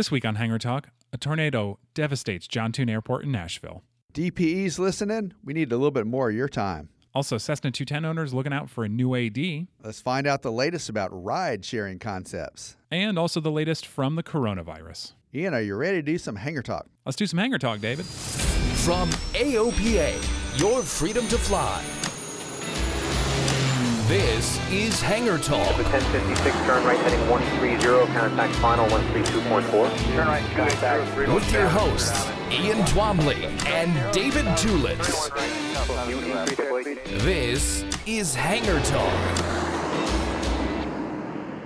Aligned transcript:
This 0.00 0.10
week 0.10 0.24
on 0.24 0.36
Hangar 0.36 0.58
Talk, 0.58 0.88
a 1.12 1.18
tornado 1.18 1.78
devastates 1.92 2.48
John 2.48 2.72
Tune 2.72 2.88
Airport 2.88 3.22
in 3.24 3.32
Nashville. 3.32 3.82
DPE's 4.14 4.78
listening? 4.78 5.34
We 5.44 5.52
need 5.52 5.70
a 5.70 5.76
little 5.76 5.90
bit 5.90 6.06
more 6.06 6.30
of 6.30 6.34
your 6.34 6.48
time. 6.48 6.88
Also, 7.14 7.36
Cessna 7.36 7.70
210 7.70 8.06
owners 8.06 8.32
looking 8.32 8.54
out 8.54 8.70
for 8.70 8.82
a 8.82 8.88
new 8.88 9.14
AD. 9.14 9.66
Let's 9.84 10.00
find 10.00 10.26
out 10.26 10.40
the 10.40 10.50
latest 10.50 10.88
about 10.88 11.10
ride 11.12 11.66
sharing 11.66 11.98
concepts. 11.98 12.78
And 12.90 13.18
also 13.18 13.40
the 13.40 13.50
latest 13.50 13.86
from 13.86 14.16
the 14.16 14.22
coronavirus. 14.22 15.12
Ian, 15.34 15.52
are 15.52 15.60
you 15.60 15.76
ready 15.76 15.98
to 15.98 16.02
do 16.02 16.16
some 16.16 16.36
hangar 16.36 16.62
talk? 16.62 16.86
Let's 17.04 17.16
do 17.16 17.26
some 17.26 17.38
hangar 17.38 17.58
talk, 17.58 17.80
David. 17.80 18.06
From 18.06 19.10
AOPA, 19.34 20.58
your 20.58 20.82
freedom 20.82 21.28
to 21.28 21.36
fly. 21.36 21.84
This 24.10 24.58
is 24.72 25.00
Hangar 25.00 25.38
Talk. 25.38 25.68
1056, 25.76 26.42
turn 26.66 26.84
right 26.84 26.98
heading 26.98 27.30
130, 27.30 28.12
contact 28.12 28.56
final 28.56 28.84
132.4. 28.88 30.14
Turn 30.16 30.26
right, 30.26 30.42
contact 30.50 31.32
With 31.32 31.52
your 31.52 31.68
hosts, 31.68 32.28
Ian 32.50 32.78
Twombly 32.86 33.36
and 33.68 34.12
David 34.12 34.46
Tulis. 34.56 35.30
This 37.22 37.84
is 38.04 38.34
Hangar 38.34 38.80
Talk. 38.80 39.60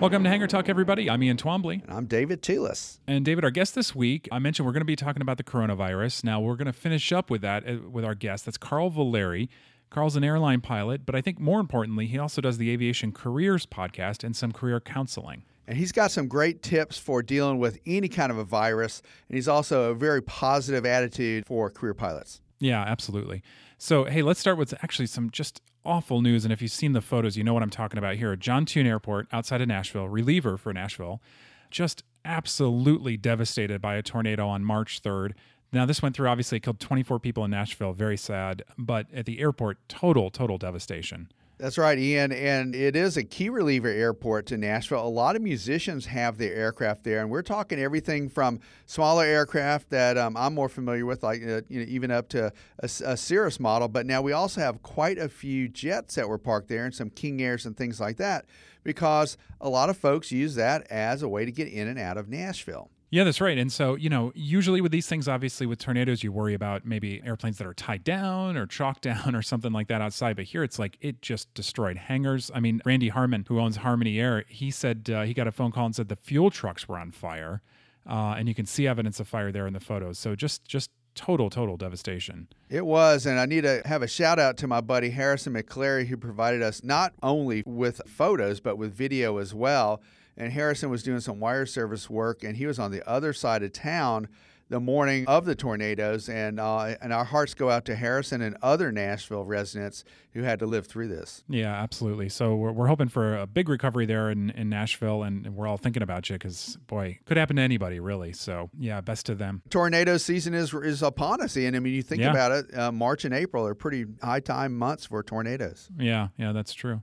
Welcome 0.03 0.23
to 0.25 0.29
Hangar 0.29 0.47
Talk, 0.47 0.69
everybody. 0.69 1.09
I'm 1.09 1.23
Ian 1.23 1.39
Twombly. 1.39 1.83
And 1.83 1.91
I'm 1.91 2.05
David 2.05 2.43
Tulis. 2.43 2.99
And 3.07 3.25
David, 3.25 3.45
our 3.45 3.51
guest 3.51 3.75
this 3.75 3.95
week, 3.95 4.29
I 4.31 4.39
mentioned 4.39 4.67
we're 4.67 4.73
going 4.73 4.83
to 4.83 4.85
be 4.85 4.97
talking 4.97 5.23
about 5.23 5.39
the 5.39 5.45
coronavirus. 5.45 6.25
Now, 6.25 6.41
we're 6.41 6.57
going 6.57 6.67
to 6.67 6.75
finish 6.75 7.11
up 7.11 7.31
with 7.31 7.41
that 7.41 7.67
uh, 7.67 7.89
with 7.89 8.05
our 8.05 8.15
guest. 8.15 8.45
That's 8.45 8.59
Carl 8.59 8.91
Valeri. 8.91 9.49
Carl's 9.95 10.17
an 10.17 10.25
airline 10.25 10.61
pilot, 10.61 11.07
but 11.07 11.15
I 11.15 11.21
think 11.21 11.39
more 11.39 11.61
importantly, 11.61 12.07
he 12.07 12.19
also 12.19 12.41
does 12.41 12.59
the 12.59 12.71
Aviation 12.71 13.13
Careers 13.13 13.65
podcast 13.65 14.25
and 14.25 14.35
some 14.35 14.51
career 14.51 14.81
counseling. 14.81 15.45
And 15.69 15.79
he's 15.79 15.93
got 15.93 16.11
some 16.11 16.27
great 16.27 16.63
tips 16.63 16.99
for 16.99 17.23
dealing 17.23 17.61
with 17.61 17.79
any 17.87 18.09
kind 18.09 18.33
of 18.33 18.37
a 18.37 18.45
virus. 18.45 19.03
And 19.29 19.37
he's 19.37 19.47
also 19.47 19.93
a 19.93 19.95
very 19.95 20.21
positive 20.21 20.85
attitude 20.85 21.47
for 21.47 21.71
career 21.71 21.95
pilots. 21.95 22.41
Yeah, 22.59 22.83
absolutely. 22.83 23.45
So, 23.79 24.05
hey, 24.05 24.23
let's 24.23 24.41
start 24.41 24.59
with 24.59 24.75
actually 24.83 25.07
some 25.07 25.31
just 25.31 25.63
awful 25.85 26.23
news. 26.23 26.45
And 26.45 26.53
if 26.53 26.61
you've 26.61 26.73
seen 26.73 26.93
the 26.93 27.01
photos, 27.01 27.37
you 27.37 27.45
know 27.45 27.55
what 27.55 27.63
I'm 27.63 27.71
talking 27.71 27.99
about 27.99 28.17
here. 28.17 28.35
John 28.35 28.67
Tune 28.67 28.89
Airport 28.89 29.29
outside 29.33 29.61
of 29.61 29.69
Nashville, 29.69 30.09
reliever 30.09 30.57
for 30.57 30.73
Nashville, 30.73 31.23
just 31.71 32.03
absolutely 32.25 33.17
devastated 33.17 33.81
by 33.81 33.95
a 33.95 34.03
tornado 34.03 34.49
on 34.49 34.65
March 34.65 35.03
3rd. 35.03 35.35
Now, 35.75 35.87
this 35.87 36.01
went 36.01 36.15
through, 36.15 36.29
obviously, 36.29 36.61
killed 36.61 36.79
24 36.79 37.19
people 37.19 37.45
in 37.45 37.51
Nashville. 37.51 37.93
Very 37.93 38.17
sad. 38.17 38.63
But 38.79 39.09
at 39.13 39.27
the 39.27 39.41
airport, 39.41 39.79
total, 39.89 40.31
total 40.31 40.57
devastation. 40.57 41.33
That's 41.59 41.79
right, 41.79 41.99
Ian. 41.99 42.31
And 42.31 42.77
it 42.77 42.95
is 42.95 43.17
a 43.17 43.25
key 43.25 43.49
reliever 43.49 43.89
airport 43.89 44.47
to 44.47 44.57
Nashville. 44.57 45.05
A 45.05 45.09
lot 45.09 45.35
of 45.35 45.43
musicians 45.43 46.07
have 46.07 46.39
their 46.39 46.55
aircraft 46.55 47.03
there. 47.03 47.21
And 47.21 47.31
we're 47.31 47.43
talking 47.43 47.81
everything 47.81 48.29
from 48.29 48.61
smaller 48.87 49.25
aircraft 49.25 49.91
that 49.91 50.17
um, 50.17 50.37
I'm 50.37 50.55
more 50.55 50.69
familiar 50.69 51.07
with, 51.07 51.25
like 51.25 51.43
uh, 51.43 51.63
you 51.69 51.81
know, 51.81 51.87
even 51.89 52.13
up 52.13 52.29
to 52.31 52.53
a, 52.79 52.85
a 52.85 53.17
Cirrus 53.17 53.59
model. 53.59 53.89
But 53.89 54.07
now 54.07 54.23
we 54.23 54.33
also 54.33 54.61
have 54.61 54.81
quite 54.83 55.19
a 55.19 55.29
few 55.29 55.69
jets 55.69 56.15
that 56.15 56.29
were 56.29 56.39
parked 56.39 56.69
there 56.69 56.85
and 56.85 56.95
some 56.95 57.11
King 57.11 57.43
Airs 57.43 57.67
and 57.67 57.77
things 57.77 58.01
like 58.01 58.17
that 58.19 58.47
because 58.85 59.37
a 59.61 59.69
lot 59.69 59.91
of 59.91 59.97
folks 59.97 60.31
use 60.31 60.55
that 60.55 60.87
as 60.89 61.23
a 61.23 61.29
way 61.29 61.45
to 61.45 61.53
get 61.53 61.67
in 61.67 61.89
and 61.89 61.99
out 61.99 62.17
of 62.17 62.29
Nashville. 62.29 62.91
Yeah, 63.15 63.23
that's 63.23 63.41
right. 63.41 63.57
And 63.57 63.73
so, 63.73 63.95
you 63.95 64.11
know, 64.11 64.33
usually 64.35 64.81
with 64.81 64.91
these 64.91 65.07
things, 65.07 65.29
obviously 65.29 65.69
with 65.69 65.79
tornadoes, 65.79 66.25
you 66.25 66.33
worry 66.33 66.53
about 66.53 66.85
maybe 66.85 67.23
airplanes 67.25 67.59
that 67.59 67.67
are 67.69 67.73
tied 67.73 68.03
down 68.03 68.57
or 68.57 68.67
chalked 68.67 69.03
down 69.03 69.37
or 69.37 69.41
something 69.41 69.71
like 69.71 69.87
that 69.87 70.01
outside. 70.01 70.35
But 70.35 70.47
here 70.47 70.65
it's 70.65 70.81
like 70.81 70.99
it 71.01 71.23
just 71.23 71.55
destroyed 71.55 71.97
hangars. 71.97 72.51
I 72.53 72.59
mean, 72.59 72.83
Randy 72.85 73.11
Harmon, 73.11 73.45
who 73.47 73.61
owns 73.61 73.77
Harmony 73.77 74.19
Air, 74.19 74.45
he 74.49 74.73
said 74.73 75.09
uh, 75.15 75.23
he 75.23 75.33
got 75.33 75.47
a 75.47 75.53
phone 75.53 75.71
call 75.71 75.87
and 75.87 75.95
said 75.95 76.09
the 76.09 76.17
fuel 76.17 76.51
trucks 76.51 76.89
were 76.89 76.99
on 76.99 77.13
fire. 77.13 77.63
Uh, 78.05 78.35
and 78.37 78.49
you 78.49 78.55
can 78.55 78.67
see 78.67 78.89
evidence 78.89 79.21
of 79.21 79.29
fire 79.29 79.53
there 79.53 79.69
in 79.69 79.75
the 79.75 79.81
photos. 79.81 80.19
So 80.19 80.35
just, 80.35 80.65
just 80.65 80.91
total, 81.15 81.51
total 81.51 81.77
devastation. 81.77 82.49
It 82.69 82.85
was, 82.85 83.27
and 83.27 83.39
I 83.39 83.47
need 83.47 83.63
to 83.63 83.81
have 83.85 84.03
a 84.03 84.09
shout 84.09 84.41
out 84.41 84.57
to 84.57 84.67
my 84.67 84.81
buddy 84.81 85.11
Harrison 85.11 85.55
McClary, 85.55 86.09
who 86.09 86.17
provided 86.17 86.63
us 86.63 86.83
not 86.83 87.13
only 87.23 87.63
with 87.65 88.01
photos 88.09 88.59
but 88.59 88.77
with 88.77 88.93
video 88.93 89.39
as 89.39 89.55
well 89.55 90.03
and 90.37 90.53
Harrison 90.53 90.91
was 90.91 91.03
doing 91.03 91.21
some 91.21 91.41
wire 91.41 91.67
service 91.67 92.09
work, 92.11 92.43
and 92.43 92.57
he 92.57 92.67
was 92.67 92.79
on 92.79 92.91
the 92.91 93.09
other 93.09 93.33
side 93.33 93.63
of 93.63 93.73
town 93.73 94.29
the 94.69 94.81
morning 94.81 95.27
of 95.27 95.45
the 95.45 95.55
tornadoes, 95.55 96.29
and 96.29 96.59
uh, 96.59 96.95
and 97.01 97.13
our 97.13 97.25
hearts 97.25 97.55
go 97.55 97.71
out 97.71 97.85
to 97.85 97.95
Harrison 97.95 98.41
and 98.41 98.57
other 98.63 98.91
Nashville 98.91 99.45
residents 99.45 100.05
who 100.33 100.43
had 100.43 100.59
to 100.61 100.67
live 100.67 100.87
through 100.87 101.09
this. 101.09 101.45
Yeah, 101.49 101.73
absolutely. 101.73 102.29
So 102.29 102.57
we're, 102.57 102.73
we're 102.73 102.87
hoping 102.87 103.09
for 103.09 103.37
a 103.37 103.47
big 103.47 103.69
recovery 103.69 104.07
there 104.07 104.31
in, 104.31 104.51
in 104.51 104.69
Nashville, 104.69 105.23
and, 105.23 105.55
we're 105.55 105.69
all 105.69 105.77
thinking 105.77 106.03
about 106.03 106.29
you 106.29 106.35
because 106.35 106.77
boy, 106.87 107.19
could 107.27 107.37
happen 107.37 107.57
to 107.57 107.63
anybody 107.63 108.01
really. 108.01 108.33
So 108.33 108.71
yeah, 108.79 109.01
best 109.01 109.27
to 109.27 109.35
them. 109.35 109.63
Tornado 109.71 110.17
season 110.17 110.55
is 110.55 110.73
is 110.75 111.03
upon 111.03 111.43
us, 111.43 111.57
and 111.57 111.77
I 111.77 111.79
mean, 111.79 111.95
you 111.95 112.03
think 112.03 112.23
yeah. 112.23 112.31
about 112.31 112.53
it, 112.53 112.77
uh, 112.77 112.91
March 112.91 113.25
and 113.25 113.35
April 113.35 113.67
are 113.67 113.75
pretty 113.75 114.07
high 114.23 114.41
time 114.41 114.77
months 114.77 115.07
for 115.07 115.23
tornadoes. 115.23 115.89
Yeah, 115.99 116.29
yeah, 116.37 116.53
that's 116.53 116.73
true. 116.73 117.03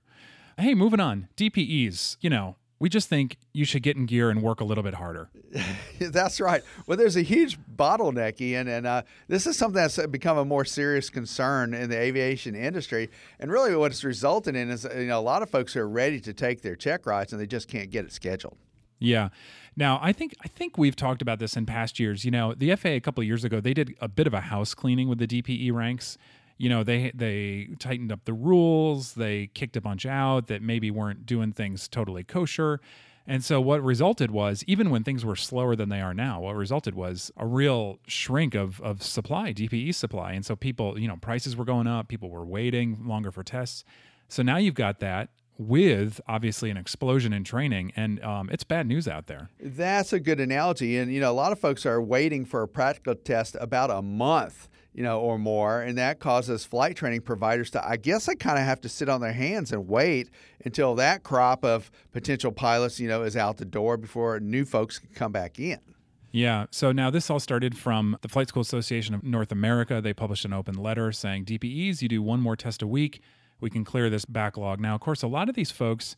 Hey, 0.58 0.74
moving 0.76 1.00
on. 1.00 1.28
DPEs, 1.38 2.18
you 2.20 2.30
know, 2.30 2.58
we 2.82 2.90
just 2.90 3.08
think 3.08 3.38
you 3.54 3.64
should 3.64 3.84
get 3.84 3.96
in 3.96 4.08
gear 4.08 4.32
and 4.32 4.42
work 4.42 4.60
a 4.60 4.64
little 4.64 4.84
bit 4.84 4.96
harder. 4.96 5.30
that's 6.00 6.42
right. 6.42 6.64
Well, 6.88 6.98
there's 6.98 7.16
a 7.16 7.22
huge 7.22 7.60
bottleneck, 7.60 8.42
Ian, 8.42 8.68
and 8.68 8.88
uh, 8.88 9.04
this 9.28 9.46
is 9.46 9.56
something 9.56 9.76
that's 9.76 10.04
become 10.08 10.40
a 10.40 10.44
more 10.44 10.66
serious 10.66 11.12
concern 11.12 11.76
in 11.76 11.92
the 11.92 11.98
aviation 11.98 12.56
industry. 12.56 13.12
And 13.40 13.52
really, 13.52 13.76
what 13.76 13.92
it's 13.92 14.04
resulted 14.04 14.56
in 14.56 14.72
is 14.72 14.88
you 14.96 15.06
know 15.06 15.20
a 15.20 15.22
lot 15.22 15.44
of 15.44 15.50
folks 15.52 15.76
are 15.76 15.88
ready 15.88 16.20
to 16.22 16.34
take 16.34 16.64
their 16.64 16.76
check 16.76 17.06
rides 17.06 17.32
and 17.32 17.40
they 17.40 17.46
just 17.46 17.68
can't 17.68 17.92
get 17.92 18.04
it 18.04 18.12
scheduled. 18.12 18.58
Yeah. 18.98 19.30
Now, 19.78 20.00
I 20.02 20.12
think 20.12 20.34
I 20.44 20.48
think 20.48 20.80
we've 20.80 20.96
talked 20.96 21.22
about 21.22 21.38
this 21.38 21.56
in 21.56 21.68
past 21.68 22.00
years. 22.00 22.26
You 22.26 22.32
know, 22.32 22.56
the 22.56 22.76
FAA 22.76 22.90
a 22.90 23.00
couple 23.00 23.22
of 23.22 23.28
years 23.28 23.44
ago 23.44 23.62
they 23.62 23.76
did 23.76 23.96
a 24.02 24.08
bit 24.08 24.26
of 24.26 24.34
a 24.34 24.42
house 24.42 24.74
cleaning 24.74 25.08
with 25.08 25.20
the 25.20 25.28
DPE 25.28 25.72
ranks 25.72 26.18
you 26.62 26.70
know 26.70 26.84
they 26.84 27.12
they 27.16 27.70
tightened 27.80 28.12
up 28.12 28.26
the 28.26 28.34
rules 28.34 29.16
they 29.16 29.48
kicked 29.48 29.76
a 29.76 29.82
bunch 29.82 30.06
out 30.06 30.46
that 30.48 30.62
maybe 30.62 30.92
weren't 30.92 31.26
doing 31.26 31.52
things 31.52 31.88
totally 31.88 32.24
kosher. 32.24 32.80
And 33.28 33.44
so 33.44 33.62
what 33.62 33.84
resulted 33.84 34.32
was 34.32 34.64
even 34.66 34.90
when 34.90 35.04
things 35.04 35.24
were 35.24 35.36
slower 35.36 35.76
than 35.76 35.90
they 35.90 36.02
are 36.02 36.14
now 36.14 36.42
what 36.42 36.56
resulted 36.56 36.94
was 36.94 37.32
a 37.36 37.48
real 37.48 38.00
shrink 38.06 38.54
of 38.54 38.80
of 38.82 39.02
supply 39.02 39.54
dpe 39.54 39.94
supply. 39.96 40.34
And 40.34 40.46
so 40.46 40.56
people 40.56 41.00
you 41.00 41.08
know 41.08 41.18
prices 41.18 41.56
were 41.56 41.66
going 41.66 41.88
up 41.88 42.08
people 42.08 42.30
were 42.30 42.46
waiting 42.46 43.08
longer 43.08 43.32
for 43.32 43.44
tests. 43.44 43.84
So 44.28 44.44
now 44.44 44.58
you've 44.58 44.76
got 44.76 45.00
that 45.00 45.30
with 45.58 46.22
obviously 46.28 46.70
an 46.70 46.78
explosion 46.78 47.34
in 47.34 47.44
training. 47.44 47.92
And 47.96 48.24
um, 48.24 48.50
it's 48.52 48.64
bad 48.64 48.88
news 48.88 49.08
out 49.08 49.28
there. 49.28 49.50
That's 49.60 50.14
a 50.14 50.20
good 50.20 50.40
analogy. 50.40 50.98
And 51.00 51.12
you 51.12 51.22
know 51.22 51.32
a 51.32 51.34
lot 51.34 51.52
of 51.52 51.60
folks 51.60 51.88
are 51.88 52.00
waiting 52.00 52.46
for 52.46 52.62
a 52.62 52.68
practical 52.68 53.16
test 53.16 53.58
about 53.60 53.90
a 53.90 54.04
month 54.04 54.68
you 54.94 55.04
know, 55.04 55.20
or 55.20 55.38
more, 55.38 55.82
and 55.82 55.98
that 55.98 56.20
causes 56.20 56.66
flight 56.66 56.96
training 56.96 57.22
providers 57.22 57.70
to, 57.72 57.88
I 57.88 57.98
guess, 57.98 58.28
I 58.28 58.36
kind 58.36 58.58
of 58.60 58.66
have 58.66 58.82
to 58.82 58.90
sit 58.90 59.08
on 59.08 59.22
their 59.22 59.32
hands 59.34 59.72
and 59.72 59.88
wait 59.88 60.30
until 60.66 60.96
that 60.96 61.24
crop 61.24 61.64
of 61.64 61.90
potential 62.12 62.52
pilots, 62.52 63.00
you 63.00 63.08
know, 63.08 63.24
is 63.24 63.38
out 63.38 63.58
the 63.58 63.66
door 63.66 63.96
before 63.98 64.40
new 64.40 64.66
folks 64.66 65.00
can 65.00 65.10
come 65.14 65.32
back 65.32 65.60
in. 65.60 65.80
Yeah. 66.32 66.66
So 66.72 66.92
now 66.92 67.10
this 67.10 67.30
all 67.30 67.40
started 67.40 67.78
from 67.78 68.18
the 68.22 68.30
Flight 68.30 68.48
School 68.48 68.62
Association 68.62 69.14
of 69.14 69.24
North 69.24 69.52
America. 69.52 70.02
They 70.02 70.14
published 70.14 70.46
an 70.46 70.54
open 70.54 70.76
letter 70.76 71.12
saying, 71.12 71.46
DPEs, 71.46 72.02
you 72.02 72.08
do 72.08 72.22
one 72.22 72.40
more 72.40 72.56
test 72.56 72.82
a 72.82 72.88
week. 72.88 73.22
We 73.60 73.70
can 73.70 73.84
clear 73.84 74.10
this 74.10 74.26
backlog. 74.26 74.80
Now, 74.80 74.96
of 74.96 75.02
course, 75.02 75.24
a 75.24 75.28
lot 75.28 75.50
of 75.50 75.56
these 75.56 75.72
folks, 75.72 76.16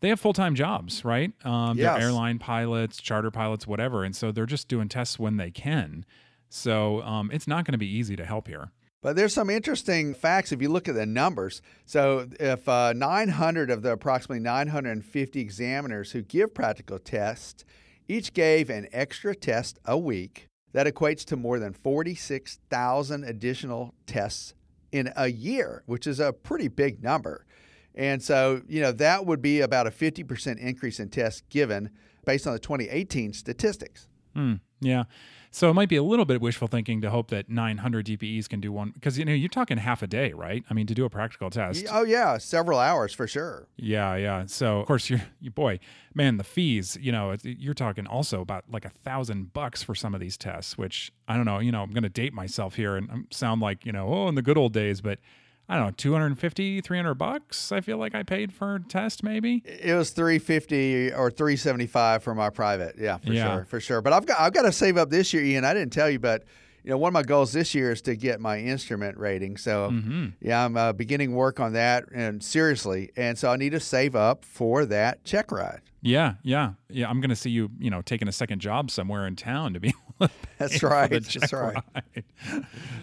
they 0.00 0.08
have 0.10 0.20
full 0.20 0.34
time 0.34 0.54
jobs, 0.54 1.04
right? 1.04 1.32
Um, 1.44 1.78
Yes. 1.78 1.98
They're 1.98 2.08
airline 2.08 2.38
pilots, 2.38 2.98
charter 3.00 3.30
pilots, 3.30 3.66
whatever. 3.66 4.04
And 4.04 4.14
so 4.14 4.30
they're 4.30 4.46
just 4.46 4.68
doing 4.68 4.88
tests 4.88 5.18
when 5.18 5.36
they 5.38 5.50
can. 5.50 6.04
So 6.48 7.02
um, 7.02 7.30
it's 7.32 7.46
not 7.46 7.64
going 7.64 7.72
to 7.72 7.78
be 7.78 7.88
easy 7.88 8.16
to 8.16 8.24
help 8.24 8.48
here. 8.48 8.72
But 9.02 9.14
there's 9.14 9.34
some 9.34 9.50
interesting 9.50 10.14
facts 10.14 10.50
if 10.50 10.60
you 10.60 10.68
look 10.68 10.88
at 10.88 10.94
the 10.94 11.06
numbers. 11.06 11.62
So, 11.84 12.28
if 12.40 12.68
uh, 12.68 12.92
900 12.92 13.70
of 13.70 13.82
the 13.82 13.92
approximately 13.92 14.40
950 14.40 15.38
examiners 15.38 16.10
who 16.10 16.22
give 16.22 16.54
practical 16.54 16.98
tests 16.98 17.64
each 18.08 18.32
gave 18.32 18.68
an 18.68 18.88
extra 18.92 19.34
test 19.34 19.78
a 19.84 19.96
week, 19.96 20.48
that 20.72 20.86
equates 20.86 21.24
to 21.26 21.36
more 21.36 21.58
than 21.58 21.72
46,000 21.72 23.24
additional 23.24 23.94
tests 24.06 24.54
in 24.92 25.12
a 25.16 25.28
year, 25.28 25.82
which 25.86 26.06
is 26.06 26.20
a 26.20 26.32
pretty 26.32 26.68
big 26.68 27.02
number. 27.02 27.46
And 27.94 28.22
so, 28.22 28.62
you 28.68 28.80
know, 28.80 28.92
that 28.92 29.24
would 29.24 29.40
be 29.40 29.60
about 29.60 29.86
a 29.86 29.90
50% 29.90 30.58
increase 30.58 31.00
in 31.00 31.08
tests 31.08 31.42
given 31.48 31.90
based 32.24 32.46
on 32.46 32.52
the 32.52 32.58
2018 32.58 33.32
statistics. 33.32 34.08
Hmm. 34.36 34.54
Yeah. 34.80 35.04
So 35.50 35.70
it 35.70 35.72
might 35.72 35.88
be 35.88 35.96
a 35.96 36.02
little 36.02 36.26
bit 36.26 36.42
wishful 36.42 36.68
thinking 36.68 37.00
to 37.00 37.08
hope 37.08 37.30
that 37.30 37.48
900 37.48 38.04
DPEs 38.04 38.46
can 38.46 38.60
do 38.60 38.70
one 38.70 38.90
because 38.90 39.18
you 39.18 39.24
know 39.24 39.32
you're 39.32 39.48
talking 39.48 39.78
half 39.78 40.02
a 40.02 40.06
day, 40.06 40.34
right? 40.34 40.62
I 40.68 40.74
mean, 40.74 40.86
to 40.88 40.94
do 40.94 41.06
a 41.06 41.10
practical 41.10 41.48
test. 41.48 41.86
Oh, 41.90 42.02
yeah, 42.02 42.36
several 42.36 42.78
hours 42.78 43.14
for 43.14 43.26
sure. 43.26 43.66
Yeah, 43.78 44.16
yeah. 44.16 44.44
So 44.46 44.80
of 44.80 44.86
course 44.86 45.08
you're, 45.10 45.22
you 45.40 45.50
boy, 45.50 45.80
man, 46.14 46.36
the 46.36 46.44
fees. 46.44 46.98
You 47.00 47.10
know, 47.10 47.34
you're 47.42 47.72
talking 47.72 48.06
also 48.06 48.42
about 48.42 48.64
like 48.70 48.84
a 48.84 48.90
thousand 48.90 49.54
bucks 49.54 49.82
for 49.82 49.94
some 49.94 50.14
of 50.14 50.20
these 50.20 50.36
tests, 50.36 50.76
which 50.76 51.10
I 51.26 51.36
don't 51.36 51.46
know. 51.46 51.58
You 51.58 51.72
know, 51.72 51.82
I'm 51.82 51.92
going 51.92 52.02
to 52.02 52.10
date 52.10 52.34
myself 52.34 52.74
here 52.74 52.96
and 52.96 53.10
um, 53.10 53.26
sound 53.30 53.62
like 53.62 53.86
you 53.86 53.92
know, 53.92 54.12
oh, 54.12 54.28
in 54.28 54.34
the 54.34 54.42
good 54.42 54.58
old 54.58 54.74
days, 54.74 55.00
but 55.00 55.20
I 55.68 55.76
don't 55.76 55.86
know, 55.86 55.92
250, 55.96 56.80
300 56.80 57.14
bucks. 57.14 57.72
I 57.72 57.80
feel 57.80 57.98
like 57.98 58.14
I 58.14 58.22
paid 58.22 58.52
for 58.52 58.76
a 58.76 58.80
test, 58.80 59.22
maybe. 59.24 59.62
It 59.64 59.94
was 59.94 60.10
350 60.10 61.12
or 61.12 61.30
375 61.30 62.22
for 62.22 62.34
my 62.34 62.50
private. 62.50 62.94
Yeah, 62.98 63.16
for 63.18 63.32
Yeah. 63.32 63.54
sure, 63.56 63.64
for 63.64 63.80
sure. 63.80 64.00
But 64.02 64.12
I've 64.12 64.26
got 64.26 64.38
I've 64.40 64.52
got 64.52 64.62
to 64.62 64.72
save 64.72 64.96
up 64.96 65.10
this 65.10 65.32
year, 65.32 65.42
Ian. 65.44 65.64
I 65.64 65.74
didn't 65.74 65.92
tell 65.92 66.08
you, 66.08 66.18
but 66.20 66.44
you 66.84 66.90
know, 66.90 66.98
one 66.98 67.08
of 67.08 67.14
my 67.14 67.24
goals 67.24 67.52
this 67.52 67.74
year 67.74 67.90
is 67.90 68.00
to 68.02 68.14
get 68.14 68.40
my 68.40 68.60
instrument 68.60 69.18
rating. 69.18 69.56
So 69.56 69.90
Mm-hmm. 69.90 70.26
yeah, 70.40 70.64
I'm 70.64 70.76
uh, 70.76 70.92
beginning 70.92 71.34
work 71.34 71.58
on 71.58 71.72
that 71.72 72.04
and 72.14 72.40
seriously, 72.44 73.10
and 73.16 73.36
so 73.36 73.50
I 73.50 73.56
need 73.56 73.70
to 73.70 73.80
save 73.80 74.14
up 74.14 74.44
for 74.44 74.84
that 74.86 75.24
check 75.24 75.50
ride. 75.50 75.80
Yeah, 76.00 76.34
yeah, 76.44 76.74
yeah. 76.88 77.08
I'm 77.10 77.20
going 77.20 77.30
to 77.30 77.36
see 77.36 77.50
you, 77.50 77.70
you 77.80 77.90
know, 77.90 78.02
taking 78.02 78.28
a 78.28 78.32
second 78.32 78.60
job 78.60 78.92
somewhere 78.92 79.26
in 79.26 79.34
town 79.34 79.72
to 79.74 79.80
be. 79.80 79.92
That's 80.58 80.82
right, 80.82 81.10
that's 81.10 81.52
right. 81.52 81.76
ride. 81.94 82.24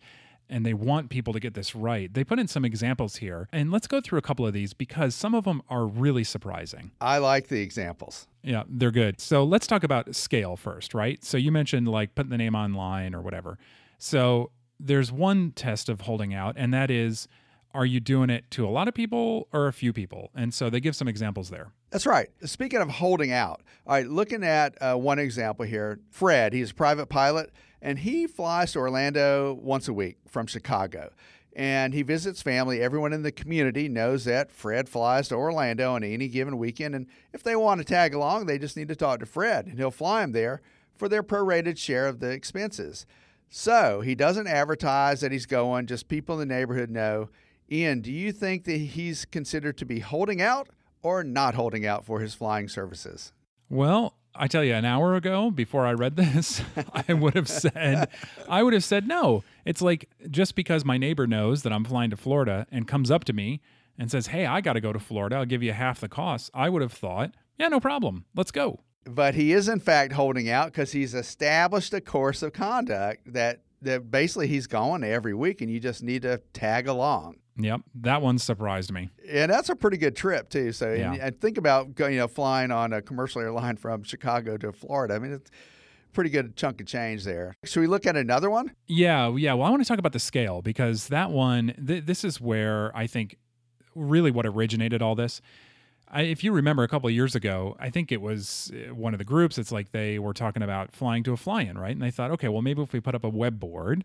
and 0.50 0.66
they 0.66 0.74
want 0.74 1.10
people 1.10 1.34
to 1.34 1.40
get 1.40 1.54
this 1.54 1.76
right, 1.76 2.14
they 2.14 2.24
put 2.24 2.40
in 2.40 2.48
some 2.48 2.66
examples 2.66 3.18
here. 3.18 3.48
And 3.52 3.72
let's 3.72 3.88
go 3.88 4.02
through 4.02 4.20
a 4.20 4.22
couple 4.22 4.46
of 4.46 4.54
these 4.54 4.74
because 4.74 5.16
some 5.16 5.34
of 5.34 5.46
them 5.46 5.62
are 5.70 5.86
really 5.86 6.24
surprising. 6.24 6.92
I 7.02 7.18
like 7.18 7.48
the 7.48 7.62
examples. 7.62 8.28
Yeah, 8.44 8.64
they're 8.68 8.92
good. 8.92 9.20
So 9.20 9.44
let's 9.44 9.68
talk 9.68 9.84
about 9.84 10.16
scale 10.16 10.56
first, 10.56 10.94
right? 10.94 11.24
So 11.24 11.38
you 11.38 11.52
mentioned 11.52 11.88
like 11.88 12.16
putting 12.16 12.30
the 12.30 12.38
name 12.38 12.56
online 12.56 13.16
or 13.16 13.22
whatever. 13.22 13.58
So 13.98 14.52
there's 14.80 15.12
one 15.12 15.52
test 15.52 15.90
of 15.90 16.02
holding 16.02 16.34
out, 16.34 16.56
and 16.58 16.74
that 16.74 16.92
is 16.92 17.28
are 17.74 17.86
you 17.86 18.00
doing 18.00 18.30
it 18.30 18.50
to 18.52 18.68
a 18.68 18.70
lot 18.70 18.88
of 18.88 18.94
people 18.94 19.48
or 19.52 19.68
a 19.68 19.74
few 19.74 19.92
people? 19.92 20.30
And 20.36 20.54
so 20.54 20.70
they 20.70 20.80
give 20.80 20.96
some 20.96 21.08
examples 21.08 21.50
there. 21.50 21.72
That's 21.90 22.06
right. 22.06 22.30
Speaking 22.46 22.80
of 22.80 22.90
holding 22.90 23.32
out, 23.32 23.62
all 23.88 23.94
right, 23.94 24.08
looking 24.08 24.44
at 24.44 24.80
uh, 24.82 24.96
one 24.96 25.20
example 25.20 25.66
here, 25.66 26.00
Fred, 26.12 26.54
he's 26.54 26.72
a 26.72 26.74
private 26.74 27.08
pilot 27.08 27.52
and 27.84 28.00
he 28.00 28.25
flies 28.25 28.72
to 28.72 28.80
Orlando 28.80 29.54
once 29.62 29.90
a 29.90 29.94
week 29.94 30.18
from 30.25 30.48
Chicago. 30.48 31.12
And 31.56 31.94
he 31.94 32.02
visits 32.02 32.42
family. 32.42 32.82
Everyone 32.82 33.13
in 33.13 33.22
the 33.22 33.32
community 33.32 33.88
knows 33.90 34.24
that 34.24 34.52
Fred 34.52 34.88
flies 34.90 35.28
to 35.28 35.36
Orlando 35.36 35.94
on 35.94 36.04
any 36.04 36.30
given 36.30 36.58
weekend. 36.58 36.96
And 36.96 37.08
if 37.34 37.44
they 37.44 37.56
want 37.56 37.80
to 37.80 37.86
tag 37.86 38.16
along, 38.16 38.46
they 38.46 38.58
just 38.58 38.78
need 38.78 38.88
to 38.88 38.96
talk 38.96 39.20
to 39.20 39.25
Fred 39.28 39.68
and 39.68 39.78
he'll 39.78 39.92
fly 39.92 40.22
them 40.22 40.32
there 40.32 40.62
for 40.96 41.10
their 41.10 41.22
prorated 41.22 41.78
share 41.78 42.08
of 42.08 42.22
the 42.22 42.30
expenses. 42.30 43.06
So 43.50 44.02
he 44.02 44.16
doesn't 44.16 44.48
advertise 44.48 45.20
that 45.20 45.34
he's 45.34 45.46
going, 45.46 45.86
just 45.86 46.08
people 46.08 46.40
in 46.40 46.48
the 46.48 46.56
neighborhood 46.56 46.90
know. 46.90 47.30
Ian, 47.70 48.00
do 48.02 48.12
you 48.12 48.32
think 48.32 48.63
that 48.63 48.78
he's 48.78 49.25
considered 49.25 49.78
to 49.78 49.86
be 49.86 50.00
holding 50.00 50.42
out 50.42 50.70
or 51.04 51.24
not 51.24 51.54
holding 51.54 51.86
out 51.86 52.06
for 52.06 52.22
his 52.22 52.34
flying 52.34 52.70
services? 52.70 53.34
Well, 53.70 54.16
I 54.36 54.48
tell 54.48 54.63
you, 54.63 54.74
an 54.74 54.86
hour 54.86 55.16
ago, 55.16 55.52
before 55.52 55.86
I 55.86 55.94
read 55.94 56.16
this, 56.16 56.62
I 57.08 57.13
would 57.13 57.36
have 57.36 57.48
said, 57.48 58.10
I 58.50 58.63
would 58.63 58.74
have 58.74 58.84
said 58.84 59.08
no. 59.08 59.44
It's 59.66 59.82
like 59.82 60.10
just 60.30 60.56
because 60.56 60.84
my 60.84 60.98
neighbor 60.98 61.28
knows 61.28 61.63
that 61.63 61.74
I'm 61.74 61.86
flying 61.86 62.10
to 62.10 62.18
Florida 62.18 62.66
and 62.72 62.88
comes 62.88 63.12
up 63.12 63.24
to 63.25 63.34
me 63.34 63.62
and 63.98 64.10
says, 64.10 64.28
"Hey, 64.28 64.46
I 64.46 64.62
got 64.62 64.74
to 64.74 64.82
go 64.82 64.92
to 64.94 65.00
Florida. 65.00 65.36
I'll 65.38 65.46
give 65.46 65.63
you 65.63 65.74
half 65.74 66.00
the 66.00 66.10
cost." 66.10 66.50
I 66.54 66.70
would 66.70 66.82
have 66.82 66.94
thought, 66.94 67.32
"Yeah, 67.58 67.68
no 67.68 67.80
problem. 67.80 68.25
Let's 68.36 68.52
go." 68.52 68.80
But 69.06 69.36
he 69.36 69.52
is 69.52 69.68
in 69.68 69.80
fact 69.80 70.13
holding 70.13 70.50
out 70.50 70.68
because 70.68 70.94
he's 70.94 71.13
established 71.13 71.94
a 71.94 72.02
course 72.02 72.42
of 72.42 72.54
conduct 72.54 73.34
that 73.34 73.62
that 73.82 74.10
basically 74.10 74.48
he's 74.48 74.68
going 74.68 75.04
every 75.04 75.34
week, 75.34 75.62
and 75.62 75.70
you 75.70 75.80
just 75.80 76.02
need 76.02 76.24
to 76.24 76.42
tag 76.54 76.88
along. 76.88 77.36
Yep, 77.57 77.81
that 78.01 78.22
one 78.22 78.38
surprised 78.39 78.91
me. 78.91 79.10
And 79.29 79.51
that's 79.51 79.69
a 79.69 79.75
pretty 79.75 79.98
good 79.98 80.15
trip 80.15 80.50
too. 80.50 80.72
So 80.72 80.89
and- 80.89 81.00
Yeah. 81.00 81.13
and, 81.27 81.39
think 81.39 81.57
about 81.57 81.93
going, 81.95 82.13
you 82.13 82.19
know, 82.19 82.27
flying 82.27 82.72
on 82.72 82.93
a 82.93 83.01
commercial 83.01 83.41
airline 83.41 83.77
from 83.77 84.03
Chicago 84.03 84.57
to 84.57 84.72
Florida. 84.72 85.13
I 85.15 85.19
mean, 85.19 85.33
it's 85.33 85.50
a 85.51 86.13
pretty 86.13 86.29
good 86.31 86.55
chunk 86.55 86.81
of 86.81 86.88
change 86.88 87.24
there. 87.25 87.55
Should 87.63 87.81
we 87.81 87.88
look 87.88 88.05
at 88.07 88.15
another 88.17 88.50
one? 88.50 88.72
Yeah, 88.88 89.33
yeah. 89.36 89.53
Well, 89.53 89.67
I 89.67 89.69
want 89.69 89.83
to 89.83 89.88
talk 89.88 90.00
about 90.00 90.13
the 90.13 90.19
scale 90.19 90.62
because 90.62 91.10
that 91.10 91.29
one, 91.31 91.74
th- 91.86 92.05
this 92.05 92.24
is 92.24 92.41
where 92.41 92.95
I 92.98 93.05
think 93.07 93.38
really 93.95 94.31
what 94.31 94.45
originated 94.48 95.01
all 95.03 95.13
this. 95.15 95.39
I, 96.15 96.24
if 96.24 96.43
you 96.43 96.51
remember 96.51 96.83
a 96.83 96.88
couple 96.88 97.07
of 97.07 97.13
years 97.13 97.33
ago, 97.36 97.75
I 97.79 97.89
think 97.89 98.12
it 98.12 98.22
was 98.22 98.72
uh, 98.74 98.93
one 98.93 99.13
of 99.13 99.17
the 99.17 99.24
groups. 99.25 99.57
It's 99.57 99.72
like 99.72 99.91
they 99.91 100.17
were 100.19 100.33
talking 100.33 100.62
about 100.63 100.91
flying 100.91 101.24
to 101.24 101.33
a 101.33 101.38
fly-in, 101.38 101.77
right? 101.77 101.91
And 101.91 102.01
they 102.01 102.12
thought, 102.12 102.29
okay, 102.31 102.50
well, 102.50 102.62
maybe 102.62 102.81
if 102.83 102.93
we 102.93 103.00
put 103.00 103.15
up 103.15 103.24
a 103.24 103.29
web 103.29 103.60
board, 103.60 104.03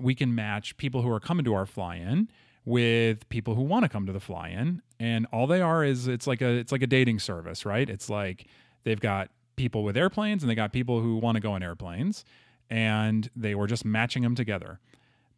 we 0.00 0.14
can 0.14 0.34
match 0.34 0.76
people 0.76 1.02
who 1.02 1.10
are 1.10 1.18
coming 1.20 1.44
to 1.44 1.54
our 1.54 1.66
fly-in 1.66 2.28
with 2.68 3.28
people 3.28 3.54
who 3.54 3.62
want 3.62 3.84
to 3.84 3.88
come 3.88 4.06
to 4.06 4.12
the 4.12 4.20
fly-in, 4.20 4.82
and 5.00 5.26
all 5.32 5.46
they 5.46 5.60
are 5.60 5.82
is 5.84 6.06
it's 6.06 6.26
like 6.26 6.42
a 6.42 6.48
it's 6.48 6.70
like 6.72 6.82
a 6.82 6.86
dating 6.86 7.18
service, 7.18 7.64
right? 7.64 7.88
It's 7.88 8.08
like 8.10 8.46
they've 8.84 9.00
got 9.00 9.30
people 9.56 9.82
with 9.82 9.96
airplanes 9.96 10.42
and 10.42 10.50
they 10.50 10.54
got 10.54 10.72
people 10.72 11.00
who 11.00 11.16
want 11.16 11.36
to 11.36 11.40
go 11.40 11.56
in 11.56 11.62
airplanes, 11.62 12.24
and 12.70 13.28
they 13.34 13.54
were 13.54 13.66
just 13.66 13.84
matching 13.84 14.22
them 14.22 14.34
together. 14.34 14.78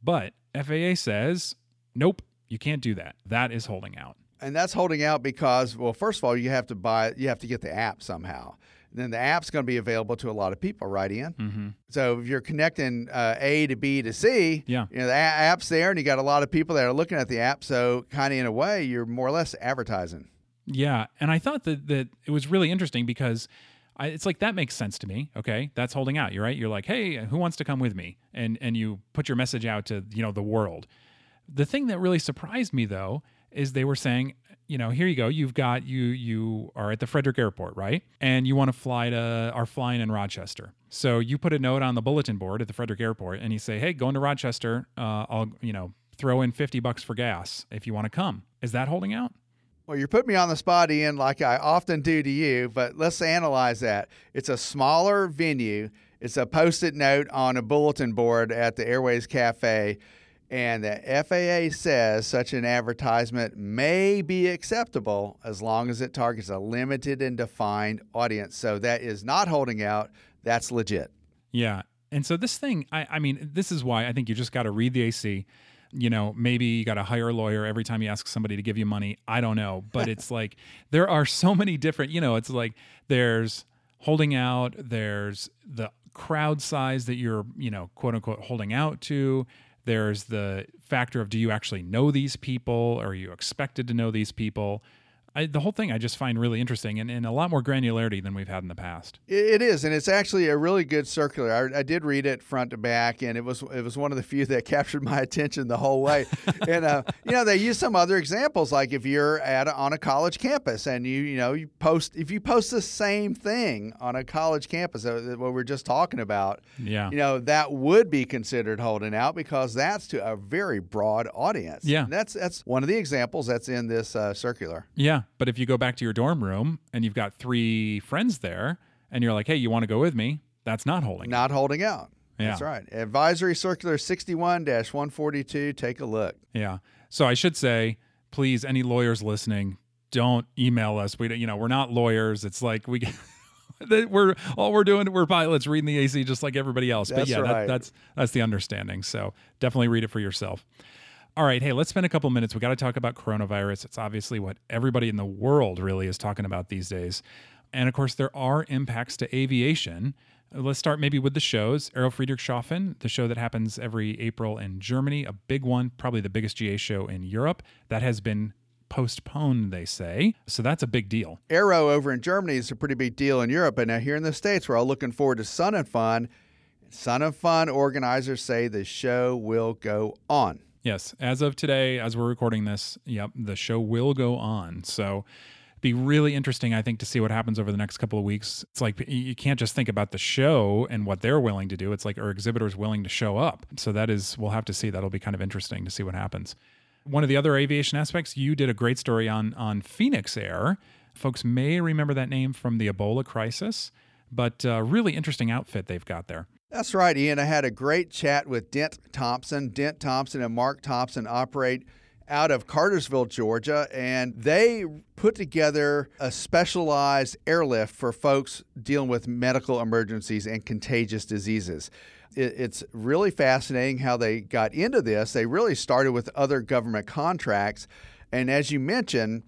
But 0.03 0.33
FAA 0.55 0.95
says, 0.95 1.55
nope, 1.95 2.23
you 2.49 2.59
can't 2.59 2.83
do 2.83 2.95
that. 2.97 3.17
That 3.27 3.53
is 3.53 3.67
holding 3.67 3.97
out. 3.97 4.17
and 4.41 4.57
that's 4.57 4.73
holding 4.73 5.03
out 5.03 5.23
because 5.23 5.77
well 5.77 5.93
first 5.93 6.19
of 6.21 6.25
all 6.25 6.37
you 6.37 6.51
have 6.51 6.67
to 6.67 6.75
buy 6.75 7.13
you 7.17 7.29
have 7.29 7.39
to 7.39 7.47
get 7.47 7.61
the 7.61 7.73
app 7.73 8.03
somehow 8.03 8.55
then 8.93 9.11
the 9.11 9.19
app's 9.19 9.51
going 9.51 9.63
to 9.63 9.67
be 9.67 9.77
available 9.77 10.17
to 10.17 10.31
a 10.31 10.33
lot 10.33 10.53
of 10.53 10.61
people 10.61 10.87
right 10.87 11.11
in 11.13 11.33
Mm-hmm. 11.35 11.69
so 11.89 12.21
if 12.21 12.27
you're 12.27 12.41
connecting 12.41 13.09
uh, 13.11 13.37
a 13.41 13.67
to 13.69 13.77
b 13.77 14.03
to 14.03 14.13
c 14.13 14.65
Yeah. 14.67 14.87
you 14.91 14.99
know 14.99 15.07
the 15.07 15.13
a- 15.13 15.15
app's 15.15 15.69
there 15.69 15.91
and 15.91 15.99
you 15.99 16.05
got 16.05 16.19
a 16.19 16.23
lot 16.23 16.43
of 16.43 16.51
people 16.51 16.77
that 16.77 16.85
are 16.85 16.93
looking 16.93 17.19
at 17.19 17.29
the 17.29 17.39
app 17.41 17.63
so 17.65 18.05
kind 18.11 18.33
of 18.33 18.39
in 18.41 18.47
a 18.47 18.53
way 18.53 18.85
you're 18.85 19.07
more 19.07 19.27
or 19.29 19.33
less 19.33 19.55
advertising 19.61 20.29
Yeah, 20.67 21.07
and 21.21 21.31
I 21.31 21.39
thought 21.39 21.65
that 21.65 21.87
that 21.89 22.09
it 22.27 22.31
was 22.31 22.47
really 22.49 22.71
interesting 22.71 23.07
because 23.07 23.49
I, 23.97 24.07
it's 24.09 24.25
like 24.25 24.39
that 24.39 24.55
makes 24.55 24.75
sense 24.75 24.99
to 25.01 25.07
me. 25.07 25.31
Okay, 25.37 25.71
that's 25.75 25.93
holding 25.93 26.17
out. 26.17 26.33
You're 26.33 26.45
right. 26.45 26.57
You're 26.57 26.71
like, 26.71 26.87
hey, 26.87 27.17
who 27.27 27.37
wants 27.37 27.57
to 27.59 27.65
come 27.65 27.79
with 27.81 27.95
me? 27.95 28.17
And 28.33 28.57
and 28.63 28.75
you 28.77 29.01
put 29.13 29.29
your 29.29 29.37
message 29.37 29.67
out 29.67 29.85
to 29.87 30.05
you 30.15 30.23
know 30.23 30.33
the 30.33 30.43
world. 30.43 30.87
The 31.53 31.67
thing 31.67 31.89
that 31.89 31.99
really 31.99 32.19
surprised 32.19 32.73
me 32.73 32.87
though 32.87 33.23
is 33.51 33.73
they 33.73 33.85
were 33.85 33.97
saying, 33.97 34.35
you 34.71 34.79
know, 34.79 34.91
here 34.91 35.09
you 35.09 35.17
go. 35.17 35.27
You've 35.27 35.53
got 35.53 35.85
you 35.85 36.05
you 36.05 36.71
are 36.77 36.93
at 36.93 37.01
the 37.01 37.07
Frederick 37.09 37.41
Airport, 37.41 37.77
right? 37.77 38.05
And 38.21 38.47
you 38.47 38.55
want 38.55 38.69
to 38.69 38.73
fly 38.73 39.11
to 39.11 39.51
are 39.53 39.67
flying 39.67 40.01
in 40.01 40.13
Rochester. 40.13 40.75
So 40.89 41.19
you 41.19 41.39
put 41.39 41.53
a 41.53 41.59
note 41.59 41.83
on 41.83 41.97
the 41.97 42.03
bulletin 42.03 42.37
board 42.37 42.63
at 42.63 42.69
the 42.69 42.73
Frederick 42.73 43.01
Airport, 43.01 43.41
and 43.41 43.53
you 43.53 43.59
say, 43.59 43.81
hey, 43.81 43.93
going 43.93 44.15
to 44.15 44.21
Rochester. 44.21 44.87
Uh, 44.97 45.27
I'll 45.29 45.49
you 45.61 45.73
know 45.73 45.93
throw 46.17 46.41
in 46.41 46.53
50 46.53 46.79
bucks 46.79 47.03
for 47.03 47.15
gas 47.15 47.67
if 47.73 47.85
you 47.85 47.93
want 47.93 48.05
to 48.05 48.11
come. 48.11 48.45
Is 48.63 48.71
that 48.71 48.87
holding 48.87 49.13
out? 49.13 49.33
Well, 49.89 49.99
you're 49.99 50.07
putting 50.07 50.29
me 50.29 50.37
on 50.37 50.49
the 50.49 50.55
spot, 50.57 50.93
Ian, 50.93 51.17
like 51.17 51.43
I 51.43 51.57
often 51.57 52.01
do 52.01 52.23
to 52.23 52.31
you, 52.31 52.69
but 52.69 52.97
let's 52.97 53.21
analyze 53.21 53.81
that. 53.81 54.09
It's 54.35 54.49
a 54.49 54.57
smaller 54.57 55.27
venue. 55.27 55.91
It's 56.21 56.37
a 56.37 56.47
post 56.47 56.85
it 56.85 56.95
note 56.95 57.29
on 57.31 57.57
a 57.57 57.63
bulletin 57.63 58.13
board 58.13 58.53
at 58.53 58.77
the 58.77 58.87
Airways 58.87 59.27
Cafe. 59.27 59.99
And 60.51 60.83
the 60.83 61.01
FAA 61.29 61.75
says 61.75 62.27
such 62.27 62.53
an 62.55 62.65
advertisement 62.65 63.57
may 63.57 64.21
be 64.21 64.49
acceptable 64.49 65.39
as 65.45 65.63
long 65.63 65.89
as 65.89 66.01
it 66.01 66.13
targets 66.13 66.49
a 66.51 66.59
limited 66.59 67.23
and 67.23 67.37
defined 67.37 68.03
audience. 68.13 68.57
So 68.57 68.81
that 68.81 69.01
is 69.01 69.23
not 69.23 69.47
holding 69.47 69.81
out. 69.81 70.11
That's 70.43 70.73
legit. 70.73 71.13
Yeah. 71.53 71.83
And 72.11 72.27
so 72.27 72.37
this 72.37 72.59
thing, 72.59 72.87
I, 72.91 73.07
I 73.09 73.19
mean, 73.21 73.51
this 73.53 73.71
is 73.71 73.85
why 73.85 74.09
I 74.09 74.13
think 74.13 74.29
you 74.29 74.35
just 74.35 74.51
got 74.51 74.65
to 74.65 74.73
read 74.73 74.93
the 74.93 75.03
AC. 75.03 75.47
You 75.93 76.11
know, 76.11 76.35
maybe 76.37 76.65
you 76.65 76.85
got 76.85 76.95
to 76.95 77.05
hire 77.05 77.29
a 77.29 77.33
lawyer 77.33 77.65
every 77.65 77.85
time 77.85 78.03
you 78.03 78.09
ask 78.09 78.27
somebody 78.27 78.57
to 78.57 78.63
give 78.63 78.77
you 78.77 78.87
money. 78.87 79.19
I 79.29 79.41
don't 79.41 79.57
know. 79.57 79.85
But 79.93 80.09
it's 80.09 80.31
like 80.33 80.57
there 80.91 81.09
are 81.09 81.25
so 81.25 81.55
many 81.55 81.77
different, 81.77 82.11
you 82.11 82.21
know, 82.21 82.35
it's 82.35 82.51
like 82.51 82.75
there's 83.07 83.65
holding 83.99 84.35
out, 84.35 84.75
there's 84.77 85.49
the 85.65 85.93
crowd 86.13 86.61
size 86.61 87.07
that 87.07 87.15
you're, 87.15 87.47
you 87.57 87.71
know, 87.71 87.91
quote 87.95 88.17
unquote 88.17 88.41
holding 88.41 88.73
out 88.73 89.01
to. 89.03 89.47
There's 89.91 90.23
the 90.23 90.67
factor 90.79 91.21
of 91.21 91.29
do 91.31 91.37
you 91.37 91.51
actually 91.51 91.83
know 91.83 92.13
these 92.13 92.37
people? 92.37 93.01
or 93.01 93.07
Are 93.07 93.15
you 93.15 93.33
expected 93.33 93.89
to 93.89 93.95
know 93.95 94.13
these 94.13 94.31
people? 94.31 94.85
I, 95.35 95.47
the 95.47 95.61
whole 95.61 95.71
thing 95.71 95.93
I 95.93 95.99
just 95.99 96.17
find 96.17 96.41
really 96.41 96.61
interesting 96.61 96.99
and, 96.99 97.09
and 97.09 97.25
a 97.25 97.31
lot 97.31 97.51
more 97.51 97.63
granularity 97.63 98.21
than 98.21 98.35
we've 98.35 98.49
had 98.49 98.65
in 98.65 98.69
the 98.69 98.75
past. 98.75 99.21
It 99.29 99.63
is, 99.63 99.85
and 99.85 99.95
it's 99.95 100.09
actually 100.09 100.49
a 100.49 100.57
really 100.57 100.85
good 100.85 101.07
circular. 101.07 101.53
I, 101.53 101.79
I, 101.79 101.83
did 101.85 102.05
read 102.05 102.27
it 102.27 102.43
front 102.43 102.71
to 102.71 102.77
back, 102.77 103.23
and 103.23 103.39
it 103.39 103.45
was 103.45 103.63
it 103.63 103.85
was 103.85 103.97
one 103.97 104.11
of 104.11 104.17
the 104.17 104.25
few 104.25 104.45
that 104.47 104.65
captured 104.65 105.05
my 105.05 105.21
attention 105.21 105.69
the 105.69 105.77
whole 105.77 106.03
way. 106.03 106.27
and 106.69 106.85
uh, 106.85 107.03
you 107.25 107.31
know, 107.31 107.45
they 107.45 107.57
use 107.57 107.79
some 107.79 107.95
other 107.95 108.17
examples, 108.17 108.73
like 108.73 108.93
if 108.93 109.07
you're 109.07 109.39
at 109.41 109.69
a, 109.69 109.75
on 109.75 109.93
a 109.93 109.99
college 109.99 110.39
campus 110.39 110.89
and 110.89 111.07
you 111.07 111.23
you 111.23 111.37
know 111.37 111.53
you 111.53 111.69
post 111.79 112.17
if 112.17 112.31
you 112.33 112.41
post 112.41 112.73
the 112.73 112.83
same 112.83 113.33
thing 113.33 113.93
on 114.01 114.17
a 114.17 114.25
college 114.25 114.69
campus, 114.69 115.07
uh, 115.07 115.37
what 115.39 115.53
we're 115.53 115.63
just 115.63 115.87
talking 115.87 116.19
about, 116.19 116.61
yeah, 116.77 117.09
you 117.09 117.17
know 117.17 117.39
that 117.39 117.71
would 117.71 118.11
be 118.11 118.25
considered 118.25 118.81
holding 118.81 119.15
out 119.15 119.37
because 119.37 119.75
that's 119.75 120.09
to 120.09 120.25
a 120.27 120.35
very 120.35 120.81
broad 120.81 121.29
audience. 121.33 121.85
Yeah, 121.85 122.03
and 122.03 122.13
that's 122.13 122.33
that's 122.33 122.67
one 122.67 122.83
of 122.83 122.89
the 122.89 122.97
examples 122.97 123.47
that's 123.47 123.69
in 123.69 123.87
this 123.87 124.17
uh, 124.17 124.35
circular. 124.35 124.89
Yeah. 124.97 125.20
But 125.39 125.49
if 125.49 125.59
you 125.59 125.67
go 125.67 125.77
back 125.77 125.97
to 125.97 126.05
your 126.05 126.13
dorm 126.13 126.43
room 126.43 126.79
and 126.93 127.05
you've 127.05 127.15
got 127.15 127.35
three 127.35 128.01
friends 128.01 128.39
there 128.39 128.79
and 129.11 129.23
you're 129.25 129.33
like, 129.33 129.47
hey, 129.47 129.57
you 129.57 129.71
want 129.71 129.83
to 129.83 129.87
go 129.87 129.99
with 129.99 130.15
me? 130.15 130.41
That's 130.65 130.87
not 130.87 131.03
holding 131.03 131.31
Not 131.31 131.51
out. 131.51 131.55
holding 131.55 131.83
out. 131.83 132.11
Yeah. 132.39 132.49
That's 132.49 132.63
right. 132.63 132.85
Advisory 132.93 133.55
Circular 133.55 133.99
61 133.99 134.65
142. 134.65 135.73
Take 135.75 136.01
a 136.01 136.07
look. 136.07 136.37
Yeah. 136.55 136.79
So 137.09 137.27
I 137.27 137.35
should 137.35 137.57
say, 137.57 137.99
please, 138.31 138.65
any 138.65 138.83
lawyers 138.83 139.23
listening, 139.23 139.79
don't 140.11 140.47
email 140.59 140.99
us. 140.99 141.19
We, 141.19 141.29
don't, 141.29 141.39
you 141.39 141.47
know, 141.47 141.57
we're 141.57 141.69
not 141.69 141.91
lawyers. 141.91 142.45
It's 142.45 142.63
like 142.63 142.87
we. 142.89 143.03
we're 144.11 144.35
all 144.59 144.73
we're 144.73 144.85
doing 144.85 145.11
we're 145.11 145.25
pilots 145.25 145.67
reading 145.67 145.87
the 145.87 145.99
AC 145.99 146.23
just 146.25 146.43
like 146.43 146.55
everybody 146.55 146.91
else. 146.91 147.09
That's 147.09 147.21
but 147.21 147.29
yeah, 147.29 147.39
right. 147.39 147.53
that, 147.53 147.69
that's 147.69 147.93
that's 148.15 148.33
the 148.33 148.43
understanding. 148.43 149.03
So 149.03 149.33
definitely 149.59 149.89
read 149.89 150.05
it 150.05 150.09
for 150.09 150.21
yourself. 150.21 150.67
All 151.37 151.45
right, 151.45 151.63
hey, 151.63 151.73
let's 151.73 151.91
spend 151.91 152.05
a 152.05 152.09
couple 152.09 152.29
minutes. 152.31 152.55
We 152.55 152.61
got 152.61 152.71
to 152.71 152.77
talk 152.77 152.97
about 152.97 153.15
coronavirus. 153.15 153.85
It's 153.85 153.99
obviously 153.99 154.41
what 154.41 154.57
everybody 154.69 155.09
in 155.09 155.15
the 155.15 155.25
world 155.25 155.79
really 155.79 156.09
is 156.09 156.19
talking 156.19 156.45
about 156.45 156.71
these 156.71 156.89
days. 156.89 157.23
And 157.73 157.89
of 157.89 157.95
course, 157.95 158.15
there 158.15 158.35
are 158.37 158.67
impacts 158.69 159.17
to 159.19 159.37
aviation. 159.37 160.15
Let's 160.53 160.81
start 160.81 160.99
maybe 160.99 161.21
with 161.21 161.35
the 161.35 161.41
shows. 161.41 161.89
Aero 161.95 162.11
Friedrichshafen, 162.11 162.99
the 162.99 163.09
show 163.09 163.29
that 163.29 163.39
happens 163.39 163.79
every 163.79 164.21
April 164.21 164.59
in 164.59 164.81
Germany, 164.81 165.25
a 165.25 165.33
big 165.33 165.65
one, 165.65 165.93
probably 165.97 166.21
the 166.21 166.29
biggest 166.29 166.57
GA 166.57 166.77
show 166.77 167.07
in 167.07 167.23
Europe, 167.23 167.63
that 167.89 168.03
has 168.03 168.21
been 168.21 168.53
postponed, 168.89 169.73
they 169.73 169.85
say. 169.85 170.35
So 170.49 170.65
that's 170.65 170.83
a 170.83 170.89
big 170.89 171.09
deal. 171.09 171.39
Aero 171.49 171.91
over 171.91 172.13
in 172.13 172.23
Germany 172.23 172.57
is 172.57 172.73
a 172.73 172.77
pretty 172.77 172.97
big 172.97 173.15
deal 173.15 173.41
in 173.41 173.51
Europe. 173.51 173.79
And 173.79 173.87
now 173.87 174.01
here 174.01 174.17
in 174.17 174.25
the 174.25 174.33
States, 174.33 174.69
we're 174.69 174.77
all 174.77 174.87
looking 174.87 175.13
forward 175.13 175.39
to 175.39 175.45
Sun 175.45 175.77
and 175.77 175.89
Fun. 175.89 176.29
Sun 176.91 177.23
and 177.23 177.37
Fun 177.37 177.69
organizers 177.69 178.43
say 178.43 178.67
the 178.67 178.85
show 178.85 179.37
will 179.37 179.75
go 179.75 180.17
on. 180.29 180.59
Yes, 180.83 181.15
as 181.21 181.43
of 181.43 181.57
today, 181.57 181.99
as 181.99 182.17
we're 182.17 182.29
recording 182.29 182.65
this, 182.65 182.97
yep, 183.05 183.31
the 183.35 183.55
show 183.55 183.79
will 183.79 184.15
go 184.15 184.37
on. 184.37 184.83
So 184.85 185.25
be 185.83 185.93
really 185.93 186.35
interesting, 186.35 186.73
I 186.73 186.83
think, 186.83 186.99
to 187.01 187.07
see 187.07 187.21
what 187.21 187.31
happens 187.31 187.59
over 187.59 187.71
the 187.71 187.79
next 187.79 187.99
couple 187.99 188.19
of 188.19 188.25
weeks. 188.25 188.65
It's 188.71 188.81
like 188.81 189.03
you 189.07 189.35
can't 189.35 189.59
just 189.59 189.75
think 189.75 189.89
about 189.89 190.11
the 190.11 190.19
show 190.19 190.87
and 190.91 191.05
what 191.05 191.21
they're 191.21 191.41
willing 191.41 191.69
to 191.69 191.77
do. 191.77 191.93
It's 191.93 192.05
like 192.05 192.19
are 192.19 192.31
exhibitors 192.31 192.77
willing 192.77 193.03
to 193.03 193.09
show 193.09 193.39
up? 193.39 193.67
So 193.77 193.93
that 193.93 194.11
is, 194.11 194.39
we'll 194.39 194.51
have 194.51 194.65
to 194.67 194.75
see. 194.75 194.91
That'll 194.91 195.11
be 195.11 195.19
kind 195.19 195.35
of 195.35 195.43
interesting 195.43 195.85
to 195.85 195.91
see 195.91 196.03
what 196.03 196.15
happens. 196.15 196.55
One 197.05 197.23
of 197.23 197.29
the 197.29 197.37
other 197.37 197.57
aviation 197.57 197.99
aspects, 197.99 198.37
you 198.37 198.55
did 198.55 198.69
a 198.69 198.75
great 198.75 198.99
story 198.99 199.29
on 199.29 199.55
on 199.55 199.81
Phoenix 199.81 200.37
Air. 200.37 200.79
Folks 201.15 201.45
may 201.45 201.81
remember 201.81 202.15
that 202.15 202.29
name 202.29 202.53
from 202.53 202.79
the 202.79 202.89
Ebola 202.89 203.25
crisis, 203.25 203.91
but 204.31 204.65
uh, 204.65 204.83
really 204.83 205.15
interesting 205.15 205.51
outfit 205.51 205.87
they've 205.87 206.05
got 206.05 206.29
there. 206.29 206.47
That's 206.71 206.95
right, 206.95 207.17
Ian. 207.17 207.41
I 207.41 207.45
had 207.45 207.65
a 207.65 207.71
great 207.71 208.11
chat 208.11 208.47
with 208.47 208.71
Dent 208.71 208.99
Thompson. 209.13 209.71
Dent 209.71 209.99
Thompson 209.99 210.41
and 210.41 210.55
Mark 210.55 210.83
Thompson 210.83 211.27
operate 211.29 211.85
out 212.29 212.53
of 212.53 212.69
Cartersville, 212.69 213.25
Georgia, 213.25 213.89
and 213.93 214.33
they 214.37 214.85
put 215.17 215.35
together 215.35 216.09
a 216.21 216.31
specialized 216.31 217.37
airlift 217.45 217.93
for 217.93 218.13
folks 218.13 218.63
dealing 218.81 219.09
with 219.09 219.27
medical 219.27 219.81
emergencies 219.81 220.47
and 220.47 220.65
contagious 220.65 221.25
diseases. 221.25 221.91
It's 222.37 222.85
really 222.93 223.33
fascinating 223.33 223.99
how 223.99 224.17
they 224.17 224.41
got 224.41 224.73
into 224.73 225.03
this. 225.03 225.33
They 225.33 225.47
really 225.47 225.75
started 225.75 226.13
with 226.13 226.31
other 226.37 226.61
government 226.61 227.09
contracts. 227.09 227.89
And 228.31 228.49
as 228.49 228.71
you 228.71 228.79
mentioned, 228.79 229.43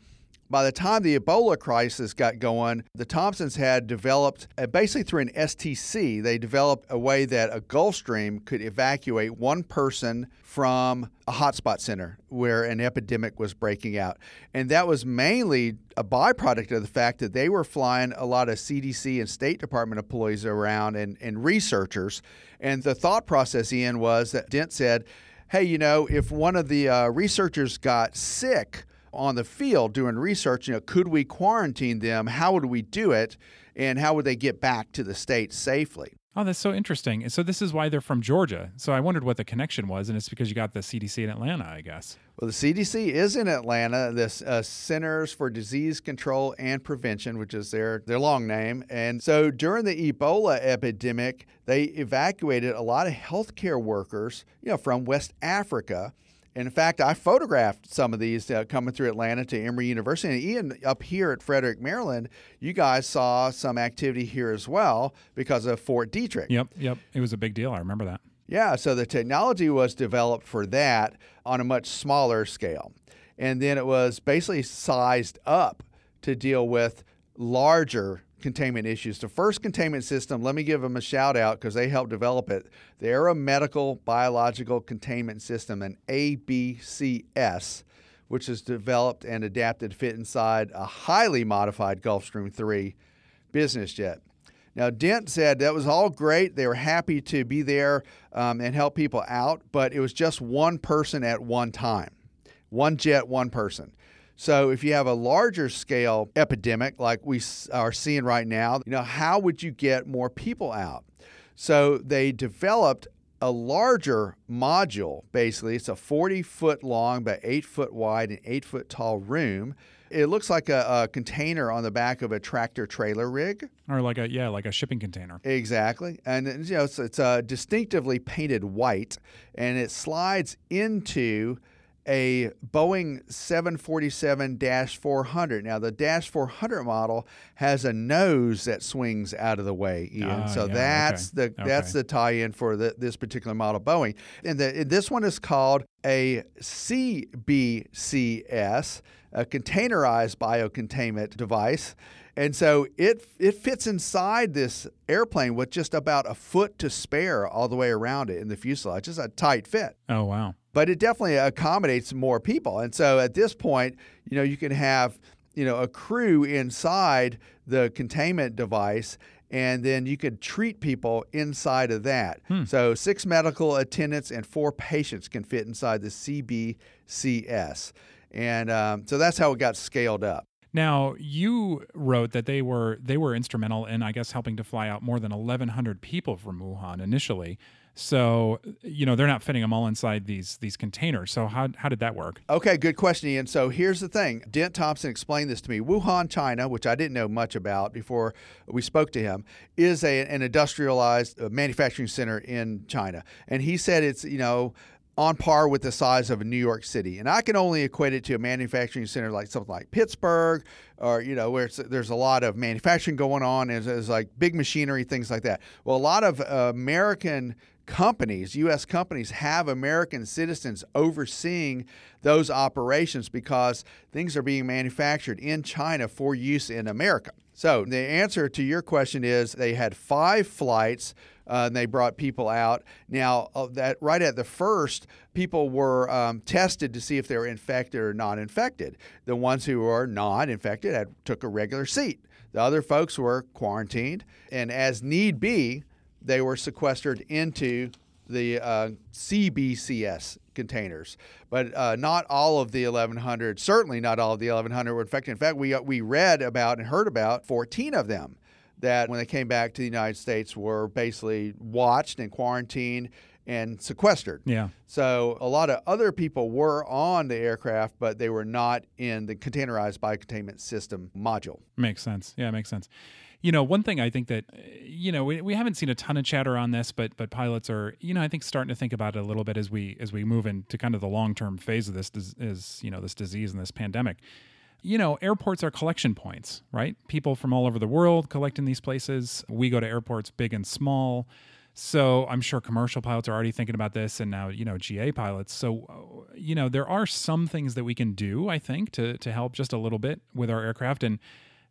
by 0.52 0.62
the 0.62 0.70
time 0.70 1.02
the 1.02 1.18
Ebola 1.18 1.58
crisis 1.58 2.12
got 2.12 2.38
going, 2.38 2.84
the 2.94 3.06
Thompsons 3.06 3.56
had 3.56 3.86
developed, 3.86 4.46
uh, 4.58 4.66
basically 4.66 5.02
through 5.02 5.22
an 5.22 5.30
STC, 5.30 6.22
they 6.22 6.36
developed 6.36 6.86
a 6.90 6.98
way 6.98 7.24
that 7.24 7.48
a 7.50 7.62
Gulfstream 7.62 8.44
could 8.44 8.60
evacuate 8.60 9.38
one 9.38 9.62
person 9.62 10.26
from 10.42 11.08
a 11.26 11.32
hotspot 11.32 11.80
center 11.80 12.18
where 12.28 12.64
an 12.64 12.82
epidemic 12.82 13.40
was 13.40 13.54
breaking 13.54 13.96
out. 13.96 14.18
And 14.52 14.68
that 14.68 14.86
was 14.86 15.06
mainly 15.06 15.78
a 15.96 16.04
byproduct 16.04 16.70
of 16.70 16.82
the 16.82 16.88
fact 16.88 17.20
that 17.20 17.32
they 17.32 17.48
were 17.48 17.64
flying 17.64 18.12
a 18.14 18.26
lot 18.26 18.50
of 18.50 18.56
CDC 18.56 19.20
and 19.20 19.30
State 19.30 19.58
Department 19.58 19.98
employees 19.98 20.44
around 20.44 20.96
and, 20.96 21.16
and 21.22 21.42
researchers. 21.42 22.20
And 22.60 22.82
the 22.82 22.94
thought 22.94 23.26
process, 23.26 23.72
Ian, 23.72 24.00
was 24.00 24.32
that 24.32 24.50
Dent 24.50 24.74
said, 24.74 25.04
hey, 25.50 25.62
you 25.62 25.78
know, 25.78 26.06
if 26.10 26.30
one 26.30 26.56
of 26.56 26.68
the 26.68 26.90
uh, 26.90 27.08
researchers 27.08 27.78
got 27.78 28.14
sick, 28.16 28.84
on 29.12 29.34
the 29.34 29.44
field 29.44 29.92
doing 29.92 30.16
research, 30.16 30.68
you 30.68 30.74
know, 30.74 30.80
could 30.80 31.08
we 31.08 31.24
quarantine 31.24 31.98
them? 31.98 32.26
How 32.26 32.52
would 32.52 32.66
we 32.66 32.82
do 32.82 33.12
it? 33.12 33.36
And 33.74 33.98
how 33.98 34.14
would 34.14 34.24
they 34.24 34.36
get 34.36 34.60
back 34.60 34.92
to 34.92 35.04
the 35.04 35.14
state 35.14 35.52
safely? 35.52 36.14
Oh, 36.34 36.44
that's 36.44 36.58
so 36.58 36.72
interesting. 36.72 37.22
And 37.22 37.30
so 37.30 37.42
this 37.42 37.60
is 37.60 37.74
why 37.74 37.90
they're 37.90 38.00
from 38.00 38.22
Georgia. 38.22 38.72
So 38.76 38.94
I 38.94 39.00
wondered 39.00 39.22
what 39.22 39.36
the 39.36 39.44
connection 39.44 39.86
was, 39.86 40.08
and 40.08 40.16
it's 40.16 40.30
because 40.30 40.48
you 40.48 40.54
got 40.54 40.72
the 40.72 40.80
CDC 40.80 41.22
in 41.22 41.28
Atlanta, 41.28 41.66
I 41.66 41.82
guess. 41.82 42.16
Well, 42.40 42.46
the 42.46 42.54
CDC 42.54 43.08
is 43.08 43.36
in 43.36 43.48
Atlanta. 43.48 44.12
The 44.12 44.44
uh, 44.46 44.62
Centers 44.62 45.34
for 45.34 45.50
Disease 45.50 46.00
Control 46.00 46.54
and 46.58 46.82
Prevention, 46.82 47.38
which 47.38 47.52
is 47.52 47.70
their 47.70 48.02
their 48.06 48.18
long 48.18 48.46
name. 48.46 48.82
And 48.88 49.22
so 49.22 49.50
during 49.50 49.84
the 49.84 50.10
Ebola 50.10 50.58
epidemic, 50.58 51.46
they 51.66 51.84
evacuated 51.84 52.74
a 52.74 52.82
lot 52.82 53.06
of 53.06 53.12
healthcare 53.12 53.80
workers, 53.80 54.46
you 54.62 54.70
know, 54.70 54.78
from 54.78 55.04
West 55.04 55.34
Africa 55.42 56.14
in 56.54 56.70
fact, 56.70 57.00
I 57.00 57.14
photographed 57.14 57.92
some 57.92 58.12
of 58.12 58.20
these 58.20 58.50
uh, 58.50 58.64
coming 58.64 58.92
through 58.92 59.08
Atlanta 59.08 59.44
to 59.46 59.60
Emory 59.60 59.86
University. 59.86 60.34
And 60.34 60.42
Ian, 60.42 60.78
up 60.84 61.02
here 61.02 61.32
at 61.32 61.42
Frederick, 61.42 61.80
Maryland, 61.80 62.28
you 62.60 62.72
guys 62.72 63.06
saw 63.06 63.50
some 63.50 63.78
activity 63.78 64.24
here 64.24 64.50
as 64.50 64.68
well 64.68 65.14
because 65.34 65.64
of 65.66 65.80
Fort 65.80 66.12
Detrick. 66.12 66.46
Yep, 66.50 66.68
yep. 66.78 66.98
It 67.14 67.20
was 67.20 67.32
a 67.32 67.38
big 67.38 67.54
deal. 67.54 67.72
I 67.72 67.78
remember 67.78 68.04
that. 68.04 68.20
Yeah, 68.46 68.76
so 68.76 68.94
the 68.94 69.06
technology 69.06 69.70
was 69.70 69.94
developed 69.94 70.46
for 70.46 70.66
that 70.66 71.16
on 71.46 71.60
a 71.60 71.64
much 71.64 71.86
smaller 71.86 72.44
scale. 72.44 72.92
And 73.38 73.62
then 73.62 73.78
it 73.78 73.86
was 73.86 74.20
basically 74.20 74.62
sized 74.62 75.38
up 75.46 75.82
to 76.20 76.36
deal 76.36 76.68
with 76.68 77.02
larger 77.38 78.24
containment 78.42 78.86
issues. 78.86 79.18
The 79.18 79.28
first 79.28 79.62
containment 79.62 80.04
system, 80.04 80.42
let 80.42 80.54
me 80.54 80.62
give 80.64 80.82
them 80.82 80.96
a 80.96 81.00
shout 81.00 81.36
out 81.36 81.60
because 81.60 81.74
they 81.74 81.88
helped 81.88 82.10
develop 82.10 82.50
it. 82.50 82.66
The 82.98 83.06
Aeromedical 83.06 84.04
Biological 84.04 84.80
Containment 84.80 85.40
System, 85.40 85.82
an 85.82 85.96
ABCS, 86.08 87.84
which 88.28 88.48
is 88.48 88.62
developed 88.62 89.24
and 89.24 89.44
adapted 89.44 89.92
to 89.92 89.96
fit 89.96 90.14
inside 90.14 90.70
a 90.74 90.84
highly 90.84 91.44
modified 91.44 92.02
Gulfstream 92.02 92.52
3 92.52 92.94
business 93.52 93.92
jet. 93.92 94.20
Now, 94.74 94.90
Dent 94.90 95.28
said 95.28 95.58
that 95.58 95.74
was 95.74 95.86
all 95.86 96.08
great. 96.08 96.56
They 96.56 96.66
were 96.66 96.74
happy 96.74 97.20
to 97.20 97.44
be 97.44 97.62
there 97.62 98.02
um, 98.32 98.60
and 98.60 98.74
help 98.74 98.94
people 98.94 99.22
out, 99.28 99.62
but 99.70 99.92
it 99.92 100.00
was 100.00 100.12
just 100.12 100.40
one 100.40 100.78
person 100.78 101.22
at 101.22 101.42
one 101.42 101.72
time. 101.72 102.10
One 102.70 102.96
jet, 102.96 103.28
one 103.28 103.50
person. 103.50 103.92
So 104.42 104.70
if 104.70 104.82
you 104.82 104.92
have 104.94 105.06
a 105.06 105.12
larger 105.12 105.68
scale 105.68 106.28
epidemic 106.34 106.98
like 106.98 107.20
we 107.22 107.40
are 107.72 107.92
seeing 107.92 108.24
right 108.24 108.44
now, 108.44 108.80
you 108.84 108.90
know, 108.90 109.02
how 109.02 109.38
would 109.38 109.62
you 109.62 109.70
get 109.70 110.08
more 110.08 110.28
people 110.28 110.72
out? 110.72 111.04
So 111.54 111.98
they 111.98 112.32
developed 112.32 113.06
a 113.40 113.52
larger 113.52 114.34
module, 114.50 115.22
basically. 115.30 115.76
It's 115.76 115.88
a 115.88 115.94
40 115.94 116.42
foot 116.42 116.82
long, 116.82 117.22
but 117.22 117.38
8 117.44 117.64
foot 117.64 117.92
wide, 117.92 118.30
and 118.30 118.40
8 118.44 118.64
foot 118.64 118.88
tall 118.88 119.18
room. 119.18 119.76
It 120.10 120.26
looks 120.26 120.50
like 120.50 120.68
a, 120.68 121.04
a 121.04 121.06
container 121.06 121.70
on 121.70 121.84
the 121.84 121.92
back 121.92 122.20
of 122.20 122.32
a 122.32 122.40
tractor 122.40 122.84
trailer 122.84 123.30
rig. 123.30 123.68
Or 123.88 124.00
like 124.00 124.18
a 124.18 124.28
yeah, 124.28 124.48
like 124.48 124.66
a 124.66 124.72
shipping 124.72 124.98
container. 124.98 125.40
Exactly, 125.44 126.18
and 126.26 126.48
you 126.68 126.76
know 126.76 126.82
it's, 126.82 126.98
it's 126.98 127.20
uh, 127.20 127.42
distinctively 127.42 128.18
painted 128.18 128.64
white, 128.64 129.18
and 129.54 129.78
it 129.78 129.92
slides 129.92 130.56
into 130.68 131.58
a 132.06 132.50
Boeing 132.68 133.24
747-400. 133.26 135.62
Now 135.64 135.78
the 135.78 135.92
Dash 135.92 136.28
400 136.28 136.82
model 136.84 137.26
has 137.56 137.84
a 137.84 137.92
nose 137.92 138.64
that 138.64 138.82
swings 138.82 139.34
out 139.34 139.58
of 139.58 139.64
the 139.64 139.74
way, 139.74 140.10
Ian. 140.12 140.30
Ah, 140.30 140.46
so 140.46 140.66
yeah, 140.66 140.74
that's 140.74 141.32
okay. 141.38 141.48
the 141.48 141.54
that's 141.64 141.90
Okay. 141.90 141.98
the 142.00 142.04
tie-in 142.04 142.52
for 142.52 142.76
the, 142.76 142.94
this 142.98 143.16
particular 143.16 143.54
model 143.54 143.80
Boeing. 143.80 144.14
And 144.44 144.58
the, 144.58 144.84
this 144.86 145.10
one 145.10 145.24
is 145.24 145.38
called 145.38 145.84
a 146.04 146.42
CBCS, 146.60 147.32
a 149.32 149.44
containerized 149.44 150.36
biocontainment 150.36 151.36
device. 151.36 151.94
And 152.34 152.56
so 152.56 152.86
it 152.96 153.26
it 153.38 153.54
fits 153.56 153.86
inside 153.86 154.54
this 154.54 154.86
airplane 155.06 155.54
with 155.54 155.68
just 155.70 155.92
about 155.92 156.24
a 156.28 156.34
foot 156.34 156.78
to 156.78 156.88
spare 156.88 157.46
all 157.46 157.68
the 157.68 157.76
way 157.76 157.90
around 157.90 158.30
it 158.30 158.38
in 158.38 158.48
the 158.48 158.56
fuselage. 158.56 159.06
It's 159.06 159.18
a 159.18 159.28
tight 159.28 159.66
fit 159.66 159.98
Oh 160.08 160.24
wow. 160.24 160.54
But 160.72 160.88
it 160.88 160.98
definitely 160.98 161.36
accommodates 161.36 162.12
more 162.12 162.40
people. 162.40 162.78
And 162.80 162.94
so 162.94 163.18
at 163.18 163.34
this 163.34 163.54
point, 163.54 163.96
you 164.28 164.36
know, 164.36 164.42
you 164.42 164.56
can 164.56 164.72
have, 164.72 165.18
you 165.54 165.64
know, 165.64 165.76
a 165.76 165.88
crew 165.88 166.44
inside 166.44 167.38
the 167.66 167.92
containment 167.94 168.56
device 168.56 169.18
and 169.52 169.84
then 169.84 170.06
you 170.06 170.16
could 170.16 170.40
treat 170.40 170.80
people 170.80 171.26
inside 171.32 171.90
of 171.90 172.02
that. 172.04 172.40
So 172.64 172.94
six 172.94 173.26
medical 173.26 173.76
attendants 173.76 174.30
and 174.30 174.46
four 174.46 174.72
patients 174.72 175.28
can 175.28 175.44
fit 175.44 175.66
inside 175.66 176.00
the 176.00 176.08
CBCS. 176.08 177.92
And 178.30 178.70
um, 178.70 179.06
so 179.06 179.18
that's 179.18 179.36
how 179.36 179.52
it 179.52 179.58
got 179.58 179.76
scaled 179.76 180.24
up. 180.24 180.46
Now 180.72 181.14
you 181.18 181.84
wrote 181.92 182.32
that 182.32 182.46
they 182.46 182.62
were 182.62 182.98
they 183.02 183.18
were 183.18 183.34
instrumental 183.34 183.84
in 183.84 184.02
I 184.02 184.12
guess 184.12 184.32
helping 184.32 184.56
to 184.56 184.64
fly 184.64 184.88
out 184.88 185.02
more 185.02 185.20
than 185.20 185.30
1,100 185.32 186.00
people 186.00 186.38
from 186.38 186.58
Wuhan 186.58 187.02
initially. 187.02 187.58
So 187.94 188.60
you 188.80 189.04
know 189.04 189.16
they're 189.16 189.26
not 189.26 189.42
fitting 189.42 189.60
them 189.60 189.72
all 189.72 189.86
inside 189.86 190.26
these 190.26 190.56
these 190.58 190.76
containers. 190.76 191.30
So 191.30 191.46
how 191.46 191.68
how 191.76 191.88
did 191.88 192.00
that 192.00 192.14
work? 192.14 192.40
Okay, 192.48 192.76
good 192.78 192.96
question, 192.96 193.28
Ian. 193.28 193.46
So 193.46 193.68
here's 193.68 194.00
the 194.00 194.08
thing. 194.08 194.42
Dent 194.50 194.74
Thompson 194.74 195.10
explained 195.10 195.50
this 195.50 195.60
to 195.60 195.70
me. 195.70 195.80
Wuhan, 195.80 196.30
China, 196.30 196.68
which 196.68 196.86
I 196.86 196.94
didn't 196.94 197.12
know 197.12 197.28
much 197.28 197.54
about 197.54 197.92
before 197.92 198.34
we 198.66 198.80
spoke 198.80 199.12
to 199.12 199.20
him, 199.20 199.44
is 199.76 200.04
a, 200.04 200.26
an 200.26 200.40
industrialized 200.40 201.40
uh, 201.40 201.50
manufacturing 201.50 202.08
center 202.08 202.38
in 202.38 202.84
China. 202.88 203.24
And 203.48 203.62
he 203.62 203.76
said 203.76 204.02
it's, 204.02 204.24
you 204.24 204.38
know, 204.38 204.72
on 205.18 205.36
par 205.36 205.68
with 205.68 205.82
the 205.82 205.92
size 205.92 206.30
of 206.30 206.42
New 206.42 206.56
York 206.56 206.84
City. 206.84 207.18
And 207.18 207.28
I 207.28 207.42
can 207.42 207.54
only 207.54 207.82
equate 207.82 208.14
it 208.14 208.24
to 208.24 208.34
a 208.34 208.38
manufacturing 208.38 209.04
center 209.04 209.30
like 209.30 209.48
something 209.48 209.70
like 209.70 209.90
Pittsburgh 209.90 210.64
or, 210.96 211.20
you 211.20 211.34
know, 211.34 211.50
where 211.50 211.68
there's 211.68 212.08
a 212.08 212.14
lot 212.14 212.42
of 212.42 212.56
manufacturing 212.56 213.16
going 213.16 213.42
on. 213.42 213.68
And 213.68 213.84
there's 213.84 214.08
like 214.08 214.30
big 214.38 214.54
machinery, 214.54 215.04
things 215.04 215.30
like 215.30 215.42
that. 215.42 215.60
Well, 215.84 215.96
a 215.96 215.98
lot 215.98 216.24
of 216.24 216.40
uh, 216.40 216.70
American 216.74 217.54
companies, 217.86 218.54
U.S. 218.56 218.84
companies, 218.84 219.30
have 219.30 219.68
American 219.68 220.26
citizens 220.26 220.84
overseeing 220.94 221.86
those 222.22 222.50
operations 222.50 223.28
because 223.28 223.84
things 224.12 224.36
are 224.36 224.42
being 224.42 224.66
manufactured 224.66 225.40
in 225.40 225.62
China 225.62 226.08
for 226.08 226.34
use 226.34 226.70
in 226.70 226.88
America. 226.88 227.32
So 227.54 227.84
the 227.84 227.98
answer 227.98 228.48
to 228.48 228.62
your 228.62 228.82
question 228.82 229.24
is 229.24 229.52
they 229.52 229.74
had 229.74 229.96
five 229.96 230.46
flights. 230.46 231.14
Uh, 231.44 231.64
and 231.66 231.74
they 231.74 231.86
brought 231.86 232.16
people 232.16 232.48
out. 232.48 232.84
Now, 233.08 233.48
uh, 233.52 233.66
that 233.72 233.98
right 234.00 234.22
at 234.22 234.36
the 234.36 234.44
first, 234.44 235.08
people 235.34 235.70
were 235.70 236.08
um, 236.08 236.38
tested 236.42 236.94
to 236.94 237.00
see 237.00 237.18
if 237.18 237.26
they 237.26 237.36
were 237.36 237.48
infected 237.48 238.00
or 238.00 238.14
not 238.14 238.38
infected. 238.38 238.96
The 239.24 239.34
ones 239.34 239.64
who 239.64 239.80
were 239.80 240.06
not 240.06 240.48
infected 240.48 240.94
had 240.94 241.08
took 241.24 241.42
a 241.42 241.48
regular 241.48 241.84
seat. 241.84 242.24
The 242.52 242.60
other 242.60 242.80
folks 242.80 243.18
were 243.18 243.46
quarantined, 243.54 244.24
and 244.52 244.70
as 244.70 245.02
need 245.02 245.40
be, 245.40 245.82
they 246.24 246.40
were 246.40 246.56
sequestered 246.56 247.24
into 247.28 247.90
the 248.28 248.60
uh, 248.60 248.90
CBCS 249.12 250.38
containers. 250.54 251.16
But 251.50 251.76
uh, 251.76 251.96
not 251.96 252.26
all 252.28 252.60
of 252.60 252.72
the 252.72 252.84
1,100, 252.84 253.58
certainly 253.58 254.00
not 254.00 254.18
all 254.18 254.34
of 254.34 254.40
the 254.40 254.48
1,100 254.48 254.94
were 254.94 255.02
infected. 255.02 255.32
In 255.32 255.38
fact, 255.38 255.56
we, 255.56 255.76
we 255.78 256.00
read 256.00 256.42
about 256.42 256.78
and 256.78 256.86
heard 256.86 257.08
about 257.08 257.46
14 257.46 257.94
of 257.94 258.08
them 258.08 258.36
that 258.78 259.08
when 259.08 259.18
they 259.18 259.26
came 259.26 259.48
back 259.48 259.74
to 259.74 259.80
the 259.80 259.86
United 259.86 260.16
States 260.16 260.56
were 260.56 260.88
basically 260.88 261.54
watched 261.58 262.18
and 262.18 262.30
quarantined 262.30 263.10
and 263.46 263.80
sequestered. 263.80 264.42
Yeah. 264.44 264.68
So 264.86 265.36
a 265.40 265.48
lot 265.48 265.70
of 265.70 265.80
other 265.86 266.12
people 266.12 266.50
were 266.50 266.86
on 266.86 267.28
the 267.28 267.36
aircraft, 267.36 267.96
but 267.98 268.18
they 268.18 268.28
were 268.28 268.44
not 268.44 268.84
in 268.98 269.26
the 269.26 269.34
containerized 269.34 269.98
biocontainment 269.98 270.60
system 270.60 271.10
module. 271.16 271.60
Makes 271.76 272.02
sense. 272.02 272.34
Yeah, 272.36 272.50
makes 272.50 272.68
sense. 272.68 272.88
You 273.42 273.50
know, 273.50 273.64
one 273.64 273.82
thing 273.82 274.00
I 274.00 274.08
think 274.08 274.28
that 274.28 274.44
you 274.82 275.10
know 275.10 275.24
we, 275.24 275.40
we 275.40 275.54
haven't 275.54 275.74
seen 275.74 275.88
a 275.88 275.96
ton 275.96 276.16
of 276.16 276.24
chatter 276.24 276.56
on 276.56 276.70
this, 276.70 276.92
but 276.92 277.16
but 277.16 277.30
pilots 277.30 277.68
are 277.68 277.96
you 278.00 278.14
know 278.14 278.22
I 278.22 278.28
think 278.28 278.44
starting 278.44 278.68
to 278.68 278.74
think 278.74 278.92
about 278.92 279.16
it 279.16 279.18
a 279.18 279.24
little 279.24 279.44
bit 279.44 279.56
as 279.56 279.68
we 279.68 279.96
as 280.00 280.12
we 280.12 280.24
move 280.24 280.46
into 280.46 280.78
kind 280.78 280.94
of 280.94 281.00
the 281.00 281.08
long 281.08 281.34
term 281.34 281.58
phase 281.58 281.88
of 281.88 281.94
this 281.94 282.10
is 282.38 282.80
you 282.82 282.90
know 282.90 283.00
this 283.00 283.14
disease 283.14 283.52
and 283.52 283.60
this 283.60 283.72
pandemic. 283.72 284.18
You 284.84 284.98
know, 284.98 285.16
airports 285.22 285.62
are 285.62 285.70
collection 285.70 286.14
points, 286.14 286.62
right? 286.72 286.96
People 287.06 287.36
from 287.36 287.52
all 287.52 287.66
over 287.66 287.78
the 287.78 287.86
world 287.86 288.28
collect 288.28 288.58
in 288.58 288.64
these 288.64 288.80
places. 288.80 289.44
We 289.48 289.70
go 289.70 289.78
to 289.78 289.86
airports 289.86 290.30
big 290.30 290.52
and 290.52 290.66
small. 290.66 291.28
So 291.74 292.26
I'm 292.26 292.40
sure 292.40 292.60
commercial 292.60 293.00
pilots 293.00 293.28
are 293.28 293.32
already 293.32 293.52
thinking 293.52 293.74
about 293.74 293.94
this, 293.94 294.20
and 294.20 294.30
now 294.30 294.48
you 294.48 294.64
know 294.64 294.78
GA 294.78 295.10
pilots. 295.10 295.52
So 295.52 296.26
you 296.34 296.54
know 296.54 296.68
there 296.68 296.88
are 296.88 297.06
some 297.06 297.48
things 297.48 297.74
that 297.74 297.82
we 297.82 297.94
can 297.94 298.12
do, 298.12 298.48
I 298.48 298.60
think, 298.60 298.92
to 298.92 299.18
to 299.18 299.32
help 299.32 299.52
just 299.52 299.72
a 299.72 299.78
little 299.78 299.98
bit 299.98 300.20
with 300.32 300.48
our 300.48 300.62
aircraft. 300.62 301.02
And 301.02 301.18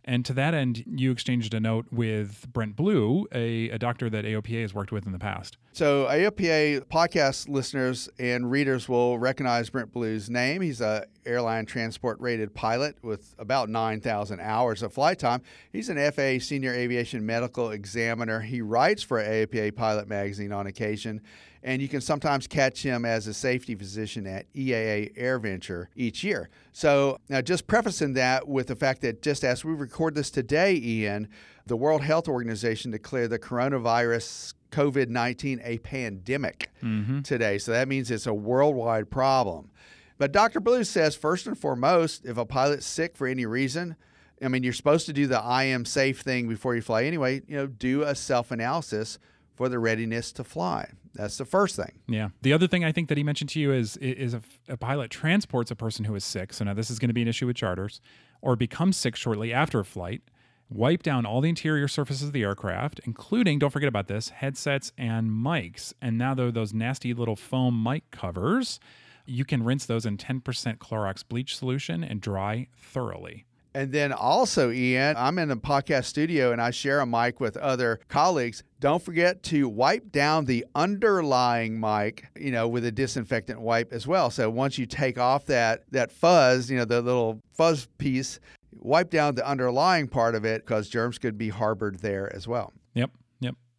and 0.04 0.26
to 0.26 0.34
that 0.34 0.54
end, 0.54 0.84
you 0.88 1.12
exchanged 1.12 1.54
a 1.54 1.60
note 1.60 1.86
with 1.92 2.48
Brent 2.52 2.76
Blue, 2.76 3.28
a, 3.32 3.70
a 3.70 3.78
doctor 3.78 4.10
that 4.10 4.26
AOPA 4.26 4.62
has 4.64 4.74
worked 4.74 4.92
with 4.92 5.06
in 5.06 5.12
the 5.12 5.20
past. 5.20 5.58
So 5.74 6.08
AOPA 6.08 6.86
podcast 6.86 7.48
listeners 7.48 8.10
and 8.18 8.50
readers 8.50 8.90
will 8.90 9.20
recognize 9.20 9.70
Brent 9.70 9.94
Blue's 9.94 10.30
name. 10.30 10.62
He's 10.62 10.82
a 10.82 11.06
airline 11.26 11.66
transport 11.66 12.20
rated 12.20 12.54
pilot 12.54 12.98
with 13.04 13.36
about 13.38 13.70
9,000 13.70 14.40
hours 14.40 14.82
of 14.82 14.94
flight 14.94 15.20
time. 15.20 15.44
He's 15.72 15.90
an 15.90 15.98
FAA 16.12 16.44
senior 16.44 16.74
aviation 16.74 17.26
medical 17.26 17.70
examiner. 17.70 18.42
He 18.42 18.62
writes 18.62 19.04
for 19.04 19.22
AOPA 19.22 19.76
Pilot 19.76 20.08
Magazine 20.08 20.52
on 20.52 20.66
occasion, 20.66 21.22
and 21.64 21.82
you 21.82 21.88
can 21.88 22.02
sometimes 22.02 22.48
catch 22.48 22.82
him 22.82 23.06
as 23.06 23.28
a 23.28 23.34
safety 23.34 23.76
physician 23.76 24.26
at 24.26 24.52
EAA 24.54 25.16
AirVenture 25.18 25.88
each 25.96 26.24
year. 26.24 26.50
So, 26.72 27.20
now 27.30 27.42
just 27.42 27.68
prefacing 27.68 28.14
that 28.14 28.48
with 28.48 28.68
the 28.68 28.76
fact 28.76 29.02
that 29.02 29.22
just 29.22 29.44
as 29.44 29.64
we 29.64 29.74
record 29.74 30.16
this 30.16 30.32
today, 30.32 30.76
Ian, 30.76 31.28
the 31.68 31.78
World 31.78 32.02
Health 32.02 32.28
Organization 32.28 32.92
declared 32.92 33.30
the 33.30 33.40
coronavirus 33.40 34.54
COVID 34.72 35.10
19 35.10 35.62
a 35.64 35.78
pandemic 35.80 36.70
mm-hmm. 36.82 37.22
today. 37.22 37.58
So 37.58 37.72
that 37.72 37.88
means 37.88 38.10
it's 38.10 38.28
a 38.28 38.34
worldwide 38.34 39.12
problem. 39.12 39.70
But 40.18 40.32
Dr. 40.32 40.60
Blue 40.60 40.84
says, 40.84 41.16
first 41.16 41.48
and 41.48 41.58
foremost, 41.58 42.26
if 42.26 42.38
a 42.38 42.46
pilot's 42.46 42.86
sick 42.86 43.18
for 43.18 43.28
any 43.28 43.46
reason, 43.46 43.96
I 44.42 44.48
mean, 44.48 44.64
you're 44.64 44.74
supposed 44.74 45.06
to 45.08 45.14
do 45.14 45.28
the 45.28 45.40
I 45.40 45.64
am 45.66 45.86
safe 45.86 46.22
thing 46.22 46.48
before 46.48 46.76
you 46.76 46.82
fly 46.82 47.04
anyway, 47.04 47.42
you 47.48 47.56
know, 47.56 47.68
do 47.68 48.04
a 48.04 48.16
self 48.16 48.52
analysis 48.52 49.20
for 49.62 49.70
the 49.70 49.78
readiness 49.78 50.32
to 50.32 50.44
fly. 50.44 50.90
That's 51.14 51.38
the 51.38 51.46
first 51.46 51.76
thing. 51.76 51.92
Yeah. 52.08 52.30
The 52.42 52.52
other 52.52 52.66
thing 52.66 52.84
I 52.84 52.92
think 52.92 53.10
that 53.10 53.18
he 53.20 53.24
mentioned 53.24 53.52
to 53.52 53.60
you 53.60 53.72
is 53.72 53.96
is 53.98 54.34
if 54.34 54.60
a 54.68 54.76
pilot 54.76 55.12
transports 55.12 55.70
a 55.70 55.76
person 55.76 56.06
who 56.06 56.16
is 56.16 56.26
sick. 56.26 56.52
So 56.52 56.66
now 56.66 56.74
this 56.74 56.90
is 56.90 56.98
going 56.98 57.10
to 57.10 57.14
be 57.14 57.22
an 57.22 57.28
issue 57.28 57.46
with 57.46 57.58
charters, 57.58 58.02
or 58.42 58.56
becomes 58.56 58.98
sick 58.98 59.16
shortly 59.16 59.54
after 59.54 59.80
a 59.80 59.86
flight. 59.86 60.24
Wipe 60.68 61.04
down 61.04 61.28
all 61.28 61.42
the 61.42 61.50
interior 61.50 61.88
surfaces 61.88 62.24
of 62.24 62.34
the 62.34 62.42
aircraft, 62.42 63.02
including, 63.04 63.60
don't 63.60 63.70
forget 63.70 63.88
about 63.88 64.08
this, 64.08 64.30
headsets 64.30 64.94
and 64.98 65.30
mics. 65.30 65.94
And 66.02 66.18
now, 66.18 66.34
though, 66.34 66.50
those 66.50 66.74
nasty 66.74 67.14
little 67.14 67.36
foam 67.36 67.84
mic 67.84 68.10
covers, 68.10 68.80
you 69.28 69.46
can 69.46 69.64
rinse 69.64 69.86
those 69.86 70.08
in 70.08 70.18
10% 70.18 70.42
Clorox 70.78 71.24
bleach 71.28 71.56
solution 71.56 72.04
and 72.04 72.20
dry 72.20 72.66
thoroughly. 72.76 73.46
And 73.74 73.92
then 73.92 74.12
also, 74.12 74.72
Ian, 74.72 75.16
I'm 75.18 75.40
in 75.40 75.48
the 75.48 75.56
podcast 75.56 76.06
studio 76.06 76.52
and 76.52 76.62
I 76.62 76.72
share 76.72 77.00
a 77.00 77.06
mic 77.06 77.40
with 77.40 77.56
other 77.58 78.00
colleagues. 78.10 78.64
Don't 78.80 79.02
forget 79.02 79.44
to 79.44 79.70
wipe 79.70 80.12
down 80.12 80.46
the 80.46 80.66
underlying 80.76 81.80
mic, 81.80 82.26
you 82.36 82.52
know, 82.52 82.68
with 82.68 82.86
a 82.86 82.92
disinfectant 82.92 83.62
wipe 83.62 83.94
as 83.94 84.06
well. 84.06 84.30
So 84.30 84.50
once 84.50 84.78
you 84.78 84.86
take 84.86 85.18
off 85.18 85.46
that 85.46 85.84
that 85.92 86.12
fuzz, 86.12 86.70
you 86.70 86.78
know, 86.78 86.86
the 86.86 87.02
little 87.02 87.40
fuzz 87.54 87.88
piece, 87.98 88.40
wipe 88.74 89.10
down 89.10 89.36
the 89.36 89.48
underlying 89.48 90.08
part 90.08 90.36
of 90.36 90.44
it 90.44 90.66
because 90.66 90.90
germs 90.90 91.18
could 91.18 91.38
be 91.38 91.50
harbored 91.50 92.00
there 92.00 92.34
as 92.36 92.48
well. 92.48 92.74
Yep. 92.94 93.12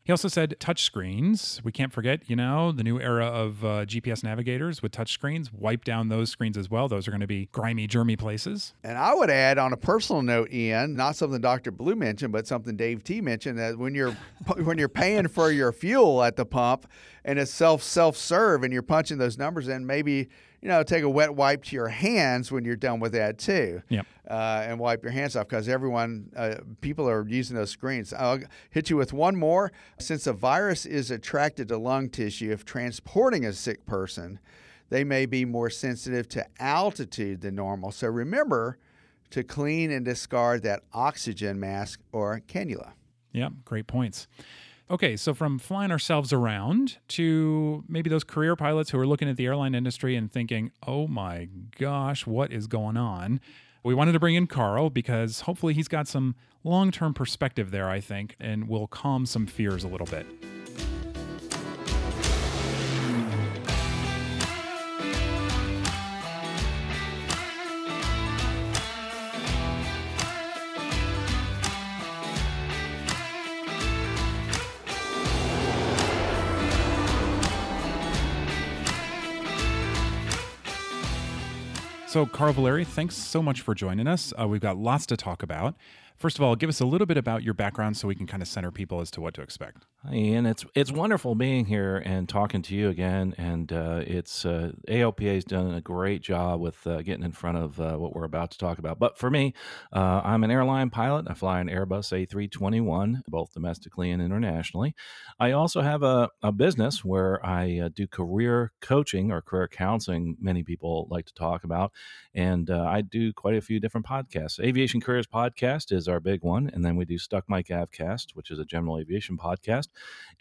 He 0.04 0.12
also 0.12 0.26
said 0.26 0.56
touch 0.58 0.82
screens. 0.82 1.60
We 1.62 1.70
can't 1.70 1.92
forget, 1.92 2.28
you 2.28 2.34
know, 2.34 2.72
the 2.72 2.82
new 2.82 3.00
era 3.00 3.26
of 3.26 3.64
uh, 3.64 3.68
GPS 3.86 4.24
navigators 4.24 4.82
with 4.82 4.90
touch 4.90 5.12
screens. 5.12 5.52
Wipe 5.52 5.84
down 5.84 6.08
those 6.08 6.28
screens 6.28 6.58
as 6.58 6.68
well. 6.68 6.88
Those 6.88 7.06
are 7.06 7.12
going 7.12 7.20
to 7.20 7.28
be 7.28 7.48
grimy, 7.52 7.86
germy 7.86 8.18
places. 8.18 8.74
And 8.82 8.98
I 8.98 9.14
would 9.14 9.30
add 9.30 9.58
on 9.58 9.72
a 9.72 9.76
personal 9.76 10.22
note, 10.22 10.52
Ian, 10.52 10.96
not 10.96 11.14
something 11.14 11.40
Dr. 11.40 11.70
Blue 11.70 11.94
mentioned, 11.94 12.32
but 12.32 12.48
something 12.48 12.76
Dave 12.76 13.04
T 13.04 13.20
mentioned 13.20 13.58
that 13.60 13.78
when 13.78 13.94
you're 13.94 14.12
when 14.56 14.76
you're 14.76 14.88
paying 14.88 15.28
for 15.28 15.52
your 15.52 15.70
fuel 15.70 16.22
at 16.24 16.34
the 16.34 16.44
pump 16.44 16.88
and 17.24 17.38
it's 17.38 17.52
self 17.52 17.82
self 17.82 18.16
serve 18.16 18.64
and 18.64 18.72
you're 18.72 18.82
punching 18.82 19.18
those 19.18 19.38
numbers 19.38 19.68
in, 19.68 19.86
maybe 19.86 20.28
you 20.62 20.68
know, 20.68 20.84
take 20.84 21.02
a 21.02 21.10
wet 21.10 21.34
wipe 21.34 21.64
to 21.64 21.74
your 21.74 21.88
hands 21.88 22.52
when 22.52 22.64
you're 22.64 22.76
done 22.76 23.00
with 23.00 23.12
that 23.12 23.36
too. 23.36 23.82
Yep. 23.88 24.06
Uh, 24.30 24.64
and 24.64 24.78
wipe 24.78 25.02
your 25.02 25.10
hands 25.10 25.34
off 25.34 25.48
because 25.48 25.68
everyone, 25.68 26.30
uh, 26.36 26.54
people 26.80 27.08
are 27.08 27.26
using 27.28 27.56
those 27.56 27.70
screens. 27.70 28.12
I'll 28.12 28.38
hit 28.70 28.88
you 28.88 28.96
with 28.96 29.12
one 29.12 29.34
more. 29.34 29.72
Since 29.98 30.28
a 30.28 30.32
virus 30.32 30.86
is 30.86 31.10
attracted 31.10 31.66
to 31.68 31.78
lung 31.78 32.08
tissue, 32.08 32.52
if 32.52 32.64
transporting 32.64 33.44
a 33.44 33.52
sick 33.52 33.84
person, 33.86 34.38
they 34.88 35.02
may 35.02 35.26
be 35.26 35.44
more 35.44 35.68
sensitive 35.68 36.28
to 36.28 36.46
altitude 36.60 37.40
than 37.40 37.56
normal. 37.56 37.90
So 37.90 38.06
remember 38.06 38.78
to 39.30 39.42
clean 39.42 39.90
and 39.90 40.04
discard 40.04 40.62
that 40.62 40.84
oxygen 40.92 41.58
mask 41.58 42.00
or 42.12 42.40
cannula. 42.46 42.92
Yeah, 43.32 43.48
great 43.64 43.88
points. 43.88 44.28
Okay, 44.92 45.16
so 45.16 45.32
from 45.32 45.58
flying 45.58 45.90
ourselves 45.90 46.34
around 46.34 46.98
to 47.08 47.82
maybe 47.88 48.10
those 48.10 48.24
career 48.24 48.54
pilots 48.56 48.90
who 48.90 48.98
are 48.98 49.06
looking 49.06 49.26
at 49.26 49.38
the 49.38 49.46
airline 49.46 49.74
industry 49.74 50.16
and 50.16 50.30
thinking, 50.30 50.70
oh 50.86 51.06
my 51.06 51.48
gosh, 51.78 52.26
what 52.26 52.52
is 52.52 52.66
going 52.66 52.98
on? 52.98 53.40
We 53.82 53.94
wanted 53.94 54.12
to 54.12 54.20
bring 54.20 54.34
in 54.34 54.46
Carl 54.46 54.90
because 54.90 55.40
hopefully 55.40 55.72
he's 55.72 55.88
got 55.88 56.08
some 56.08 56.34
long 56.62 56.90
term 56.90 57.14
perspective 57.14 57.70
there, 57.70 57.88
I 57.88 58.00
think, 58.00 58.36
and 58.38 58.68
will 58.68 58.86
calm 58.86 59.24
some 59.24 59.46
fears 59.46 59.82
a 59.82 59.88
little 59.88 60.06
bit. 60.06 60.26
So, 82.12 82.26
Carl 82.26 82.52
Valeri, 82.52 82.84
thanks 82.84 83.16
so 83.16 83.42
much 83.42 83.62
for 83.62 83.74
joining 83.74 84.06
us. 84.06 84.34
Uh, 84.38 84.46
we've 84.46 84.60
got 84.60 84.76
lots 84.76 85.06
to 85.06 85.16
talk 85.16 85.42
about. 85.42 85.74
First 86.22 86.38
of 86.38 86.44
all, 86.44 86.54
give 86.54 86.68
us 86.68 86.78
a 86.78 86.86
little 86.86 87.08
bit 87.08 87.16
about 87.16 87.42
your 87.42 87.52
background 87.52 87.96
so 87.96 88.06
we 88.06 88.14
can 88.14 88.28
kind 88.28 88.44
of 88.44 88.48
center 88.48 88.70
people 88.70 89.00
as 89.00 89.10
to 89.10 89.20
what 89.20 89.34
to 89.34 89.42
expect. 89.42 89.86
Hi, 90.04 90.14
Ian. 90.14 90.46
It's 90.46 90.64
it's 90.76 90.92
wonderful 90.92 91.34
being 91.34 91.64
here 91.64 91.96
and 92.04 92.28
talking 92.28 92.62
to 92.62 92.76
you 92.76 92.90
again. 92.90 93.34
And 93.38 93.72
uh, 93.72 94.02
it's 94.06 94.44
uh, 94.44 94.70
ALPA 94.88 95.34
has 95.34 95.44
done 95.44 95.74
a 95.74 95.80
great 95.80 96.22
job 96.22 96.60
with 96.60 96.86
uh, 96.86 97.02
getting 97.02 97.24
in 97.24 97.32
front 97.32 97.58
of 97.58 97.80
uh, 97.80 97.96
what 97.96 98.14
we're 98.14 98.22
about 98.22 98.52
to 98.52 98.58
talk 98.58 98.78
about. 98.78 99.00
But 99.00 99.18
for 99.18 99.30
me, 99.30 99.52
uh, 99.92 100.20
I'm 100.22 100.44
an 100.44 100.52
airline 100.52 100.90
pilot. 100.90 101.26
I 101.28 101.34
fly 101.34 101.60
an 101.60 101.68
Airbus 101.68 102.26
A321, 102.26 103.22
both 103.26 103.52
domestically 103.52 104.12
and 104.12 104.22
internationally. 104.22 104.94
I 105.40 105.50
also 105.50 105.80
have 105.80 106.04
a, 106.04 106.30
a 106.40 106.52
business 106.52 107.04
where 107.04 107.44
I 107.44 107.80
uh, 107.80 107.88
do 107.92 108.06
career 108.06 108.70
coaching 108.80 109.32
or 109.32 109.42
career 109.42 109.66
counseling. 109.66 110.36
Many 110.40 110.62
people 110.62 111.08
like 111.10 111.26
to 111.26 111.34
talk 111.34 111.64
about, 111.64 111.90
and 112.32 112.70
I 112.70 113.00
do 113.00 113.32
quite 113.32 113.56
a 113.56 113.60
few 113.60 113.80
different 113.80 114.06
podcasts. 114.06 114.60
Aviation 114.60 115.00
Careers 115.00 115.26
Podcast 115.26 115.90
is 115.90 116.08
our 116.12 116.20
big 116.20 116.44
one, 116.44 116.70
and 116.72 116.84
then 116.84 116.96
we 116.96 117.04
do 117.04 117.18
Stuck 117.18 117.48
Mic 117.48 117.68
Avcast, 117.68 118.34
which 118.34 118.50
is 118.50 118.58
a 118.58 118.64
general 118.64 118.98
aviation 118.98 119.36
podcast. 119.36 119.88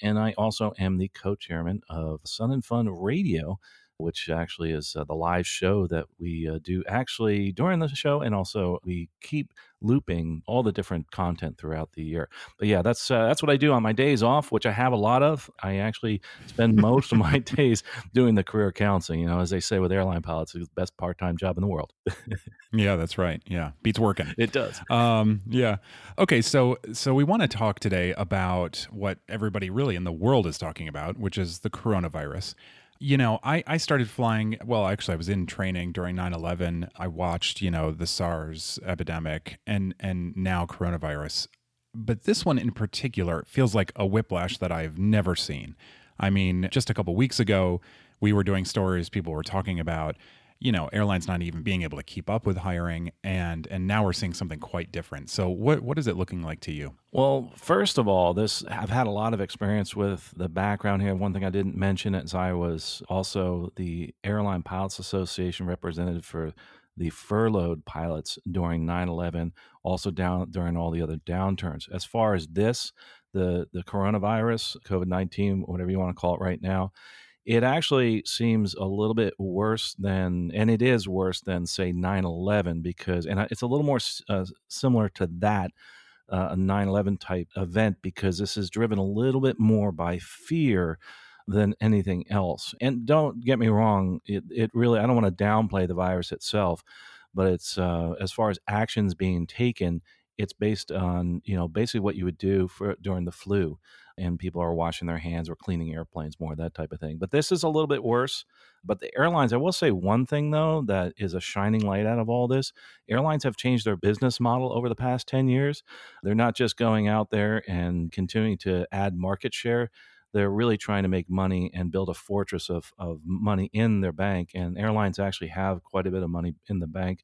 And 0.01 0.19
I 0.19 0.33
also 0.37 0.73
am 0.77 0.97
the 0.97 1.07
co 1.07 1.35
chairman 1.35 1.81
of 1.89 2.21
Sun 2.25 2.51
and 2.51 2.63
Fun 2.63 2.89
Radio, 2.89 3.59
which 4.01 4.29
actually 4.29 4.71
is 4.71 4.95
uh, 4.95 5.03
the 5.03 5.13
live 5.13 5.47
show 5.47 5.87
that 5.87 6.05
we 6.19 6.49
uh, 6.49 6.59
do 6.61 6.83
actually 6.87 7.51
during 7.51 7.79
the 7.79 7.87
show. 7.89 8.21
And 8.21 8.35
also, 8.35 8.79
we 8.83 9.09
keep 9.21 9.53
looping 9.81 10.43
all 10.45 10.63
the 10.63 10.71
different 10.71 11.11
content 11.11 11.57
throughout 11.57 11.93
the 11.93 12.03
year. 12.03 12.29
But 12.59 12.67
yeah, 12.67 12.81
that's 12.81 13.09
uh, 13.09 13.27
that's 13.27 13.41
what 13.41 13.49
I 13.49 13.57
do 13.57 13.71
on 13.73 13.83
my 13.83 13.91
days 13.91 14.23
off, 14.23 14.51
which 14.51 14.65
I 14.65 14.71
have 14.71 14.93
a 14.93 14.97
lot 14.97 15.23
of. 15.23 15.49
I 15.61 15.77
actually 15.77 16.21
spend 16.47 16.75
most 16.75 17.11
of 17.11 17.17
my 17.17 17.39
days 17.55 17.83
doing 18.13 18.35
the 18.35 18.43
career 18.43 18.71
counseling. 18.71 19.21
You 19.21 19.27
know, 19.27 19.39
as 19.39 19.49
they 19.49 19.59
say 19.59 19.79
with 19.79 19.91
airline 19.91 20.21
pilots, 20.21 20.55
it's 20.55 20.67
the 20.67 20.73
best 20.75 20.95
part 20.97 21.17
time 21.17 21.37
job 21.37 21.57
in 21.57 21.61
the 21.61 21.67
world. 21.67 21.93
yeah, 22.73 22.95
that's 22.95 23.17
right. 23.17 23.41
Yeah, 23.47 23.71
beats 23.81 23.99
working. 23.99 24.33
It 24.37 24.51
does. 24.51 24.79
Um, 24.89 25.41
yeah. 25.49 25.77
Okay, 26.17 26.41
so 26.41 26.77
so 26.93 27.13
we 27.13 27.23
want 27.23 27.41
to 27.41 27.47
talk 27.47 27.79
today 27.79 28.13
about 28.17 28.87
what 28.91 29.19
everybody 29.27 29.69
really 29.69 29.95
in 29.95 30.03
the 30.03 30.11
world 30.11 30.47
is 30.47 30.57
talking 30.57 30.87
about, 30.87 31.17
which 31.17 31.37
is 31.37 31.59
the 31.59 31.69
coronavirus 31.69 32.55
you 33.01 33.17
know, 33.17 33.39
I, 33.43 33.63
I 33.65 33.77
started 33.77 34.11
flying. 34.11 34.59
Well, 34.63 34.85
actually, 34.85 35.15
I 35.15 35.17
was 35.17 35.27
in 35.27 35.47
training 35.47 35.91
during 35.91 36.15
9 36.15 36.33
11. 36.33 36.87
I 36.95 37.07
watched, 37.07 37.59
you 37.59 37.71
know, 37.71 37.89
the 37.89 38.05
SARS 38.05 38.77
epidemic 38.85 39.57
and, 39.65 39.95
and 39.99 40.37
now 40.37 40.67
coronavirus. 40.67 41.47
But 41.95 42.25
this 42.25 42.45
one 42.45 42.59
in 42.59 42.71
particular 42.71 43.43
feels 43.47 43.73
like 43.73 43.91
a 43.95 44.05
whiplash 44.05 44.59
that 44.59 44.71
I've 44.71 44.99
never 44.99 45.35
seen. 45.35 45.75
I 46.19 46.29
mean, 46.29 46.69
just 46.71 46.91
a 46.91 46.93
couple 46.93 47.15
weeks 47.15 47.39
ago, 47.39 47.81
we 48.19 48.33
were 48.33 48.43
doing 48.43 48.65
stories, 48.65 49.09
people 49.09 49.33
were 49.33 49.41
talking 49.41 49.79
about 49.79 50.15
you 50.61 50.71
know 50.71 50.87
airlines 50.93 51.27
not 51.27 51.41
even 51.41 51.63
being 51.63 51.81
able 51.81 51.97
to 51.97 52.03
keep 52.03 52.29
up 52.29 52.45
with 52.45 52.55
hiring 52.55 53.11
and 53.23 53.67
and 53.71 53.87
now 53.87 54.03
we're 54.03 54.13
seeing 54.13 54.33
something 54.33 54.59
quite 54.59 54.91
different. 54.91 55.29
So 55.29 55.49
what 55.49 55.81
what 55.81 55.97
is 55.97 56.07
it 56.07 56.15
looking 56.15 56.43
like 56.43 56.61
to 56.61 56.71
you? 56.71 56.93
Well 57.11 57.51
first 57.57 57.97
of 57.97 58.07
all 58.07 58.33
this 58.33 58.63
i've 58.65 58.91
had 58.91 59.07
a 59.07 59.11
lot 59.11 59.33
of 59.33 59.41
experience 59.41 59.95
with 59.95 60.33
the 60.37 60.47
background 60.47 61.01
here. 61.01 61.15
One 61.15 61.33
thing 61.33 61.43
i 61.43 61.49
didn't 61.49 61.75
mention 61.75 62.13
is 62.13 62.35
i 62.35 62.53
was 62.53 63.01
also 63.09 63.73
the 63.75 64.13
airline 64.23 64.61
pilots 64.61 64.99
association 64.99 65.65
representative 65.65 66.23
for 66.23 66.53
the 66.95 67.09
furloughed 67.09 67.83
pilots 67.85 68.37
during 68.49 68.85
9-11 68.85 69.53
also 69.81 70.11
down 70.11 70.51
during 70.51 70.77
all 70.77 70.91
the 70.91 71.01
other 71.01 71.15
downturns. 71.15 71.91
As 71.91 72.05
far 72.05 72.35
as 72.35 72.47
this 72.47 72.93
the 73.33 73.65
the 73.73 73.81
coronavirus 73.83 74.77
covid-19 74.85 75.67
whatever 75.67 75.89
you 75.89 75.97
want 75.97 76.15
to 76.15 76.19
call 76.19 76.35
it 76.35 76.41
right 76.41 76.61
now 76.61 76.91
it 77.45 77.63
actually 77.63 78.23
seems 78.25 78.75
a 78.75 78.85
little 78.85 79.15
bit 79.15 79.33
worse 79.39 79.95
than, 79.95 80.51
and 80.53 80.69
it 80.69 80.81
is 80.81 81.07
worse 81.07 81.41
than, 81.41 81.65
say, 81.65 81.91
9 81.91 82.25
11, 82.25 82.81
because, 82.81 83.25
and 83.25 83.39
it's 83.51 83.63
a 83.63 83.67
little 83.67 83.85
more 83.85 83.99
uh, 84.29 84.45
similar 84.67 85.09
to 85.09 85.27
that, 85.39 85.71
uh, 86.29 86.49
a 86.51 86.55
9 86.55 86.87
11 86.87 87.17
type 87.17 87.47
event, 87.55 87.97
because 88.01 88.37
this 88.37 88.57
is 88.57 88.69
driven 88.69 88.99
a 88.99 89.03
little 89.03 89.41
bit 89.41 89.59
more 89.59 89.91
by 89.91 90.19
fear 90.19 90.99
than 91.47 91.73
anything 91.81 92.25
else. 92.29 92.75
And 92.79 93.05
don't 93.05 93.43
get 93.43 93.57
me 93.57 93.69
wrong, 93.69 94.21
it, 94.25 94.43
it 94.49 94.69
really, 94.73 94.99
I 94.99 95.07
don't 95.07 95.19
want 95.19 95.35
to 95.35 95.43
downplay 95.43 95.87
the 95.87 95.95
virus 95.95 96.31
itself, 96.31 96.83
but 97.33 97.47
it's, 97.47 97.77
uh, 97.77 98.13
as 98.19 98.31
far 98.31 98.51
as 98.51 98.59
actions 98.67 99.15
being 99.15 99.47
taken, 99.47 100.01
it's 100.37 100.53
based 100.53 100.91
on, 100.91 101.41
you 101.43 101.55
know, 101.55 101.67
basically 101.67 102.01
what 102.01 102.15
you 102.15 102.25
would 102.25 102.37
do 102.37 102.67
for 102.67 102.95
during 103.01 103.25
the 103.25 103.31
flu 103.31 103.79
and 104.17 104.39
people 104.39 104.61
are 104.61 104.73
washing 104.73 105.07
their 105.07 105.17
hands 105.17 105.49
or 105.49 105.55
cleaning 105.55 105.93
airplanes 105.93 106.39
more, 106.39 106.55
that 106.55 106.73
type 106.73 106.91
of 106.91 106.99
thing. 106.99 107.17
But 107.17 107.31
this 107.31 107.51
is 107.51 107.63
a 107.63 107.69
little 107.69 107.87
bit 107.87 108.03
worse. 108.03 108.45
But 108.83 108.99
the 108.99 109.15
airlines, 109.17 109.53
I 109.53 109.57
will 109.57 109.71
say 109.71 109.91
one 109.91 110.25
thing 110.25 110.51
though 110.51 110.83
that 110.87 111.13
is 111.17 111.33
a 111.33 111.39
shining 111.39 111.81
light 111.81 112.05
out 112.05 112.19
of 112.19 112.29
all 112.29 112.47
this 112.47 112.73
airlines 113.09 113.43
have 113.43 113.55
changed 113.55 113.85
their 113.85 113.97
business 113.97 114.39
model 114.39 114.73
over 114.73 114.89
the 114.89 114.95
past 114.95 115.27
10 115.27 115.47
years. 115.47 115.83
They're 116.23 116.35
not 116.35 116.55
just 116.55 116.77
going 116.77 117.07
out 117.07 117.29
there 117.29 117.63
and 117.69 118.11
continuing 118.11 118.57
to 118.59 118.87
add 118.91 119.15
market 119.15 119.53
share. 119.53 119.91
They're 120.33 120.49
really 120.49 120.77
trying 120.77 121.03
to 121.03 121.09
make 121.09 121.29
money 121.29 121.71
and 121.73 121.91
build 121.91 122.09
a 122.09 122.13
fortress 122.13 122.69
of, 122.69 122.93
of 122.97 123.19
money 123.25 123.69
in 123.73 124.01
their 124.01 124.13
bank. 124.13 124.51
And 124.55 124.77
airlines 124.77 125.19
actually 125.19 125.49
have 125.49 125.83
quite 125.83 126.07
a 126.07 126.11
bit 126.11 126.23
of 126.23 126.29
money 126.29 126.55
in 126.69 126.79
the 126.79 126.87
bank 126.87 127.19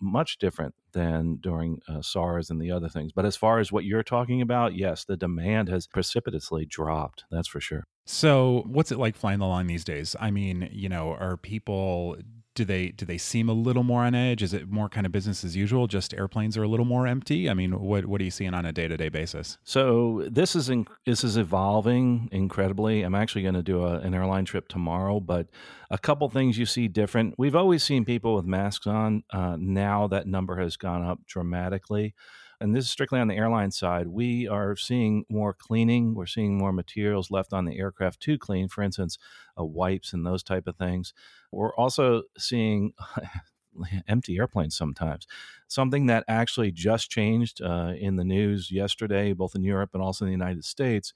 much 0.00 0.38
different 0.38 0.74
than 0.92 1.36
during 1.36 1.80
uh, 1.88 2.02
SARS 2.02 2.50
and 2.50 2.60
the 2.60 2.70
other 2.70 2.88
things. 2.88 3.12
But 3.12 3.24
as 3.24 3.36
far 3.36 3.58
as 3.58 3.72
what 3.72 3.84
you're 3.84 4.02
talking 4.02 4.40
about, 4.40 4.74
yes, 4.74 5.04
the 5.04 5.16
demand 5.16 5.68
has 5.68 5.86
precipitously 5.86 6.64
dropped. 6.66 7.24
That's 7.30 7.48
for 7.48 7.60
sure. 7.60 7.84
So, 8.04 8.64
what's 8.66 8.90
it 8.90 8.98
like 8.98 9.16
flying 9.16 9.38
the 9.38 9.46
line 9.46 9.66
these 9.66 9.84
days? 9.84 10.16
I 10.18 10.30
mean, 10.30 10.68
you 10.72 10.88
know, 10.88 11.12
are 11.12 11.36
people 11.36 12.16
do 12.58 12.64
they 12.64 12.88
do 12.88 13.06
they 13.06 13.18
seem 13.18 13.48
a 13.48 13.52
little 13.52 13.84
more 13.84 14.02
on 14.02 14.16
edge? 14.16 14.42
Is 14.42 14.52
it 14.52 14.68
more 14.68 14.88
kind 14.88 15.06
of 15.06 15.12
business 15.12 15.44
as 15.44 15.54
usual? 15.54 15.86
Just 15.86 16.12
airplanes 16.12 16.56
are 16.58 16.64
a 16.64 16.68
little 16.68 16.84
more 16.84 17.06
empty. 17.06 17.48
I 17.48 17.54
mean, 17.54 17.80
what 17.80 18.06
what 18.06 18.20
are 18.20 18.24
you 18.24 18.32
seeing 18.32 18.52
on 18.52 18.66
a 18.66 18.72
day 18.72 18.88
to 18.88 18.96
day 18.96 19.08
basis? 19.08 19.58
So 19.62 20.26
this 20.28 20.56
is 20.56 20.68
in, 20.68 20.88
this 21.06 21.22
is 21.22 21.36
evolving 21.36 22.28
incredibly. 22.32 23.02
I'm 23.02 23.14
actually 23.14 23.42
going 23.42 23.54
to 23.54 23.62
do 23.62 23.84
a, 23.84 24.00
an 24.00 24.12
airline 24.12 24.44
trip 24.44 24.66
tomorrow, 24.66 25.20
but 25.20 25.46
a 25.88 25.98
couple 25.98 26.28
things 26.28 26.58
you 26.58 26.66
see 26.66 26.88
different. 26.88 27.36
We've 27.38 27.56
always 27.56 27.84
seen 27.84 28.04
people 28.04 28.34
with 28.34 28.44
masks 28.44 28.88
on. 28.88 29.22
Uh, 29.32 29.56
now 29.58 30.08
that 30.08 30.26
number 30.26 30.56
has 30.56 30.76
gone 30.76 31.04
up 31.04 31.20
dramatically 31.26 32.14
and 32.60 32.74
this 32.74 32.84
is 32.84 32.90
strictly 32.90 33.20
on 33.20 33.28
the 33.28 33.36
airline 33.36 33.70
side, 33.70 34.08
we 34.08 34.48
are 34.48 34.76
seeing 34.76 35.24
more 35.28 35.54
cleaning. 35.54 36.14
We're 36.14 36.26
seeing 36.26 36.58
more 36.58 36.72
materials 36.72 37.30
left 37.30 37.52
on 37.52 37.64
the 37.64 37.78
aircraft 37.78 38.20
to 38.20 38.38
clean, 38.38 38.68
for 38.68 38.82
instance, 38.82 39.18
uh, 39.58 39.64
wipes 39.64 40.12
and 40.12 40.26
those 40.26 40.42
type 40.42 40.66
of 40.66 40.76
things. 40.76 41.14
We're 41.52 41.74
also 41.74 42.22
seeing 42.36 42.92
empty 44.08 44.38
airplanes 44.38 44.76
sometimes. 44.76 45.26
Something 45.68 46.06
that 46.06 46.24
actually 46.26 46.72
just 46.72 47.10
changed 47.10 47.62
uh, 47.62 47.92
in 47.98 48.16
the 48.16 48.24
news 48.24 48.70
yesterday, 48.70 49.32
both 49.32 49.54
in 49.54 49.62
Europe 49.62 49.90
and 49.94 50.02
also 50.02 50.24
in 50.24 50.28
the 50.30 50.36
United 50.36 50.64
States. 50.64 51.12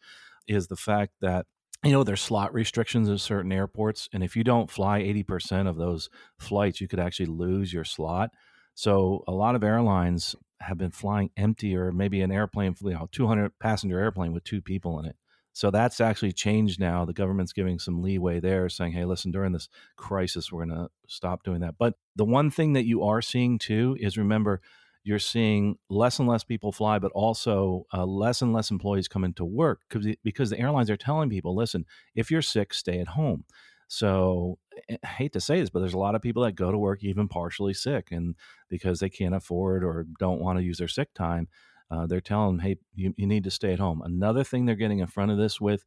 is 0.46 0.68
the 0.68 0.76
fact 0.76 1.12
that 1.20 1.46
you 1.84 1.90
know 1.90 2.04
there's 2.04 2.20
slot 2.20 2.54
restrictions 2.54 3.08
at 3.08 3.20
certain 3.20 3.52
airports 3.52 4.08
and 4.12 4.22
if 4.22 4.36
you 4.36 4.44
don't 4.44 4.70
fly 4.70 5.00
80% 5.02 5.68
of 5.68 5.76
those 5.76 6.10
flights 6.38 6.80
you 6.80 6.88
could 6.88 7.00
actually 7.00 7.26
lose 7.26 7.72
your 7.72 7.84
slot 7.84 8.30
so 8.74 9.24
a 9.26 9.32
lot 9.32 9.54
of 9.54 9.64
airlines 9.64 10.36
have 10.62 10.78
been 10.78 10.90
flying 10.90 11.30
empty 11.36 11.76
or 11.76 11.92
maybe 11.92 12.20
an 12.20 12.32
airplane 12.32 12.74
you 12.82 12.90
know 12.90 13.08
200 13.12 13.58
passenger 13.58 13.98
airplane 13.98 14.32
with 14.32 14.44
two 14.44 14.60
people 14.60 14.98
in 14.98 15.06
it. 15.06 15.16
So 15.54 15.70
that's 15.70 16.00
actually 16.00 16.32
changed 16.32 16.80
now. 16.80 17.04
The 17.04 17.12
government's 17.12 17.52
giving 17.52 17.78
some 17.78 18.02
leeway 18.02 18.40
there 18.40 18.68
saying 18.68 18.92
hey 18.92 19.04
listen 19.04 19.30
during 19.30 19.52
this 19.52 19.68
crisis 19.96 20.50
we're 20.50 20.64
going 20.66 20.76
to 20.76 20.90
stop 21.06 21.42
doing 21.42 21.60
that. 21.60 21.74
But 21.78 21.94
the 22.16 22.24
one 22.24 22.50
thing 22.50 22.72
that 22.74 22.86
you 22.86 23.02
are 23.04 23.22
seeing 23.22 23.58
too 23.58 23.96
is 24.00 24.16
remember 24.16 24.60
you're 25.04 25.18
seeing 25.18 25.78
less 25.88 26.18
and 26.18 26.28
less 26.28 26.44
people 26.44 26.70
fly, 26.70 26.98
but 26.98 27.12
also 27.12 27.86
uh, 27.92 28.04
less 28.04 28.40
and 28.40 28.52
less 28.52 28.70
employees 28.70 29.08
come 29.08 29.24
into 29.24 29.44
work 29.44 29.80
because 30.22 30.50
the 30.50 30.58
airlines 30.58 30.90
are 30.90 30.96
telling 30.96 31.28
people, 31.28 31.56
listen, 31.56 31.86
if 32.14 32.30
you're 32.30 32.42
sick, 32.42 32.72
stay 32.72 33.00
at 33.00 33.08
home. 33.08 33.44
So 33.88 34.58
I 35.02 35.06
hate 35.06 35.32
to 35.34 35.40
say 35.40 35.60
this, 35.60 35.70
but 35.70 35.80
there's 35.80 35.94
a 35.94 35.98
lot 35.98 36.14
of 36.14 36.22
people 36.22 36.42
that 36.42 36.52
go 36.52 36.70
to 36.70 36.78
work 36.78 37.02
even 37.02 37.28
partially 37.28 37.74
sick, 37.74 38.08
and 38.10 38.34
because 38.68 39.00
they 39.00 39.10
can't 39.10 39.34
afford 39.34 39.84
or 39.84 40.06
don't 40.18 40.40
want 40.40 40.58
to 40.58 40.64
use 40.64 40.78
their 40.78 40.88
sick 40.88 41.12
time, 41.14 41.48
uh, 41.90 42.06
they're 42.06 42.20
telling 42.20 42.56
them, 42.56 42.66
hey, 42.66 42.76
you, 42.94 43.14
you 43.16 43.26
need 43.26 43.44
to 43.44 43.50
stay 43.50 43.72
at 43.72 43.78
home. 43.78 44.02
Another 44.02 44.44
thing 44.44 44.64
they're 44.64 44.74
getting 44.74 45.00
in 45.00 45.06
front 45.06 45.30
of 45.30 45.38
this 45.38 45.60
with 45.60 45.84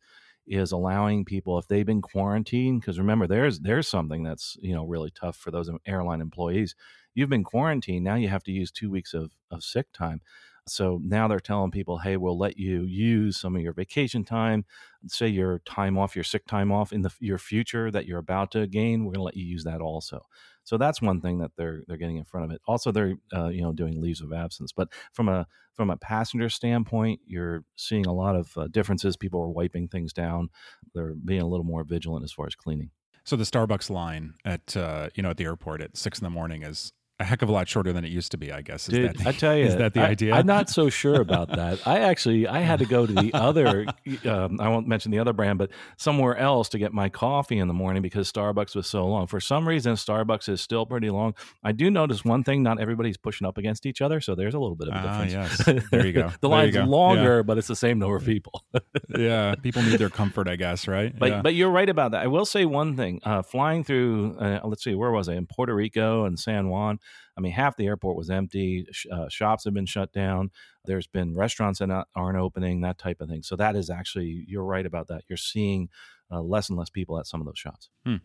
is 0.48 0.72
allowing 0.72 1.26
people 1.26 1.58
if 1.58 1.68
they've 1.68 1.86
been 1.86 2.02
quarantined 2.02 2.80
because 2.80 3.00
remember 3.00 3.26
there's 3.26 3.60
there's 3.62 3.88
something 3.88 4.24
that's 4.24 4.58
you 4.62 4.76
know 4.76 4.86
really 4.86 5.10
tough 5.10 5.36
for 5.36 5.50
those 5.50 5.70
airline 5.88 6.22
employees 6.22 6.76
you've 7.16 7.30
been 7.30 7.44
quarantined 7.44 8.04
now 8.04 8.16
you 8.16 8.28
have 8.28 8.44
to 8.44 8.52
use 8.52 8.72
two 8.72 8.92
weeks 8.92 9.14
of, 9.14 9.32
of 9.50 9.64
sick 9.64 9.88
time 9.92 10.22
so 10.68 11.00
now 11.04 11.28
they're 11.28 11.40
telling 11.40 11.72
people 11.72 12.00
hey 12.00 12.18
we'll 12.18 12.38
let 12.38 12.58
you 12.58 12.84
use 12.84 13.40
some 13.40 13.56
of 13.56 13.62
your 13.62 13.74
vacation 13.74 14.24
time 14.24 14.66
say 15.08 15.28
your 15.28 15.60
time 15.60 15.98
off 15.98 16.16
your 16.16 16.24
sick 16.24 16.46
time 16.46 16.72
off 16.72 16.92
in 16.92 17.02
the 17.02 17.12
your 17.20 17.38
future 17.38 17.92
that 17.92 18.06
you're 18.06 18.20
about 18.20 18.52
to 18.52 18.68
gain 18.68 19.06
we're 19.06 19.12
going 19.12 19.20
to 19.20 19.24
let 19.24 19.38
you 19.38 19.46
use 19.46 19.64
that 19.64 19.82
also. 19.82 20.22
So 20.64 20.78
that's 20.78 21.02
one 21.02 21.22
thing 21.22 21.40
that 21.40 21.52
they're 21.58 21.84
they're 21.88 21.98
getting 21.98 22.18
in 22.18 22.26
front 22.26 22.46
of 22.46 22.52
it. 22.52 22.62
Also 22.68 22.92
they're 22.92 23.16
uh, 23.34 23.50
you 23.50 23.62
know 23.62 23.72
doing 23.72 24.02
leaves 24.02 24.22
of 24.22 24.34
absence. 24.34 24.72
But 24.72 24.90
from 25.14 25.30
a 25.30 25.48
from 25.74 25.90
a 25.90 25.98
passenger 25.98 26.50
standpoint 26.50 27.20
you're 27.26 27.64
seeing 27.76 28.06
a 28.06 28.14
lot 28.14 28.36
of 28.36 28.58
uh, 28.58 28.68
differences. 28.68 29.18
People 29.18 29.42
are 29.42 29.50
wiping 29.50 29.88
things 29.88 30.14
down. 30.14 30.50
They're 30.94 31.14
being 31.14 31.42
a 31.42 31.48
little 31.48 31.66
more 31.66 31.84
vigilant 31.84 32.24
as 32.24 32.32
far 32.32 32.48
as 32.48 32.56
cleaning. 32.56 32.92
So 33.24 33.36
the 33.36 33.44
Starbucks 33.44 33.90
line 33.90 34.34
at 34.44 34.76
uh, 34.76 35.10
you 35.16 35.24
know 35.24 35.32
at 35.32 35.38
the 35.38 35.46
airport 35.46 35.82
at 35.82 35.98
six 35.98 36.20
in 36.20 36.24
the 36.24 36.30
morning 36.30 36.64
is 36.64 36.92
a 37.20 37.24
heck 37.24 37.42
of 37.42 37.48
a 37.48 37.52
lot 37.52 37.68
shorter 37.68 37.94
than 37.94 38.04
it 38.04 38.12
used 38.12 38.32
to 38.32 38.38
be. 38.38 38.52
I 38.52 38.62
guess. 38.62 38.90
Is 38.90 38.96
Dude, 38.96 39.10
that 39.10 39.18
the, 39.18 39.30
I 39.30 39.32
tell 39.32 39.56
you, 39.56 39.66
is 39.66 39.76
that 39.78 39.94
the 39.94 40.02
I, 40.02 40.08
idea? 40.08 40.34
I'm 40.34 40.46
not 40.46 40.70
so 40.70 40.90
sure 40.90 41.22
about 41.22 41.50
that. 41.50 41.86
I 41.88 42.00
actually 42.00 42.48
I 42.48 42.60
had 42.60 42.80
to 42.80 42.86
go 42.86 43.06
to 43.06 43.14
the 43.14 43.32
other. 43.34 43.86
Um, 44.26 44.60
I 44.60 44.68
won't 44.68 44.88
mention 44.88 45.12
the 45.12 45.20
other 45.20 45.32
brand, 45.32 45.58
but 45.58 45.72
somewhere 45.98 46.36
else 46.36 46.70
to 46.70 46.78
get 46.78 46.94
my 46.94 47.10
coffee 47.10 47.58
in 47.58 47.68
the 47.68 47.74
morning 47.74 48.02
because 48.02 48.32
Starbucks 48.32 48.76
was 48.76 48.88
so 48.88 49.08
long. 49.08 49.28
For 49.28 49.40
some 49.40 49.68
reason, 49.68 49.94
Starbucks 49.94 50.50
is 50.50 50.62
still 50.62 50.86
pretty 50.86 51.10
long. 51.10 51.36
I 51.64 51.72
do 51.72 51.90
notice 51.90 52.26
one 52.26 52.44
thing: 52.44 52.64
not 52.64 52.82
everybody's 52.82 53.18
pushing 53.18 53.48
up 53.48 53.58
against 53.58 53.86
each 53.86 54.02
other, 54.02 54.20
so 54.20 54.36
there's 54.36 54.54
a 54.54 54.60
little 54.60 54.76
bit 54.76 54.90
of 54.90 54.96
a 54.96 54.98
ah, 54.98 55.24
difference. 55.24 55.68
yes, 55.68 55.84
there 55.92 56.06
you 56.06 56.14
go. 56.14 56.32
the 56.42 56.50
line's 56.50 56.76
longer, 56.76 57.38
yeah. 57.38 57.44
but 57.44 57.58
it's 57.58 57.68
the 57.68 57.76
same 57.76 58.00
number 58.00 58.18
of 58.18 58.26
people. 58.26 58.64
yeah, 59.18 59.56
people 59.56 59.84
need 59.84 60.00
their 60.00 60.10
comfort, 60.10 60.50
I 60.50 60.58
guess, 60.58 60.86
right? 60.88 61.18
But 61.18 61.30
yeah. 61.30 61.42
but 61.42 61.54
you're 61.54 61.72
right 61.72 61.90
about 61.90 62.12
that. 62.12 62.24
I 62.24 62.28
will 62.28 62.46
say 62.46 62.66
one 62.66 62.98
thing: 62.98 63.22
uh, 63.24 63.42
flying 63.42 63.86
through, 63.86 64.38
uh, 64.38 64.60
let's 64.66 64.84
see, 64.84 64.96
where 64.96 65.12
was 65.12 65.30
I? 65.30 65.36
In 65.36 65.48
Puerto 65.48 65.74
Rico 65.74 66.26
and 66.26 66.38
San 66.38 66.70
Juan. 66.70 67.00
I 67.38 67.42
mean, 67.42 67.52
half 67.52 67.76
the 67.78 67.88
airport 67.88 68.16
was 68.16 68.30
empty. 68.30 68.88
Uh, 69.12 69.28
shops 69.30 69.66
have 69.66 69.74
been 69.74 69.86
shut 69.86 70.14
down. 70.14 70.52
There's 70.86 71.08
been 71.08 71.36
restaurants 71.36 71.80
that 71.80 72.06
aren't 72.16 72.38
opening, 72.38 72.82
that 72.82 72.98
type 72.98 73.22
of 73.22 73.30
thing. 73.30 73.44
So 73.44 73.56
that 73.56 73.76
is 73.76 73.90
actually, 73.90 74.46
you're 74.48 74.64
right 74.64 74.86
about 74.86 75.08
that. 75.08 75.24
You're 75.28 75.38
seeing 75.38 75.90
uh, 76.32 76.42
less 76.42 76.70
and 76.70 76.78
less 76.78 76.90
people 76.90 77.20
at 77.20 77.28
some 77.28 77.40
of 77.40 77.46
those 77.46 77.58
shops. 77.58 77.90
Hmm. 78.06 78.16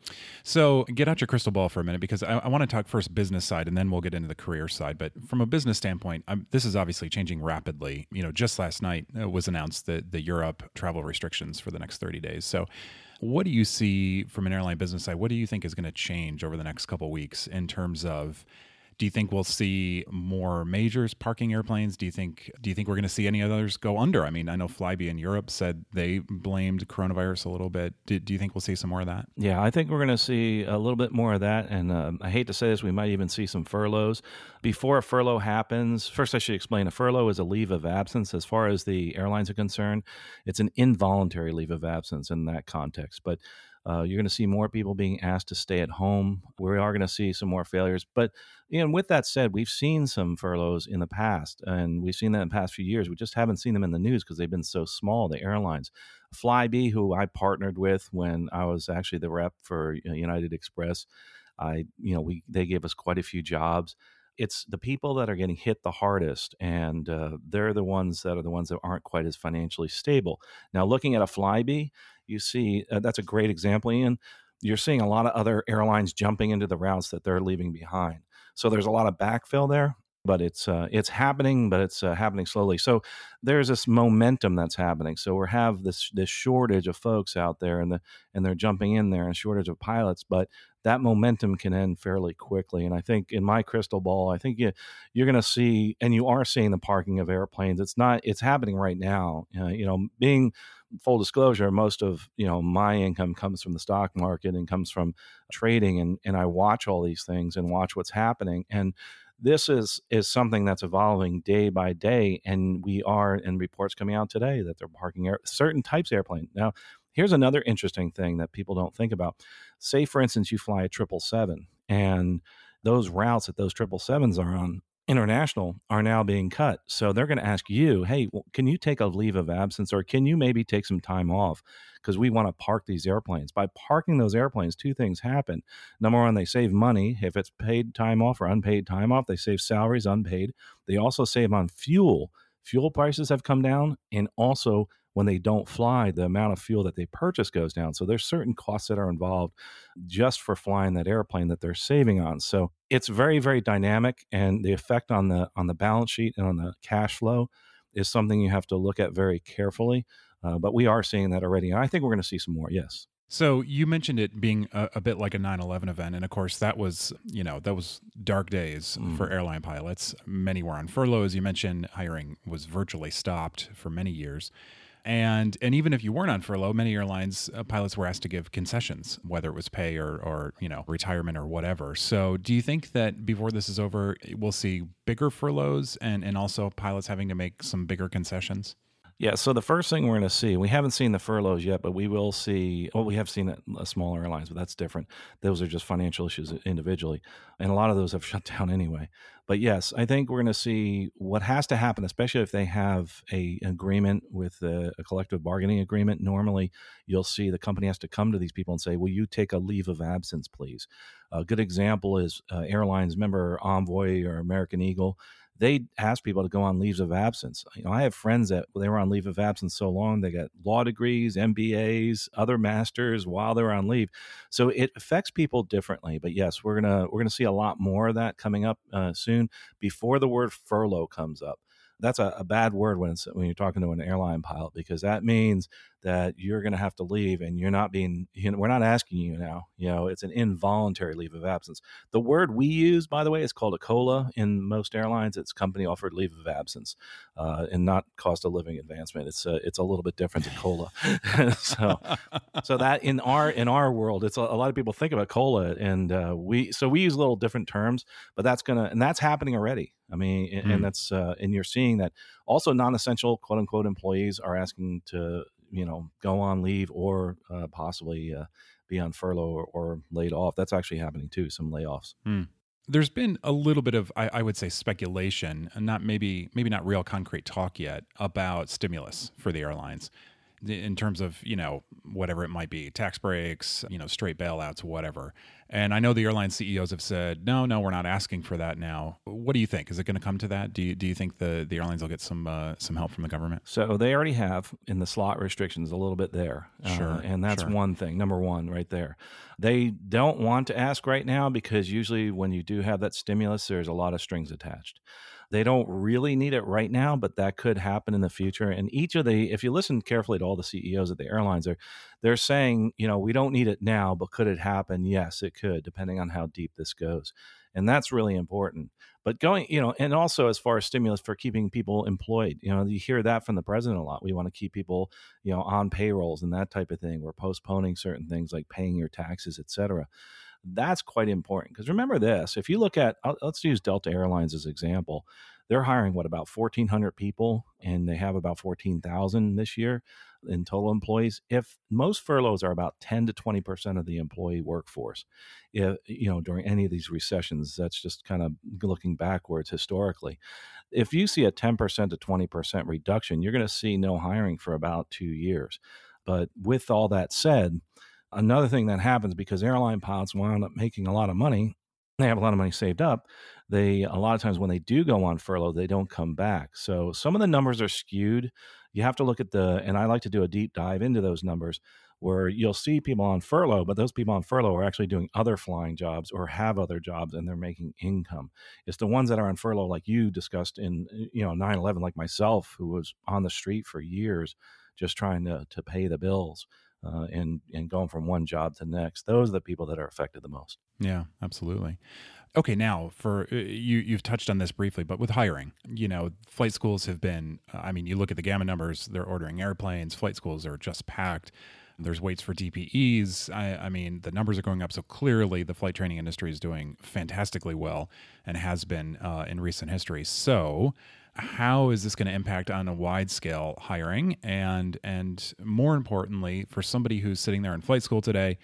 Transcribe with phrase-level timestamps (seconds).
[0.43, 2.89] So get out your crystal ball for a minute because I, I want to talk
[2.89, 4.97] first business side and then we'll get into the career side.
[4.97, 8.09] But from a business standpoint, I'm, this is obviously changing rapidly.
[8.11, 11.79] You know, just last night uh, was announced that the Europe travel restrictions for the
[11.79, 12.45] next 30 days.
[12.45, 12.67] So
[13.21, 15.17] what do you see from an airline business side?
[15.17, 18.05] What do you think is going to change over the next couple weeks in terms
[18.05, 18.47] of
[19.01, 21.97] do you think we'll see more majors parking airplanes?
[21.97, 24.27] Do you think do you think we're going to see any others go under?
[24.27, 27.95] I mean, I know Flybe in Europe said they blamed coronavirus a little bit.
[28.05, 29.25] Do, do you think we'll see some more of that?
[29.39, 31.71] Yeah, I think we're going to see a little bit more of that.
[31.71, 34.21] And um, I hate to say this, we might even see some furloughs.
[34.61, 38.35] Before a furlough happens, first I should explain a furlough is a leave of absence.
[38.35, 40.03] As far as the airlines are concerned,
[40.45, 43.23] it's an involuntary leave of absence in that context.
[43.25, 43.39] But
[43.91, 46.43] uh, you're going to see more people being asked to stay at home.
[46.59, 48.07] We are going to see some more failures.
[48.15, 48.31] But
[48.69, 52.33] you know, with that said, we've seen some furloughs in the past, and we've seen
[52.33, 53.09] that in the past few years.
[53.09, 55.29] We just haven't seen them in the news because they've been so small.
[55.29, 55.91] The airlines,
[56.35, 61.07] Flybe, who I partnered with when I was actually the rep for United Express,
[61.59, 63.97] I you know we they gave us quite a few jobs
[64.41, 68.39] it's the people that are getting hit the hardest, and uh, they're the ones that
[68.39, 70.41] are the ones that aren't quite as financially stable.
[70.73, 71.91] Now, looking at a Flybe,
[72.31, 74.19] you see uh, that's a great example, Ian.
[74.63, 78.21] You're seeing a lot of other airlines jumping into the routes that they're leaving behind.
[78.55, 82.15] So there's a lot of backfill there but it's uh, it's happening, but it's uh,
[82.15, 82.79] happening slowly.
[82.79, 83.03] So
[83.43, 85.17] there's this momentum that's happening.
[85.17, 88.01] So we have this this shortage of folks out there, and the
[88.35, 90.23] and they're jumping in there, and shortage of pilots.
[90.23, 90.49] But
[90.85, 92.85] that momentum can end fairly quickly.
[92.85, 94.73] And I think in my crystal ball, I think you
[95.15, 97.81] you're going to see, and you are seeing the parking of airplanes.
[97.81, 99.47] It's not it's happening right now.
[99.59, 100.53] Uh, you know, being
[101.03, 104.91] full disclosure, most of you know my income comes from the stock market and comes
[104.91, 105.15] from
[105.53, 108.95] trading, and and I watch all these things and watch what's happening and
[109.43, 114.15] this is is something that's evolving day by day and we are in reports coming
[114.15, 116.49] out today that they're parking air, certain types of airplane.
[116.55, 116.73] Now
[117.13, 119.37] here's another interesting thing that people don't think about.
[119.79, 122.41] Say for instance you fly a 777 and
[122.83, 126.79] those routes that those 777s are on international are now being cut.
[126.87, 129.93] So they're going to ask you, hey, well, can you take a leave of absence
[129.93, 131.65] or can you maybe take some time off?
[132.01, 133.51] Because we want to park these airplanes.
[133.51, 135.63] By parking those airplanes, two things happen.
[136.01, 137.19] Number one, they save money.
[137.21, 140.53] If it's paid time off or unpaid time off, they save salaries unpaid.
[140.87, 142.31] They also save on fuel.
[142.63, 146.85] Fuel prices have come down and also when they don't fly, the amount of fuel
[146.85, 147.95] that they purchase goes down.
[147.95, 149.55] So there's certain costs that are involved
[150.07, 152.41] just for flying that airplane that they're saving on.
[152.41, 156.47] So it's very, very dynamic, and the effect on the on the balance sheet and
[156.47, 157.49] on the cash flow
[157.93, 160.07] is something you have to look at very carefully.
[160.43, 162.55] Uh, but we are seeing that already, and I think we're going to see some
[162.55, 162.69] more.
[162.71, 163.07] Yes.
[163.33, 166.59] So you mentioned it being a, a, bit like a 9/11 event, and of course
[166.59, 169.17] that was, you know, that was dark days mm.
[169.17, 170.17] for airline pilots.
[170.27, 171.89] Many were on furlough, as you mentioned.
[171.93, 174.51] Hiring was virtually stopped for many years.
[175.05, 178.29] And and even if you weren't on furlough, many airlines uh, pilots were asked to
[178.29, 181.95] give concessions, whether it was pay or or you know retirement or whatever.
[181.95, 186.37] So do you think that before this is over, we'll see bigger furloughs and and
[186.37, 188.77] also pilots having to make some bigger concessions?
[189.21, 191.83] Yeah, so the first thing we're going to see, we haven't seen the furloughs yet,
[191.83, 192.89] but we will see.
[192.95, 195.09] Well, we have seen it uh, smaller airlines, but that's different.
[195.43, 197.21] Those are just financial issues individually,
[197.59, 199.11] and a lot of those have shut down anyway.
[199.51, 202.67] But yes, I think we're going to see what has to happen, especially if they
[202.67, 206.21] have a agreement with a, a collective bargaining agreement.
[206.21, 206.71] Normally,
[207.05, 209.53] you'll see the company has to come to these people and say, "Will you take
[209.53, 210.87] a leave of absence, please?"
[211.33, 213.17] A good example is uh, airlines.
[213.17, 215.19] Remember Envoy or American Eagle?
[215.61, 217.67] They ask people to go on leaves of absence.
[217.77, 220.31] You know, I have friends that they were on leave of absence so long they
[220.31, 224.09] got law degrees, MBAs, other masters while they were on leave.
[224.49, 226.19] So it affects people differently.
[226.19, 229.13] But yes, we're gonna we're gonna see a lot more of that coming up uh,
[229.13, 231.61] soon before the word furlough comes up
[232.01, 235.03] that's a, a, bad word when it's when you're talking to an airline pilot because
[235.03, 235.69] that means
[236.03, 238.83] that you're going to have to leave and you're not being you know, we're not
[238.83, 241.81] asking you now you know it's an involuntary leave of absence.
[242.11, 245.37] The word we use by the way is called a cola in most airlines.
[245.37, 246.97] It's company offered leave of absence
[247.37, 249.29] uh, and not cost of living advancement.
[249.29, 250.91] It's a, it's a little bit different than cola.
[251.61, 252.01] So
[252.65, 255.29] so that in our in our world it's a, a lot of people think about
[255.29, 259.01] cola and uh, we so we use a little different terms but that's gonna and
[259.01, 259.93] that's happening already.
[260.13, 260.75] I mean, and, mm.
[260.75, 262.13] and that's uh, and you're seeing that
[262.47, 267.67] also non-essential quote unquote employees are asking to you know go on leave or uh,
[267.69, 268.45] possibly uh,
[268.89, 270.57] be on furlough or, or, laid off.
[270.57, 271.49] That's actually happening too.
[271.49, 272.15] Some layoffs.
[272.27, 272.49] Mm.
[272.89, 276.69] There's been a little bit of, I, I, would say, speculation, and not maybe maybe
[276.69, 280.11] not real concrete talk yet about stimulus for the airlines
[280.67, 284.85] in terms of you know whatever it might be tax breaks you know straight bailouts
[284.85, 285.33] whatever
[285.71, 288.79] and i know the airline ceos have said no no we're not asking for that
[288.79, 289.19] now.
[289.25, 289.91] What do you think?
[289.91, 290.73] Is it going to come to that?
[290.73, 293.23] Do you, do you think the, the airlines will get some uh, some help from
[293.23, 293.63] the government?
[293.65, 296.69] So they already have in the slot restrictions a little bit there.
[296.85, 297.71] Uh, sure uh, and that's sure.
[297.71, 299.17] one thing number one right there.
[299.59, 303.67] They don't want to ask right now because usually when you do have that stimulus
[303.67, 305.01] there's a lot of strings attached
[305.51, 308.71] they don't really need it right now, but that could happen in the future.
[308.71, 311.67] And each of the, if you listen carefully to all the CEOs at the airlines,
[311.67, 311.77] are
[312.23, 315.05] they're saying, you know, we don't need it now, but could it happen?
[315.05, 317.33] Yes, it could, depending on how deep this goes.
[317.75, 318.91] And that's really important.
[319.25, 322.75] But going, you know, and also as far as stimulus for keeping people employed, you
[322.75, 324.25] know, you hear that from the president a lot.
[324.25, 325.11] We want to keep people,
[325.43, 327.21] you know, on payrolls and that type of thing.
[327.21, 330.07] We're postponing certain things like paying your taxes, et cetera.
[330.65, 334.55] That's quite important because remember this: if you look at, uh, let's use Delta Airlines
[334.55, 335.25] as an example,
[335.69, 340.03] they're hiring what about 1,400 people, and they have about 14,000 this year
[340.49, 341.43] in total employees.
[341.49, 345.25] If most furloughs are about 10 to 20 percent of the employee workforce,
[345.73, 348.53] if you know during any of these recessions, that's just kind of
[348.83, 350.39] looking backwards historically.
[350.91, 354.19] If you see a 10 percent to 20 percent reduction, you're going to see no
[354.19, 355.79] hiring for about two years.
[356.27, 357.81] But with all that said,
[358.33, 361.77] Another thing that happens because airline pilots wind up making a lot of money,
[362.19, 363.27] they have a lot of money saved up.
[363.69, 366.77] They a lot of times when they do go on furlough, they don't come back.
[366.77, 368.53] So some of the numbers are skewed.
[368.93, 371.21] You have to look at the, and I like to do a deep dive into
[371.21, 371.81] those numbers
[372.19, 375.57] where you'll see people on furlough, but those people on furlough are actually doing other
[375.57, 378.51] flying jobs or have other jobs and they're making income.
[378.87, 381.79] It's the ones that are on furlough, like you discussed in, eh, you know, 9
[381.79, 384.55] 11, like myself, who was on the street for years
[384.99, 386.67] just trying to, to pay the bills
[387.05, 389.27] uh, and and going from one job to next.
[389.27, 390.79] Those are the people that are affected the most.
[390.99, 391.99] Yeah, absolutely.
[392.57, 396.31] Okay, now for uh, you, you've touched on this briefly, but with hiring, you know,
[396.49, 397.61] flight schools have been.
[397.73, 400.15] Uh, I mean, you look at the GAMA numbers; they're ordering airplanes.
[400.15, 401.53] Flight schools are just packed.
[402.03, 403.55] There's waits for DPEs.
[403.55, 404.91] I, I, mean, the numbers are going up.
[404.91, 408.09] So clearly, the flight training industry is doing fantastically well
[408.47, 410.25] and has been uh, in recent history.
[410.25, 410.95] So,
[411.35, 414.37] how is this going to impact on a wide scale hiring?
[414.43, 418.59] And and more importantly for somebody who's sitting there in flight school today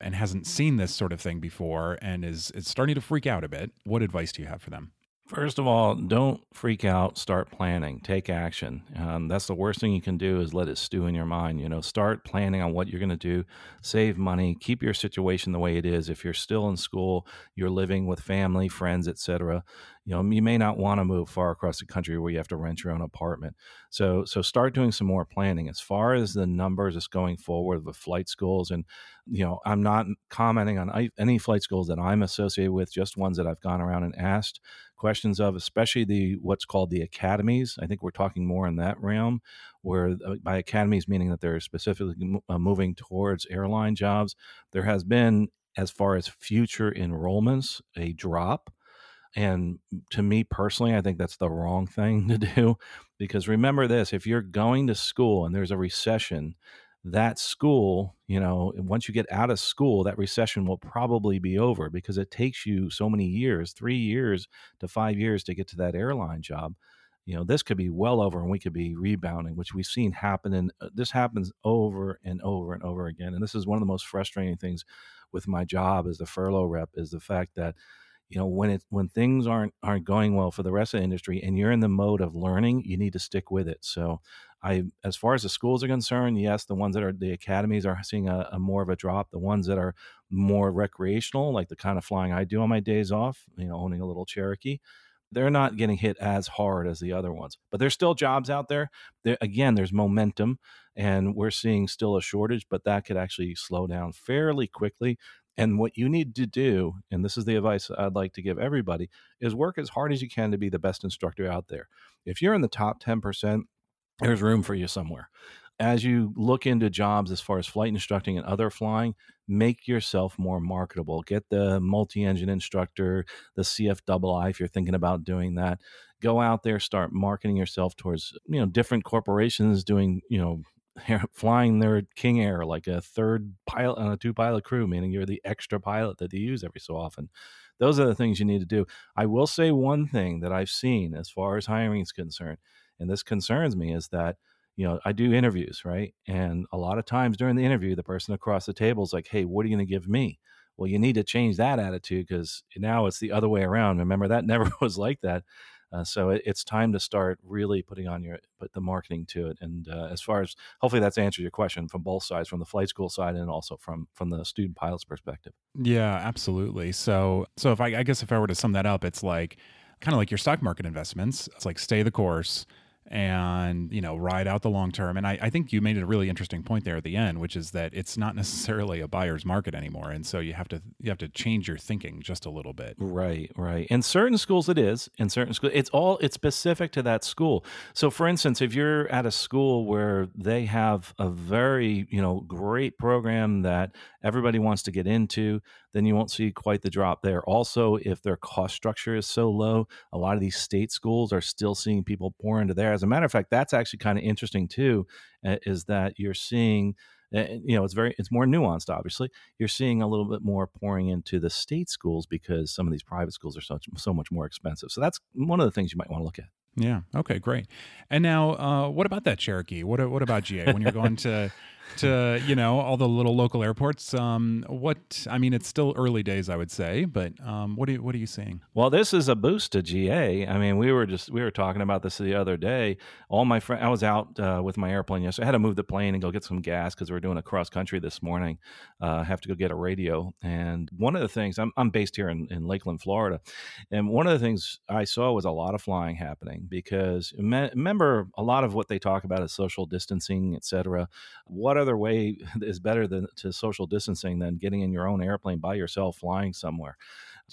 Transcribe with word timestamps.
and 0.00 0.14
hasn't 0.14 0.46
seen 0.46 0.76
this 0.76 0.94
sort 0.94 1.12
of 1.12 1.20
thing 1.20 1.40
before 1.40 1.98
and 2.00 2.24
is 2.24 2.50
is 2.52 2.66
starting 2.66 2.94
to 2.94 3.00
freak 3.00 3.26
out 3.26 3.44
a 3.44 3.48
bit 3.48 3.72
what 3.84 4.02
advice 4.02 4.32
do 4.32 4.42
you 4.42 4.48
have 4.48 4.62
for 4.62 4.70
them 4.70 4.92
First 5.30 5.60
of 5.60 5.66
all, 5.68 5.94
don't 5.94 6.40
freak 6.52 6.84
out. 6.84 7.16
Start 7.16 7.52
planning. 7.52 8.00
Take 8.00 8.28
action. 8.28 8.82
Um, 8.96 9.28
that's 9.28 9.46
the 9.46 9.54
worst 9.54 9.78
thing 9.78 9.92
you 9.92 10.00
can 10.00 10.18
do 10.18 10.40
is 10.40 10.52
let 10.52 10.66
it 10.66 10.76
stew 10.76 11.06
in 11.06 11.14
your 11.14 11.24
mind. 11.24 11.60
You 11.60 11.68
know, 11.68 11.80
start 11.80 12.24
planning 12.24 12.62
on 12.62 12.72
what 12.72 12.88
you're 12.88 12.98
going 12.98 13.10
to 13.10 13.16
do. 13.16 13.44
Save 13.80 14.18
money. 14.18 14.56
Keep 14.58 14.82
your 14.82 14.92
situation 14.92 15.52
the 15.52 15.60
way 15.60 15.76
it 15.76 15.86
is. 15.86 16.08
If 16.08 16.24
you're 16.24 16.34
still 16.34 16.68
in 16.68 16.76
school, 16.76 17.28
you're 17.54 17.70
living 17.70 18.08
with 18.08 18.18
family, 18.18 18.66
friends, 18.66 19.06
etc. 19.06 19.62
You 20.04 20.14
know, 20.16 20.28
you 20.28 20.42
may 20.42 20.58
not 20.58 20.78
want 20.78 20.98
to 20.98 21.04
move 21.04 21.28
far 21.28 21.52
across 21.52 21.78
the 21.78 21.86
country 21.86 22.18
where 22.18 22.32
you 22.32 22.38
have 22.38 22.48
to 22.48 22.56
rent 22.56 22.82
your 22.82 22.92
own 22.92 23.00
apartment. 23.00 23.54
So, 23.90 24.24
so 24.24 24.42
start 24.42 24.74
doing 24.74 24.90
some 24.90 25.06
more 25.06 25.24
planning. 25.24 25.68
As 25.68 25.78
far 25.78 26.14
as 26.14 26.34
the 26.34 26.46
numbers 26.48 26.96
is 26.96 27.06
going 27.06 27.36
forward 27.36 27.84
with 27.84 27.96
flight 27.96 28.28
schools, 28.28 28.72
and 28.72 28.84
you 29.26 29.44
know, 29.44 29.60
I'm 29.64 29.82
not 29.82 30.06
commenting 30.28 30.78
on 30.78 31.10
any 31.16 31.38
flight 31.38 31.62
schools 31.62 31.86
that 31.86 32.00
I'm 32.00 32.24
associated 32.24 32.72
with, 32.72 32.92
just 32.92 33.16
ones 33.16 33.36
that 33.36 33.46
I've 33.46 33.60
gone 33.60 33.80
around 33.80 34.02
and 34.02 34.16
asked 34.16 34.58
questions 35.00 35.40
of, 35.40 35.56
especially 35.56 36.04
the 36.04 36.36
what's 36.42 36.66
called 36.66 36.90
the 36.90 37.00
academies. 37.00 37.78
I 37.80 37.86
think 37.86 38.02
we're 38.02 38.10
talking 38.10 38.46
more 38.46 38.66
in 38.68 38.76
that 38.76 39.00
realm, 39.00 39.40
where 39.80 40.10
uh, 40.26 40.34
by 40.42 40.58
academies 40.58 41.08
meaning 41.08 41.30
that 41.30 41.40
they're 41.40 41.58
specifically 41.58 42.14
uh, 42.48 42.58
moving 42.58 42.94
towards 42.94 43.46
airline 43.46 43.94
jobs. 43.94 44.36
There 44.72 44.82
has 44.82 45.02
been, 45.02 45.48
as 45.74 45.90
far 45.90 46.16
as 46.16 46.28
future 46.28 46.92
enrollments, 46.92 47.80
a 47.96 48.12
drop. 48.12 48.70
And 49.34 49.78
to 50.10 50.22
me 50.22 50.44
personally, 50.44 50.94
I 50.94 51.00
think 51.00 51.16
that's 51.16 51.38
the 51.38 51.50
wrong 51.50 51.86
thing 51.86 52.28
to 52.28 52.36
do 52.36 52.76
because 53.18 53.48
remember 53.48 53.86
this 53.86 54.12
if 54.12 54.26
you're 54.26 54.42
going 54.42 54.86
to 54.88 54.94
school 54.94 55.46
and 55.46 55.54
there's 55.54 55.70
a 55.70 55.78
recession, 55.78 56.56
that 57.04 57.38
school, 57.38 58.16
you 58.26 58.38
know, 58.38 58.72
once 58.76 59.08
you 59.08 59.14
get 59.14 59.30
out 59.32 59.50
of 59.50 59.58
school, 59.58 60.04
that 60.04 60.18
recession 60.18 60.66
will 60.66 60.78
probably 60.78 61.38
be 61.38 61.58
over 61.58 61.88
because 61.88 62.18
it 62.18 62.30
takes 62.30 62.66
you 62.66 62.90
so 62.90 63.08
many 63.08 63.24
years, 63.24 63.72
three 63.72 63.96
years 63.96 64.48
to 64.80 64.88
five 64.88 65.18
years 65.18 65.42
to 65.44 65.54
get 65.54 65.66
to 65.68 65.76
that 65.76 65.94
airline 65.94 66.42
job. 66.42 66.74
You 67.24 67.36
know, 67.36 67.44
this 67.44 67.62
could 67.62 67.76
be 67.76 67.90
well 67.90 68.20
over 68.20 68.40
and 68.40 68.50
we 68.50 68.58
could 68.58 68.72
be 68.72 68.96
rebounding, 68.96 69.56
which 69.56 69.72
we've 69.72 69.86
seen 69.86 70.12
happen. 70.12 70.52
And 70.52 70.72
uh, 70.80 70.88
this 70.94 71.10
happens 71.10 71.52
over 71.64 72.18
and 72.24 72.40
over 72.42 72.74
and 72.74 72.82
over 72.82 73.06
again. 73.06 73.34
And 73.34 73.42
this 73.42 73.54
is 73.54 73.66
one 73.66 73.76
of 73.76 73.80
the 73.80 73.86
most 73.86 74.06
frustrating 74.06 74.56
things 74.56 74.84
with 75.32 75.46
my 75.48 75.64
job 75.64 76.06
as 76.06 76.18
the 76.18 76.26
furlough 76.26 76.64
rep 76.64 76.90
is 76.94 77.10
the 77.10 77.20
fact 77.20 77.52
that 77.56 77.76
you 78.30 78.38
know 78.38 78.46
when 78.46 78.70
it 78.70 78.84
when 78.90 79.08
things 79.08 79.46
aren't 79.46 79.74
aren't 79.82 80.04
going 80.06 80.36
well 80.36 80.50
for 80.52 80.62
the 80.62 80.72
rest 80.72 80.94
of 80.94 81.00
the 81.00 81.04
industry 81.04 81.42
and 81.42 81.58
you're 81.58 81.72
in 81.72 81.80
the 81.80 81.88
mode 81.88 82.22
of 82.22 82.34
learning 82.34 82.82
you 82.86 82.96
need 82.96 83.12
to 83.14 83.18
stick 83.20 83.50
with 83.50 83.68
it. 83.68 83.78
So 83.82 84.20
i 84.62 84.84
as 85.04 85.16
far 85.16 85.34
as 85.34 85.42
the 85.42 85.48
schools 85.48 85.82
are 85.84 85.88
concerned 85.88 86.38
yes 86.40 86.64
the 86.66 86.74
ones 86.74 86.94
that 86.94 87.02
are 87.02 87.12
the 87.12 87.32
academies 87.32 87.86
are 87.86 87.98
seeing 88.02 88.28
a, 88.28 88.48
a 88.52 88.58
more 88.58 88.82
of 88.82 88.88
a 88.90 88.96
drop. 88.96 89.30
The 89.30 89.38
ones 89.38 89.66
that 89.66 89.78
are 89.78 89.94
more 90.30 90.72
recreational 90.72 91.52
like 91.52 91.68
the 91.68 91.76
kind 91.76 91.98
of 91.98 92.04
flying 92.04 92.32
i 92.32 92.44
do 92.44 92.60
on 92.62 92.68
my 92.68 92.80
days 92.80 93.12
off 93.12 93.44
you 93.56 93.66
know 93.68 93.76
owning 93.76 94.00
a 94.00 94.06
little 94.06 94.26
cherokee 94.26 94.78
they're 95.32 95.50
not 95.50 95.76
getting 95.76 95.96
hit 95.96 96.16
as 96.18 96.48
hard 96.48 96.88
as 96.88 96.98
the 96.98 97.12
other 97.12 97.32
ones. 97.32 97.56
But 97.70 97.78
there's 97.78 97.94
still 97.94 98.14
jobs 98.14 98.50
out 98.50 98.68
there. 98.68 98.90
there 99.24 99.38
again 99.40 99.74
there's 99.74 99.92
momentum 99.92 100.58
and 100.96 101.34
we're 101.36 101.50
seeing 101.52 101.86
still 101.88 102.16
a 102.16 102.22
shortage 102.22 102.66
but 102.68 102.84
that 102.84 103.04
could 103.04 103.16
actually 103.16 103.54
slow 103.54 103.86
down 103.86 104.12
fairly 104.12 104.66
quickly 104.66 105.18
and 105.56 105.78
what 105.78 105.96
you 105.96 106.08
need 106.08 106.34
to 106.36 106.46
do, 106.46 106.94
and 107.10 107.24
this 107.24 107.36
is 107.36 107.44
the 107.44 107.56
advice 107.56 107.90
I'd 107.96 108.14
like 108.14 108.32
to 108.34 108.42
give 108.42 108.58
everybody, 108.58 109.10
is 109.40 109.54
work 109.54 109.78
as 109.78 109.90
hard 109.90 110.12
as 110.12 110.22
you 110.22 110.28
can 110.28 110.50
to 110.52 110.58
be 110.58 110.68
the 110.68 110.78
best 110.78 111.04
instructor 111.04 111.50
out 111.50 111.68
there. 111.68 111.88
If 112.24 112.40
you're 112.40 112.54
in 112.54 112.60
the 112.60 112.68
top 112.68 113.02
10%, 113.02 113.62
there's 114.20 114.42
room 114.42 114.62
for 114.62 114.74
you 114.74 114.86
somewhere. 114.86 115.28
As 115.78 116.04
you 116.04 116.34
look 116.36 116.66
into 116.66 116.90
jobs 116.90 117.30
as 117.30 117.40
far 117.40 117.58
as 117.58 117.66
flight 117.66 117.88
instructing 117.88 118.36
and 118.36 118.46
other 118.46 118.68
flying, 118.70 119.14
make 119.48 119.88
yourself 119.88 120.38
more 120.38 120.60
marketable. 120.60 121.22
Get 121.22 121.48
the 121.48 121.80
multi 121.80 122.22
engine 122.22 122.50
instructor, 122.50 123.24
the 123.56 123.62
CFII 123.62 124.50
if 124.50 124.60
you're 124.60 124.68
thinking 124.68 124.94
about 124.94 125.24
doing 125.24 125.54
that. 125.54 125.80
Go 126.20 126.38
out 126.40 126.62
there, 126.62 126.78
start 126.78 127.12
marketing 127.14 127.56
yourself 127.56 127.96
towards, 127.96 128.36
you 128.46 128.60
know, 128.60 128.66
different 128.66 129.04
corporations 129.04 129.82
doing, 129.82 130.20
you 130.28 130.38
know, 130.38 130.62
flying 131.32 131.78
their 131.78 132.02
King 132.16 132.40
Air 132.40 132.64
like 132.64 132.86
a 132.86 133.00
third 133.00 133.54
pilot 133.66 133.98
on 133.98 134.08
uh, 134.08 134.12
a 134.12 134.16
two 134.16 134.34
pilot 134.34 134.64
crew, 134.64 134.86
meaning 134.86 135.10
you're 135.12 135.26
the 135.26 135.40
extra 135.44 135.80
pilot 135.80 136.18
that 136.18 136.30
they 136.30 136.38
use 136.38 136.64
every 136.64 136.80
so 136.80 136.96
often. 136.96 137.28
Those 137.78 137.98
are 137.98 138.06
the 138.06 138.14
things 138.14 138.38
you 138.38 138.44
need 138.46 138.60
to 138.60 138.66
do. 138.66 138.86
I 139.16 139.26
will 139.26 139.46
say 139.46 139.70
one 139.70 140.06
thing 140.06 140.40
that 140.40 140.52
I've 140.52 140.68
seen 140.70 141.14
as 141.14 141.30
far 141.30 141.56
as 141.56 141.66
hiring 141.66 142.02
is 142.02 142.12
concerned, 142.12 142.58
and 142.98 143.08
this 143.08 143.22
concerns 143.22 143.76
me, 143.76 143.94
is 143.94 144.08
that 144.08 144.36
you 144.76 144.86
know 144.86 145.00
I 145.04 145.12
do 145.12 145.32
interviews, 145.32 145.82
right? 145.84 146.14
And 146.28 146.66
a 146.72 146.76
lot 146.78 146.98
of 146.98 147.04
times 147.06 147.36
during 147.36 147.56
the 147.56 147.64
interview, 147.64 147.94
the 147.96 148.02
person 148.02 148.34
across 148.34 148.66
the 148.66 148.72
table 148.74 149.02
is 149.04 149.12
like, 149.12 149.28
"Hey, 149.28 149.44
what 149.44 149.64
are 149.64 149.68
you 149.68 149.76
going 149.76 149.86
to 149.86 149.90
give 149.90 150.08
me?" 150.08 150.38
Well, 150.76 150.88
you 150.88 150.98
need 150.98 151.14
to 151.16 151.24
change 151.24 151.56
that 151.58 151.78
attitude 151.78 152.26
because 152.28 152.62
now 152.76 153.06
it's 153.06 153.18
the 153.20 153.32
other 153.32 153.48
way 153.48 153.62
around. 153.62 153.98
Remember 153.98 154.28
that 154.28 154.44
never 154.46 154.70
was 154.80 154.96
like 154.98 155.20
that. 155.22 155.44
Uh, 155.92 156.04
so 156.04 156.30
it, 156.30 156.42
it's 156.44 156.64
time 156.64 156.92
to 156.92 157.00
start 157.00 157.38
really 157.42 157.82
putting 157.82 158.06
on 158.06 158.22
your 158.22 158.38
put 158.58 158.72
the 158.72 158.80
marketing 158.80 159.26
to 159.26 159.48
it. 159.48 159.58
And 159.60 159.88
uh, 159.88 160.08
as 160.10 160.20
far 160.20 160.42
as 160.42 160.54
hopefully 160.80 161.00
that's 161.00 161.18
answered 161.18 161.42
your 161.42 161.50
question 161.50 161.88
from 161.88 162.02
both 162.02 162.22
sides, 162.22 162.48
from 162.48 162.60
the 162.60 162.66
flight 162.66 162.88
school 162.88 163.08
side 163.08 163.34
and 163.34 163.50
also 163.50 163.76
from 163.76 164.08
from 164.14 164.30
the 164.30 164.44
student 164.44 164.76
pilot's 164.76 165.04
perspective. 165.04 165.52
Yeah, 165.74 166.14
absolutely. 166.14 166.92
So 166.92 167.46
so 167.56 167.72
if 167.72 167.80
I, 167.80 167.98
I 167.98 168.02
guess 168.02 168.22
if 168.22 168.32
I 168.32 168.38
were 168.38 168.46
to 168.46 168.54
sum 168.54 168.72
that 168.72 168.86
up, 168.86 169.04
it's 169.04 169.22
like 169.22 169.56
kind 170.00 170.14
of 170.14 170.18
like 170.18 170.30
your 170.30 170.38
stock 170.38 170.62
market 170.62 170.86
investments. 170.86 171.48
It's 171.56 171.66
like 171.66 171.78
stay 171.78 172.02
the 172.02 172.10
course 172.10 172.66
and 173.10 173.92
you 173.92 174.00
know 174.00 174.16
ride 174.16 174.46
out 174.46 174.62
the 174.62 174.70
long 174.70 174.92
term. 174.92 175.16
And 175.16 175.26
I, 175.26 175.38
I, 175.42 175.50
think 175.50 175.72
you 175.72 175.80
made 175.80 175.98
a 175.98 176.06
really 176.06 176.28
interesting 176.28 176.62
point 176.62 176.84
there 176.84 176.96
at 176.96 177.02
the 177.02 177.16
end 177.16 177.40
which 177.40 177.56
is 177.56 177.72
that 177.72 177.92
it's 177.92 178.16
not 178.16 178.36
necessarily 178.42 179.00
a 179.00 179.08
buyer's 179.08 179.44
market 179.44 179.74
anymore. 179.74 180.10
And 180.10 180.24
so 180.24 180.38
you 180.38 180.52
have 180.54 180.68
to 180.68 180.80
you 181.00 181.10
have 181.10 181.18
to 181.18 181.28
change 181.28 181.66
your 181.66 181.76
thinking 181.76 182.22
just 182.22 182.46
a 182.46 182.50
little 182.50 182.72
bit. 182.72 182.94
Right 182.98 183.50
right. 183.56 183.86
In 183.90 184.02
certain 184.02 184.38
schools 184.38 184.68
it 184.68 184.78
is. 184.78 185.10
In 185.18 185.28
certain 185.28 185.54
schools 185.54 185.72
it's 185.74 185.90
all 185.90 186.18
it's 186.18 186.34
specific 186.34 186.92
to 186.92 187.02
that 187.02 187.24
school. 187.24 187.64
So 187.94 188.10
for 188.10 188.28
instance 188.28 188.60
if 188.60 188.74
you're 188.74 189.08
at 189.08 189.26
a 189.26 189.32
school 189.32 189.86
where 189.86 190.28
they 190.34 190.66
have 190.66 191.12
a 191.18 191.28
very 191.28 192.06
you 192.10 192.22
know 192.22 192.44
great 192.46 192.96
program 192.96 193.62
that 193.62 193.90
everybody 194.22 194.58
wants 194.58 194.82
to 194.82 194.90
get 194.90 195.06
into 195.06 195.60
then 195.92 196.04
you 196.04 196.14
won't 196.14 196.30
see 196.30 196.50
quite 196.52 196.82
the 196.82 196.90
drop 196.90 197.22
there. 197.22 197.42
Also, 197.44 197.96
if 197.96 198.22
their 198.22 198.36
cost 198.36 198.74
structure 198.74 199.16
is 199.16 199.26
so 199.26 199.50
low, 199.50 199.88
a 200.12 200.18
lot 200.18 200.34
of 200.34 200.40
these 200.40 200.56
state 200.56 200.92
schools 200.92 201.32
are 201.32 201.40
still 201.40 201.74
seeing 201.74 202.04
people 202.04 202.34
pour 202.40 202.60
into 202.60 202.74
there. 202.74 202.92
As 202.92 203.02
a 203.02 203.06
matter 203.06 203.26
of 203.26 203.32
fact, 203.32 203.50
that's 203.50 203.72
actually 203.72 203.98
kind 203.98 204.18
of 204.18 204.24
interesting 204.24 204.68
too, 204.68 205.06
uh, 205.44 205.56
is 205.64 205.84
that 205.84 206.14
you're 206.16 206.34
seeing 206.34 206.94
uh, 207.32 207.44
you 207.64 207.76
know 207.76 207.84
it's 207.84 207.94
very 207.94 208.12
it's 208.18 208.32
more 208.32 208.44
nuanced 208.44 208.90
obviously. 208.90 209.30
You're 209.58 209.68
seeing 209.68 210.02
a 210.02 210.08
little 210.08 210.28
bit 210.28 210.42
more 210.42 210.66
pouring 210.66 211.08
into 211.08 211.38
the 211.38 211.50
state 211.50 211.88
schools 211.88 212.26
because 212.26 212.72
some 212.74 212.86
of 212.86 212.92
these 212.92 213.04
private 213.04 213.32
schools 213.32 213.56
are 213.56 213.60
so, 213.60 213.78
so 213.96 214.12
much 214.12 214.30
more 214.32 214.46
expensive. 214.46 214.90
So 214.90 215.00
that's 215.00 215.20
one 215.34 215.60
of 215.60 215.66
the 215.66 215.70
things 215.70 215.92
you 215.92 215.98
might 215.98 216.10
want 216.10 216.20
to 216.20 216.24
look 216.24 216.38
at. 216.38 216.46
Yeah. 216.76 217.00
Okay 217.14 217.38
great. 217.38 217.66
And 218.10 218.22
now 218.22 218.50
uh, 218.56 218.88
what 218.88 219.06
about 219.06 219.24
that 219.24 219.38
cherokee? 219.38 219.82
What, 219.82 220.08
what 220.10 220.22
about 220.22 220.44
ga 220.44 220.72
when 220.72 220.82
you're 220.82 220.92
going 220.92 221.16
to 221.16 221.52
to 221.98 222.40
you 222.46 222.54
know 222.54 222.80
all 222.80 222.96
the 222.96 223.08
little 223.08 223.36
local 223.36 223.62
airports. 223.62 224.14
Um, 224.14 224.64
what 224.68 225.26
I 225.30 225.38
mean, 225.38 225.52
it's 225.52 225.68
still 225.68 225.94
early 225.96 226.22
days, 226.22 226.48
I 226.48 226.56
would 226.56 226.70
say, 226.70 227.04
but 227.04 227.32
um, 227.46 227.76
what 227.76 227.88
are 227.88 227.92
you, 227.92 228.02
what 228.02 228.14
are 228.14 228.18
you 228.18 228.26
seeing? 228.26 228.60
Well, 228.74 228.90
this 228.90 229.12
is 229.12 229.28
a 229.28 229.34
boost 229.34 229.72
to 229.72 229.82
GA. 229.82 230.46
I 230.46 230.58
mean, 230.58 230.78
we 230.78 230.92
were 230.92 231.06
just 231.06 231.30
we 231.30 231.42
were 231.42 231.50
talking 231.50 231.82
about 231.82 232.02
this 232.02 232.18
the 232.18 232.34
other 232.34 232.56
day. 232.56 232.96
All 233.28 233.44
my 233.44 233.60
friends, 233.60 233.82
I 233.82 233.88
was 233.88 234.02
out 234.02 234.38
uh, 234.38 234.60
with 234.62 234.76
my 234.76 234.90
airplane 234.90 235.22
yesterday. 235.22 235.44
I 235.44 235.46
had 235.46 235.52
to 235.52 235.58
move 235.58 235.76
the 235.76 235.84
plane 235.84 236.14
and 236.14 236.22
go 236.22 236.30
get 236.30 236.44
some 236.44 236.60
gas 236.60 236.94
because 236.94 237.10
we 237.10 237.16
are 237.16 237.20
doing 237.20 237.38
a 237.38 237.42
cross 237.42 237.68
country 237.70 237.98
this 237.98 238.22
morning. 238.22 238.58
Uh, 239.00 239.16
I 239.16 239.24
have 239.24 239.40
to 239.42 239.48
go 239.48 239.54
get 239.54 239.70
a 239.70 239.76
radio, 239.76 240.32
and 240.42 240.88
one 240.96 241.16
of 241.16 241.22
the 241.22 241.28
things 241.28 241.58
I'm 241.58 241.72
I'm 241.76 241.90
based 241.90 242.16
here 242.16 242.28
in, 242.28 242.46
in 242.50 242.66
Lakeland, 242.66 243.00
Florida, 243.00 243.40
and 243.90 244.08
one 244.08 244.26
of 244.26 244.32
the 244.32 244.44
things 244.44 244.80
I 244.88 245.04
saw 245.04 245.32
was 245.32 245.44
a 245.44 245.50
lot 245.50 245.74
of 245.74 245.82
flying 245.82 246.16
happening 246.16 246.66
because 246.68 247.32
me- 247.36 247.70
remember 247.74 248.28
a 248.36 248.42
lot 248.42 248.64
of 248.64 248.74
what 248.74 248.88
they 248.88 248.98
talk 248.98 249.24
about 249.24 249.42
is 249.42 249.52
social 249.52 249.86
distancing, 249.86 250.54
et 250.54 250.64
cetera. 250.64 251.08
What 251.46 251.76
other 251.80 251.96
way 251.96 252.38
is 252.62 252.78
better 252.78 253.06
than 253.06 253.26
to 253.36 253.52
social 253.52 253.86
distancing 253.86 254.38
than 254.38 254.56
getting 254.56 254.82
in 254.82 254.92
your 254.92 255.08
own 255.08 255.22
airplane 255.22 255.58
by 255.58 255.74
yourself 255.74 256.18
flying 256.18 256.52
somewhere 256.52 256.96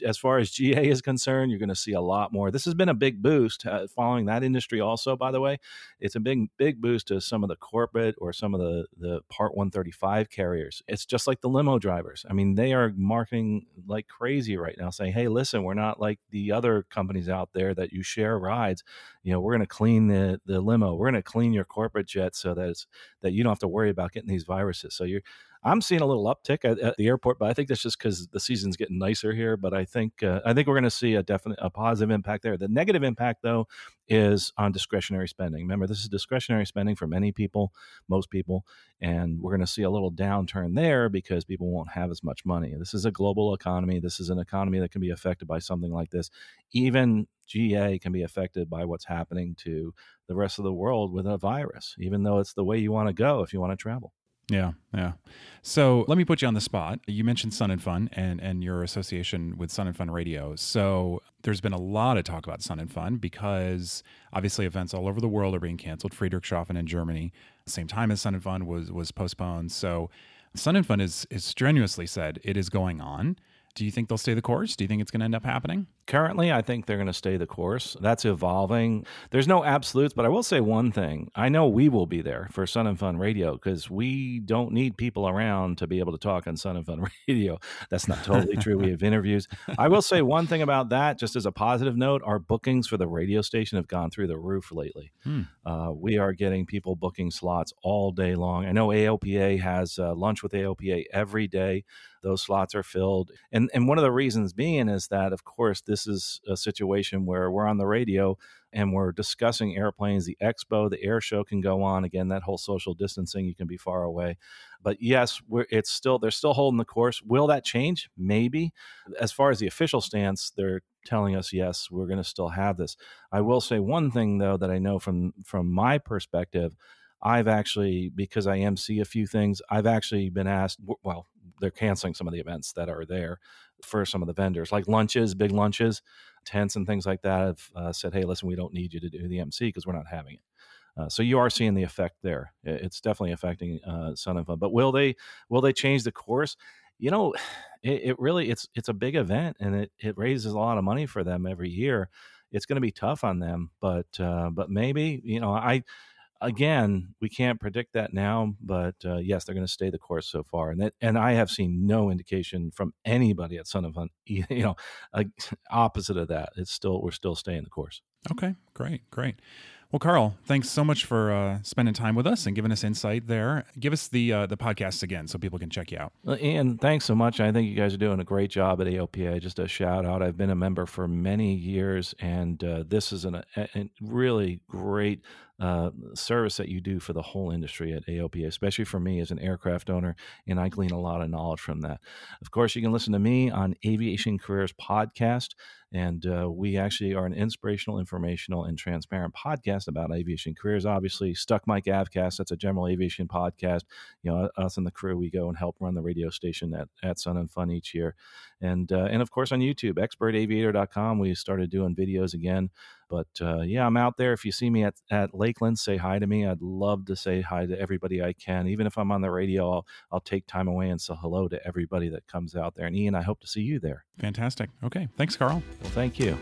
as 0.04 0.18
far 0.18 0.38
as 0.38 0.52
GA 0.52 0.88
is 0.88 1.02
concerned, 1.02 1.52
you're 1.52 1.60
going 1.60 1.70
to 1.70 1.76
see 1.76 1.94
a 1.94 2.02
lot 2.02 2.32
more. 2.34 2.52
This 2.52 2.66
has 2.66 2.74
been 2.74 2.90
a 2.90 2.94
big 2.94 3.22
boost 3.22 3.66
uh, 3.66 3.88
following 3.88 4.26
that 4.26 4.44
industry. 4.44 4.80
Also, 4.80 5.16
by 5.16 5.32
the 5.32 5.42
way, 5.42 5.58
it's 6.00 6.16
a 6.16 6.20
big 6.20 6.50
big 6.58 6.82
boost 6.82 7.08
to 7.08 7.22
some 7.22 7.44
of 7.44 7.50
the 7.50 7.56
corporate 7.56 8.16
or 8.20 8.34
some 8.34 8.54
of 8.54 8.60
the 8.60 8.86
the 8.98 9.22
Part 9.30 9.56
135 9.56 10.30
carriers. 10.30 10.82
It's 10.88 11.06
just 11.06 11.28
like 11.28 11.42
the 11.42 11.50
limo 11.50 11.80
drivers. 11.80 12.26
I 12.30 12.34
mean, 12.34 12.56
they 12.56 12.74
are 12.74 12.92
marketing 12.96 13.66
like 13.88 14.08
crazy 14.08 14.58
right 14.58 14.76
now, 14.78 14.90
saying, 14.90 15.14
"Hey, 15.14 15.28
listen, 15.28 15.64
we're 15.64 15.74
not 15.74 16.00
like 16.00 16.20
the 16.32 16.52
other 16.52 16.84
companies 16.90 17.30
out 17.30 17.50
there 17.54 17.74
that 17.76 17.92
you 17.92 18.04
share 18.04 18.38
rides. 18.40 18.84
You 19.24 19.34
know, 19.34 19.40
we're 19.40 19.54
going 19.54 19.62
to 19.62 19.68
clean 19.68 20.08
the 20.08 20.40
the 20.46 20.62
limo. 20.62 20.96
We're 20.96 21.12
going 21.12 21.22
to 21.22 21.24
clean 21.24 21.54
your 21.54 21.66
corporate 21.66 22.08
jet 22.08 22.36
so 22.36 22.54
that 22.54 22.70
it's 22.70 22.88
that 23.22 23.34
you 23.34 23.44
don't 23.44 23.52
have 23.52 23.60
to 23.60 23.68
worry 23.68 23.90
about 23.90 24.12
getting 24.12 24.30
these 24.30 24.44
viruses. 24.44 24.96
So 24.96 25.04
you're 25.04 25.22
I'm 25.64 25.82
seeing 25.82 26.02
a 26.02 26.06
little 26.06 26.26
uptick 26.26 26.64
at, 26.64 26.80
at 26.80 26.98
the 26.98 27.08
airport, 27.08 27.40
but 27.40 27.50
I 27.50 27.54
think 27.54 27.68
that's 27.68 27.82
just 27.82 27.98
because 27.98 28.28
the 28.28 28.40
season's 28.40 28.78
getting 28.78 29.00
nicer 29.00 29.34
here. 29.34 29.58
But 29.58 29.74
I 29.74 29.86
think 29.86 30.24
uh, 30.24 30.42
I 30.46 30.54
think 30.54 30.68
we're 30.68 30.76
going 30.76 30.84
to 30.84 30.90
see 30.90 31.16
a 31.16 31.24
definite 31.24 31.60
a 31.62 31.70
positive 31.70 32.12
impact 32.12 32.44
there. 32.44 32.58
The 32.58 32.68
negative 32.68 33.04
impact, 33.04 33.42
though, 33.44 33.68
is 34.08 34.54
on 34.58 34.72
discretionary 34.72 35.28
spending. 35.28 35.62
Remember, 35.62 35.88
this 35.88 36.00
is 36.00 36.08
discretionary 36.08 36.66
spending 36.66 36.96
for 36.96 37.08
many 37.08 37.32
people, 37.32 37.74
most 38.08 38.30
people, 38.30 38.66
and 39.02 39.42
we're 39.42 39.52
going 39.52 39.66
to 39.66 39.72
see 39.72 39.84
a 39.84 39.90
little 39.90 40.12
downturn 40.12 40.76
there 40.76 41.10
because 41.10 41.44
people 41.44 41.70
won't 41.70 41.92
have 41.92 42.12
as 42.12 42.24
much 42.24 42.46
money. 42.46 42.74
This 42.78 42.94
is 42.94 43.06
a 43.06 43.12
global 43.12 43.54
economy. 43.54 44.00
This 44.00 44.20
is 44.20 44.30
an 44.30 44.40
economy 44.40 44.80
that 44.80 44.92
can 44.92 45.02
be 45.02 45.12
affected 45.12 45.48
by 45.48 45.60
something 45.60 45.92
like 45.92 46.12
this. 46.12 46.30
Even 46.72 47.28
GA 47.48 47.98
can 48.00 48.12
be 48.12 48.24
affected 48.24 48.70
by 48.70 48.86
what's 48.86 49.06
happening 49.06 49.56
to 49.60 49.94
the 50.28 50.36
rest 50.36 50.60
of 50.60 50.64
the 50.64 50.74
world 50.74 51.12
with 51.12 51.26
a 51.26 51.38
virus, 51.38 51.96
even 52.00 52.24
though 52.24 52.40
it's 52.40 52.54
the 52.54 52.64
way 52.64 52.78
you 52.78 52.92
want 52.92 53.08
to 53.08 53.14
go 53.14 53.42
if 53.42 53.54
you 53.54 53.60
want 53.60 53.72
to 53.72 53.82
travel. 53.82 54.14
Yeah, 54.50 54.74
yeah. 54.94 55.14
So 55.62 56.06
let 56.08 56.18
me 56.18 56.24
put 56.24 56.42
you 56.42 56.48
on 56.48 56.54
the 56.54 56.62
spot. 56.62 57.00
You 57.06 57.26
mentioned 57.26 57.54
Sun 57.54 57.72
and 57.72 57.84
Fun 57.84 58.10
and 58.14 58.40
and 58.40 58.64
your 58.64 58.82
association 58.82 59.58
with 59.58 59.72
Sun 59.72 59.88
and 59.88 59.96
Fun 59.96 60.10
Radio. 60.10 60.56
So 60.56 61.22
there's 61.44 61.60
been 61.60 61.74
a 61.74 61.80
lot 61.80 62.18
of 62.18 62.24
talk 62.24 62.48
about 62.48 62.62
Sun 62.62 62.80
and 62.80 62.90
Fun 62.90 63.18
because 63.18 64.04
obviously 64.32 64.66
events 64.66 64.94
all 64.94 65.08
over 65.08 65.20
the 65.20 65.28
world 65.28 65.54
are 65.54 65.60
being 65.60 65.76
canceled. 65.76 66.14
Friedrichshafen 66.14 66.78
in 66.78 66.88
Germany, 66.88 67.34
same 67.66 67.88
time 67.88 68.10
as 68.12 68.22
Sun 68.22 68.36
and 68.36 68.44
Fun 68.44 68.66
was 68.66 68.90
was 68.90 69.12
postponed. 69.12 69.74
So 69.74 70.10
Sun 70.56 70.78
and 70.78 70.86
Fun 70.86 71.02
is 71.02 71.28
is 71.30 71.44
strenuously 71.44 72.08
said 72.08 72.40
it 72.44 72.56
is 72.56 72.70
going 72.70 73.02
on. 73.02 73.38
Do 73.78 73.86
you 73.86 73.92
think 73.92 74.10
they'll 74.10 74.18
stay 74.18 74.34
the 74.34 74.42
course? 74.42 74.76
Do 74.76 74.84
you 74.84 74.88
think 74.88 75.04
it's 75.04 75.12
going 75.12 75.20
to 75.20 75.26
end 75.26 75.36
up 75.36 75.46
happening? 75.46 75.86
currently, 76.08 76.52
I 76.52 76.62
think 76.62 76.86
they're 76.86 76.98
going 76.98 77.08
to 77.08 77.14
stay 77.14 77.38
the 77.38 77.46
course. 77.46 77.96
That's 78.00 78.26
evolving. 78.26 79.06
There's 79.30 79.48
no 79.48 79.64
absolutes, 79.64 80.14
but 80.14 80.26
I 80.26 80.30
will 80.30 80.42
say 80.42 80.62
one 80.62 80.92
thing. 80.92 81.30
I 81.36 81.50
know 81.50 81.68
we 81.68 81.90
will 81.90 82.08
be 82.08 82.22
there 82.22 82.48
for 82.52 82.66
Sun 82.66 82.88
and 82.88 82.98
Fun 82.98 83.18
Radio 83.18 83.54
because 83.54 83.90
we 83.90 84.40
don't 84.40 84.72
need 84.72 84.98
people 84.98 85.28
around 85.28 85.78
to 85.80 85.88
be 85.88 86.00
able 86.00 86.14
to 86.14 86.18
talk 86.18 86.48
on 86.48 86.58
Sun 86.58 86.78
and 86.78 86.86
Fun 86.86 87.06
Radio. 87.28 87.60
That's 87.90 88.08
not 88.08 88.24
totally 88.24 88.56
true. 88.56 88.78
We 88.78 88.90
have 88.92 89.04
interviews. 89.04 89.48
I 89.78 89.90
will 89.90 90.02
say 90.02 90.22
one 90.22 90.48
thing 90.48 90.62
about 90.62 90.90
that, 90.90 91.20
just 91.20 91.36
as 91.36 91.46
a 91.46 91.52
positive 91.52 91.98
note, 91.98 92.22
our 92.26 92.40
bookings 92.40 92.88
for 92.88 92.98
the 92.98 93.08
radio 93.08 93.42
station 93.42 93.76
have 93.76 93.88
gone 93.88 94.10
through 94.10 94.28
the 94.28 94.40
roof 94.40 94.72
lately. 94.72 95.12
Hmm. 95.24 95.42
Uh, 95.66 95.92
we 95.92 96.18
are 96.18 96.32
getting 96.32 96.66
people 96.66 96.96
booking 96.96 97.30
slots 97.30 97.74
all 97.84 98.12
day 98.12 98.36
long. 98.36 98.66
I 98.66 98.72
know 98.72 98.88
AOPA 98.88 99.60
has 99.60 100.00
uh, 100.00 100.16
lunch 100.16 100.42
with 100.42 100.54
AOPA 100.54 101.04
every 101.12 101.48
day 101.48 101.84
those 102.28 102.42
slots 102.42 102.76
are 102.76 102.84
filled. 102.84 103.32
And 103.52 103.70
and 103.74 103.88
one 103.88 103.98
of 103.98 104.04
the 104.04 104.12
reasons 104.12 104.52
being 104.52 104.90
is 104.90 105.08
that 105.08 105.32
of 105.32 105.46
course 105.46 105.82
this 105.82 106.06
is 106.06 106.42
a 106.48 106.58
situation 106.58 107.26
where 107.26 107.50
we're 107.50 107.68
on 107.68 107.78
the 107.78 107.88
radio 107.88 108.38
and 108.74 108.92
we're 108.92 109.14
discussing 109.14 109.78
airplanes. 109.78 110.26
The 110.26 110.38
expo, 110.42 110.90
the 110.90 111.02
air 111.02 111.22
show 111.22 111.46
can 111.46 111.62
go 111.62 111.84
on 111.84 112.04
again. 112.04 112.28
That 112.28 112.44
whole 112.44 112.58
social 112.58 112.94
distancing, 112.94 113.46
you 113.46 113.56
can 113.56 113.66
be 113.66 113.78
far 113.78 114.04
away. 114.04 114.38
But 114.84 115.02
yes, 115.02 115.42
it's 115.70 115.90
still 115.90 116.20
they're 116.20 116.32
still 116.32 116.54
holding 116.54 116.78
the 116.78 116.86
course. 116.86 117.22
Will 117.22 117.48
that 117.48 117.64
change? 117.64 118.10
Maybe. 118.18 118.74
As 119.20 119.32
far 119.32 119.50
as 119.50 119.60
the 119.60 119.68
official 119.68 120.02
stance, 120.02 120.52
they're 120.56 120.82
telling 121.06 121.36
us 121.36 121.54
yes, 121.54 121.88
we're 121.90 122.08
going 122.08 122.18
to 122.18 122.24
still 122.24 122.50
have 122.50 122.76
this. 122.76 122.98
I 123.32 123.40
will 123.40 123.62
say 123.62 123.80
one 123.80 124.12
thing 124.12 124.38
though 124.38 124.58
that 124.58 124.70
I 124.70 124.80
know 124.80 125.00
from 125.00 125.34
from 125.46 125.72
my 125.72 125.98
perspective. 125.98 126.76
I've 127.28 127.48
actually, 127.48 128.10
because 128.16 128.48
I 128.48 128.60
MC 128.60 129.00
a 129.00 129.06
few 129.06 129.28
things, 129.28 129.62
I've 129.70 129.86
actually 129.86 130.30
been 130.30 130.48
asked, 130.48 130.80
well, 131.04 131.28
they're 131.60 131.72
canceling 131.72 132.14
some 132.14 132.28
of 132.28 132.34
the 132.34 132.40
events 132.40 132.72
that 132.74 132.90
are 132.90 133.06
there 133.06 133.40
for 133.84 134.06
some 134.06 134.22
of 134.22 134.28
the 134.28 134.34
vendors, 134.34 134.72
like 134.72 134.88
lunches, 134.88 135.36
big 135.36 135.52
lunches, 135.52 136.02
tents, 136.46 136.76
and 136.76 136.88
things 136.88 137.06
like 137.06 137.22
that. 137.24 137.40
Have 137.40 137.70
uh, 137.76 137.92
said, 137.92 138.14
"Hey, 138.14 138.24
listen, 138.24 138.48
we 138.48 138.56
don't 138.56 138.74
need 138.74 138.94
you 138.94 139.00
to 139.00 139.10
do 139.10 139.28
the 139.28 139.40
MC 139.40 139.66
because 139.68 139.86
we're 139.86 139.94
not 139.94 140.08
having 140.08 140.36
it." 140.36 140.42
Uh, 141.02 141.10
so 141.10 141.22
you 141.22 141.38
are 141.38 141.50
seeing 141.50 141.74
the 141.76 141.84
effect 141.84 142.16
there. 142.24 142.54
It's 142.64 143.02
definitely 143.02 143.34
affecting 143.34 143.80
uh, 143.86 144.16
Sun 144.16 144.38
and 144.38 144.48
Fun. 144.48 144.58
But 144.60 144.74
will 144.74 144.92
they 144.92 145.16
will 145.50 145.62
they 145.62 145.74
change 145.74 146.04
the 146.04 146.12
course? 146.12 146.56
You 146.98 147.12
know, 147.12 147.34
it, 147.84 148.02
it 148.04 148.20
really 148.20 148.50
it's 148.50 148.68
it's 148.76 148.90
a 148.90 148.94
big 148.94 149.16
event 149.16 149.58
and 149.60 149.76
it 149.76 149.92
it 150.00 150.18
raises 150.18 150.54
a 150.54 150.60
lot 150.60 150.78
of 150.78 150.84
money 150.84 151.06
for 151.06 151.24
them 151.24 151.46
every 151.46 151.70
year. 151.70 152.10
It's 152.52 152.66
going 152.66 152.78
to 152.78 152.82
be 152.82 152.92
tough 152.92 153.24
on 153.24 153.40
them, 153.40 153.72
but 153.82 154.08
uh, 154.20 154.50
but 154.52 154.70
maybe 154.70 155.22
you 155.24 155.40
know 155.40 155.52
I 155.52 155.84
again, 156.42 157.16
we 157.22 157.30
can't 157.30 157.60
predict 157.60 157.94
that 157.94 158.14
now, 158.14 158.54
but 158.62 158.96
uh, 159.06 159.18
yes, 159.18 159.44
they're 159.44 159.56
going 159.56 159.66
to 159.66 159.72
stay 159.72 159.90
the 159.90 159.98
course 159.98 160.30
so 160.30 160.44
far, 160.44 160.72
and 160.72 160.82
that, 160.82 160.94
and 161.02 161.18
I 161.18 161.34
have 161.34 161.50
seen 161.50 161.86
no 161.86 162.10
indication 162.10 162.72
from 162.72 162.94
anybody 163.06 163.58
at 163.58 163.68
Sun 163.68 163.86
of 163.86 163.94
Fun, 163.94 164.10
you 164.26 164.46
know, 164.50 164.76
uh, 165.14 165.24
opposite 165.70 166.18
of 166.18 166.28
that. 166.30 166.50
It's 166.58 166.72
still 166.72 167.02
we're 167.02 167.12
still 167.12 167.36
staying 167.36 167.64
the 167.64 167.70
course. 167.70 168.02
Okay, 168.32 168.56
great, 168.74 169.10
great. 169.10 169.36
Well, 169.90 170.00
Carl, 170.00 170.36
thanks 170.44 170.70
so 170.70 170.84
much 170.84 171.06
for 171.06 171.32
uh, 171.32 171.60
spending 171.64 171.94
time 171.94 172.14
with 172.14 172.28
us 172.28 172.46
and 172.46 172.54
giving 172.54 172.74
us 172.74 172.84
insight 172.84 173.28
there. 173.28 173.64
Give 173.80 173.94
us 173.94 174.10
the 174.10 174.34
uh, 174.34 174.46
the 174.46 174.58
podcast 174.58 175.02
again 175.02 175.28
so 175.30 175.38
people 175.38 175.60
can 175.60 175.70
check 175.70 175.94
you 175.94 175.98
out. 175.98 176.12
And 176.26 176.80
thanks 176.82 177.06
so 177.06 177.16
much. 177.16 177.40
I 177.40 177.54
think 177.54 177.70
you 177.70 177.76
guys 177.76 177.94
are 177.94 177.98
doing 177.98 178.20
a 178.20 178.26
great 178.26 178.50
job 178.50 178.82
at 178.82 178.88
AOPA. 178.88 179.40
Just 179.42 179.60
a 179.60 179.68
shout 179.68 180.06
out. 180.06 180.22
I've 180.22 180.36
been 180.36 180.50
a 180.50 180.56
member 180.56 180.86
for 180.86 181.08
many 181.08 181.54
years, 181.54 182.14
and 182.20 182.62
uh, 182.66 182.84
this 182.86 183.14
is 183.14 183.24
an, 183.24 183.36
a, 183.36 183.46
a 183.76 183.90
really 184.02 184.60
great 184.68 185.22
uh, 185.60 185.90
service 186.14 186.58
that 186.58 186.70
you 186.70 186.82
do 186.82 187.00
for 187.00 187.14
the 187.14 187.22
whole 187.22 187.52
industry 187.52 187.94
at 187.94 188.06
AOPA, 188.06 188.48
especially 188.48 188.86
for 188.86 189.00
me 189.00 189.20
as 189.20 189.32
an 189.32 189.40
aircraft 189.40 189.90
owner, 189.90 190.16
and 190.48 190.60
I 190.60 190.70
glean 190.70 190.92
a 190.92 191.00
lot 191.00 191.22
of 191.22 191.30
knowledge 191.30 191.60
from 191.60 191.82
that. 191.82 192.00
Of 192.42 192.52
course, 192.52 192.76
you 192.76 192.82
can 192.82 192.92
listen 192.92 193.14
to 193.14 193.20
me 193.20 193.50
on 193.50 193.76
Aviation 193.86 194.38
Careers 194.38 194.74
Podcast. 194.74 195.56
And 195.94 196.26
uh, 196.26 196.50
we 196.52 196.78
actually 196.78 197.14
are 197.14 197.26
an 197.26 197.34
inspirational, 197.34 198.00
informational, 198.00 198.66
and 198.66 198.78
transparent 198.78 199.34
podcast 199.34 199.88
about 199.88 200.14
aviation 200.14 200.54
careers. 200.54 200.86
Obviously, 200.86 201.34
Stuck 201.34 201.66
Mic 201.66 201.86
AvCast, 201.86 202.38
that's 202.38 202.52
a 202.52 202.58
general 202.58 202.88
aviation 202.88 203.28
podcast. 203.28 203.84
You 204.22 204.32
know, 204.32 204.50
us 204.58 204.78
and 204.78 204.86
the 204.86 204.92
crew, 204.92 205.18
we 205.18 205.30
go 205.30 205.48
and 205.48 205.58
help 205.58 205.78
run 205.80 205.96
the 205.96 206.02
radio 206.02 206.30
station 206.30 206.74
at, 206.74 206.90
at 207.02 207.20
Sun 207.20 207.38
and 207.38 207.50
Fun 207.50 207.72
each 207.72 207.94
year. 207.94 208.16
And, 208.60 208.92
uh, 208.92 209.08
and 209.10 209.22
of 209.22 209.32
course, 209.32 209.52
on 209.52 209.60
YouTube, 209.60 209.94
expertaviator.com, 209.94 211.20
we 211.20 211.34
started 211.36 211.70
doing 211.70 211.96
videos 211.96 212.34
again. 212.34 212.70
But 213.10 213.28
uh, 213.42 213.62
yeah, 213.62 213.86
I'm 213.86 213.98
out 213.98 214.18
there. 214.18 214.34
If 214.34 214.44
you 214.44 214.52
see 214.52 214.70
me 214.70 214.84
at, 214.84 214.96
at 215.10 215.34
Lakeland, 215.34 215.80
say 215.80 215.98
hi 215.98 216.20
to 216.20 216.28
me. 216.28 216.46
I'd 216.46 216.62
love 216.62 217.06
to 217.06 217.16
say 217.16 217.42
hi 217.42 217.66
to 217.66 217.80
everybody 217.80 218.22
I 218.22 218.34
can. 218.34 218.68
Even 218.68 218.86
if 218.88 218.98
I'm 218.98 219.12
on 219.12 219.22
the 219.22 219.32
radio, 219.32 219.72
I'll, 219.72 219.88
I'll 220.12 220.20
take 220.20 220.46
time 220.48 220.68
away 220.68 220.90
and 220.90 221.00
say 221.00 221.14
hello 221.18 221.48
to 221.48 221.66
everybody 221.66 222.10
that 222.10 222.28
comes 222.28 222.56
out 222.56 222.76
there. 222.76 222.86
And 222.86 222.96
Ian, 222.96 223.16
I 223.16 223.22
hope 223.22 223.40
to 223.42 223.48
see 223.48 223.62
you 223.62 223.80
there. 223.80 224.04
Fantastic. 224.20 224.70
Okay. 224.84 225.08
Thanks, 225.16 225.38
Carl. 225.38 225.64
Well, 225.82 225.92
thank 225.92 226.20
you. 226.20 226.38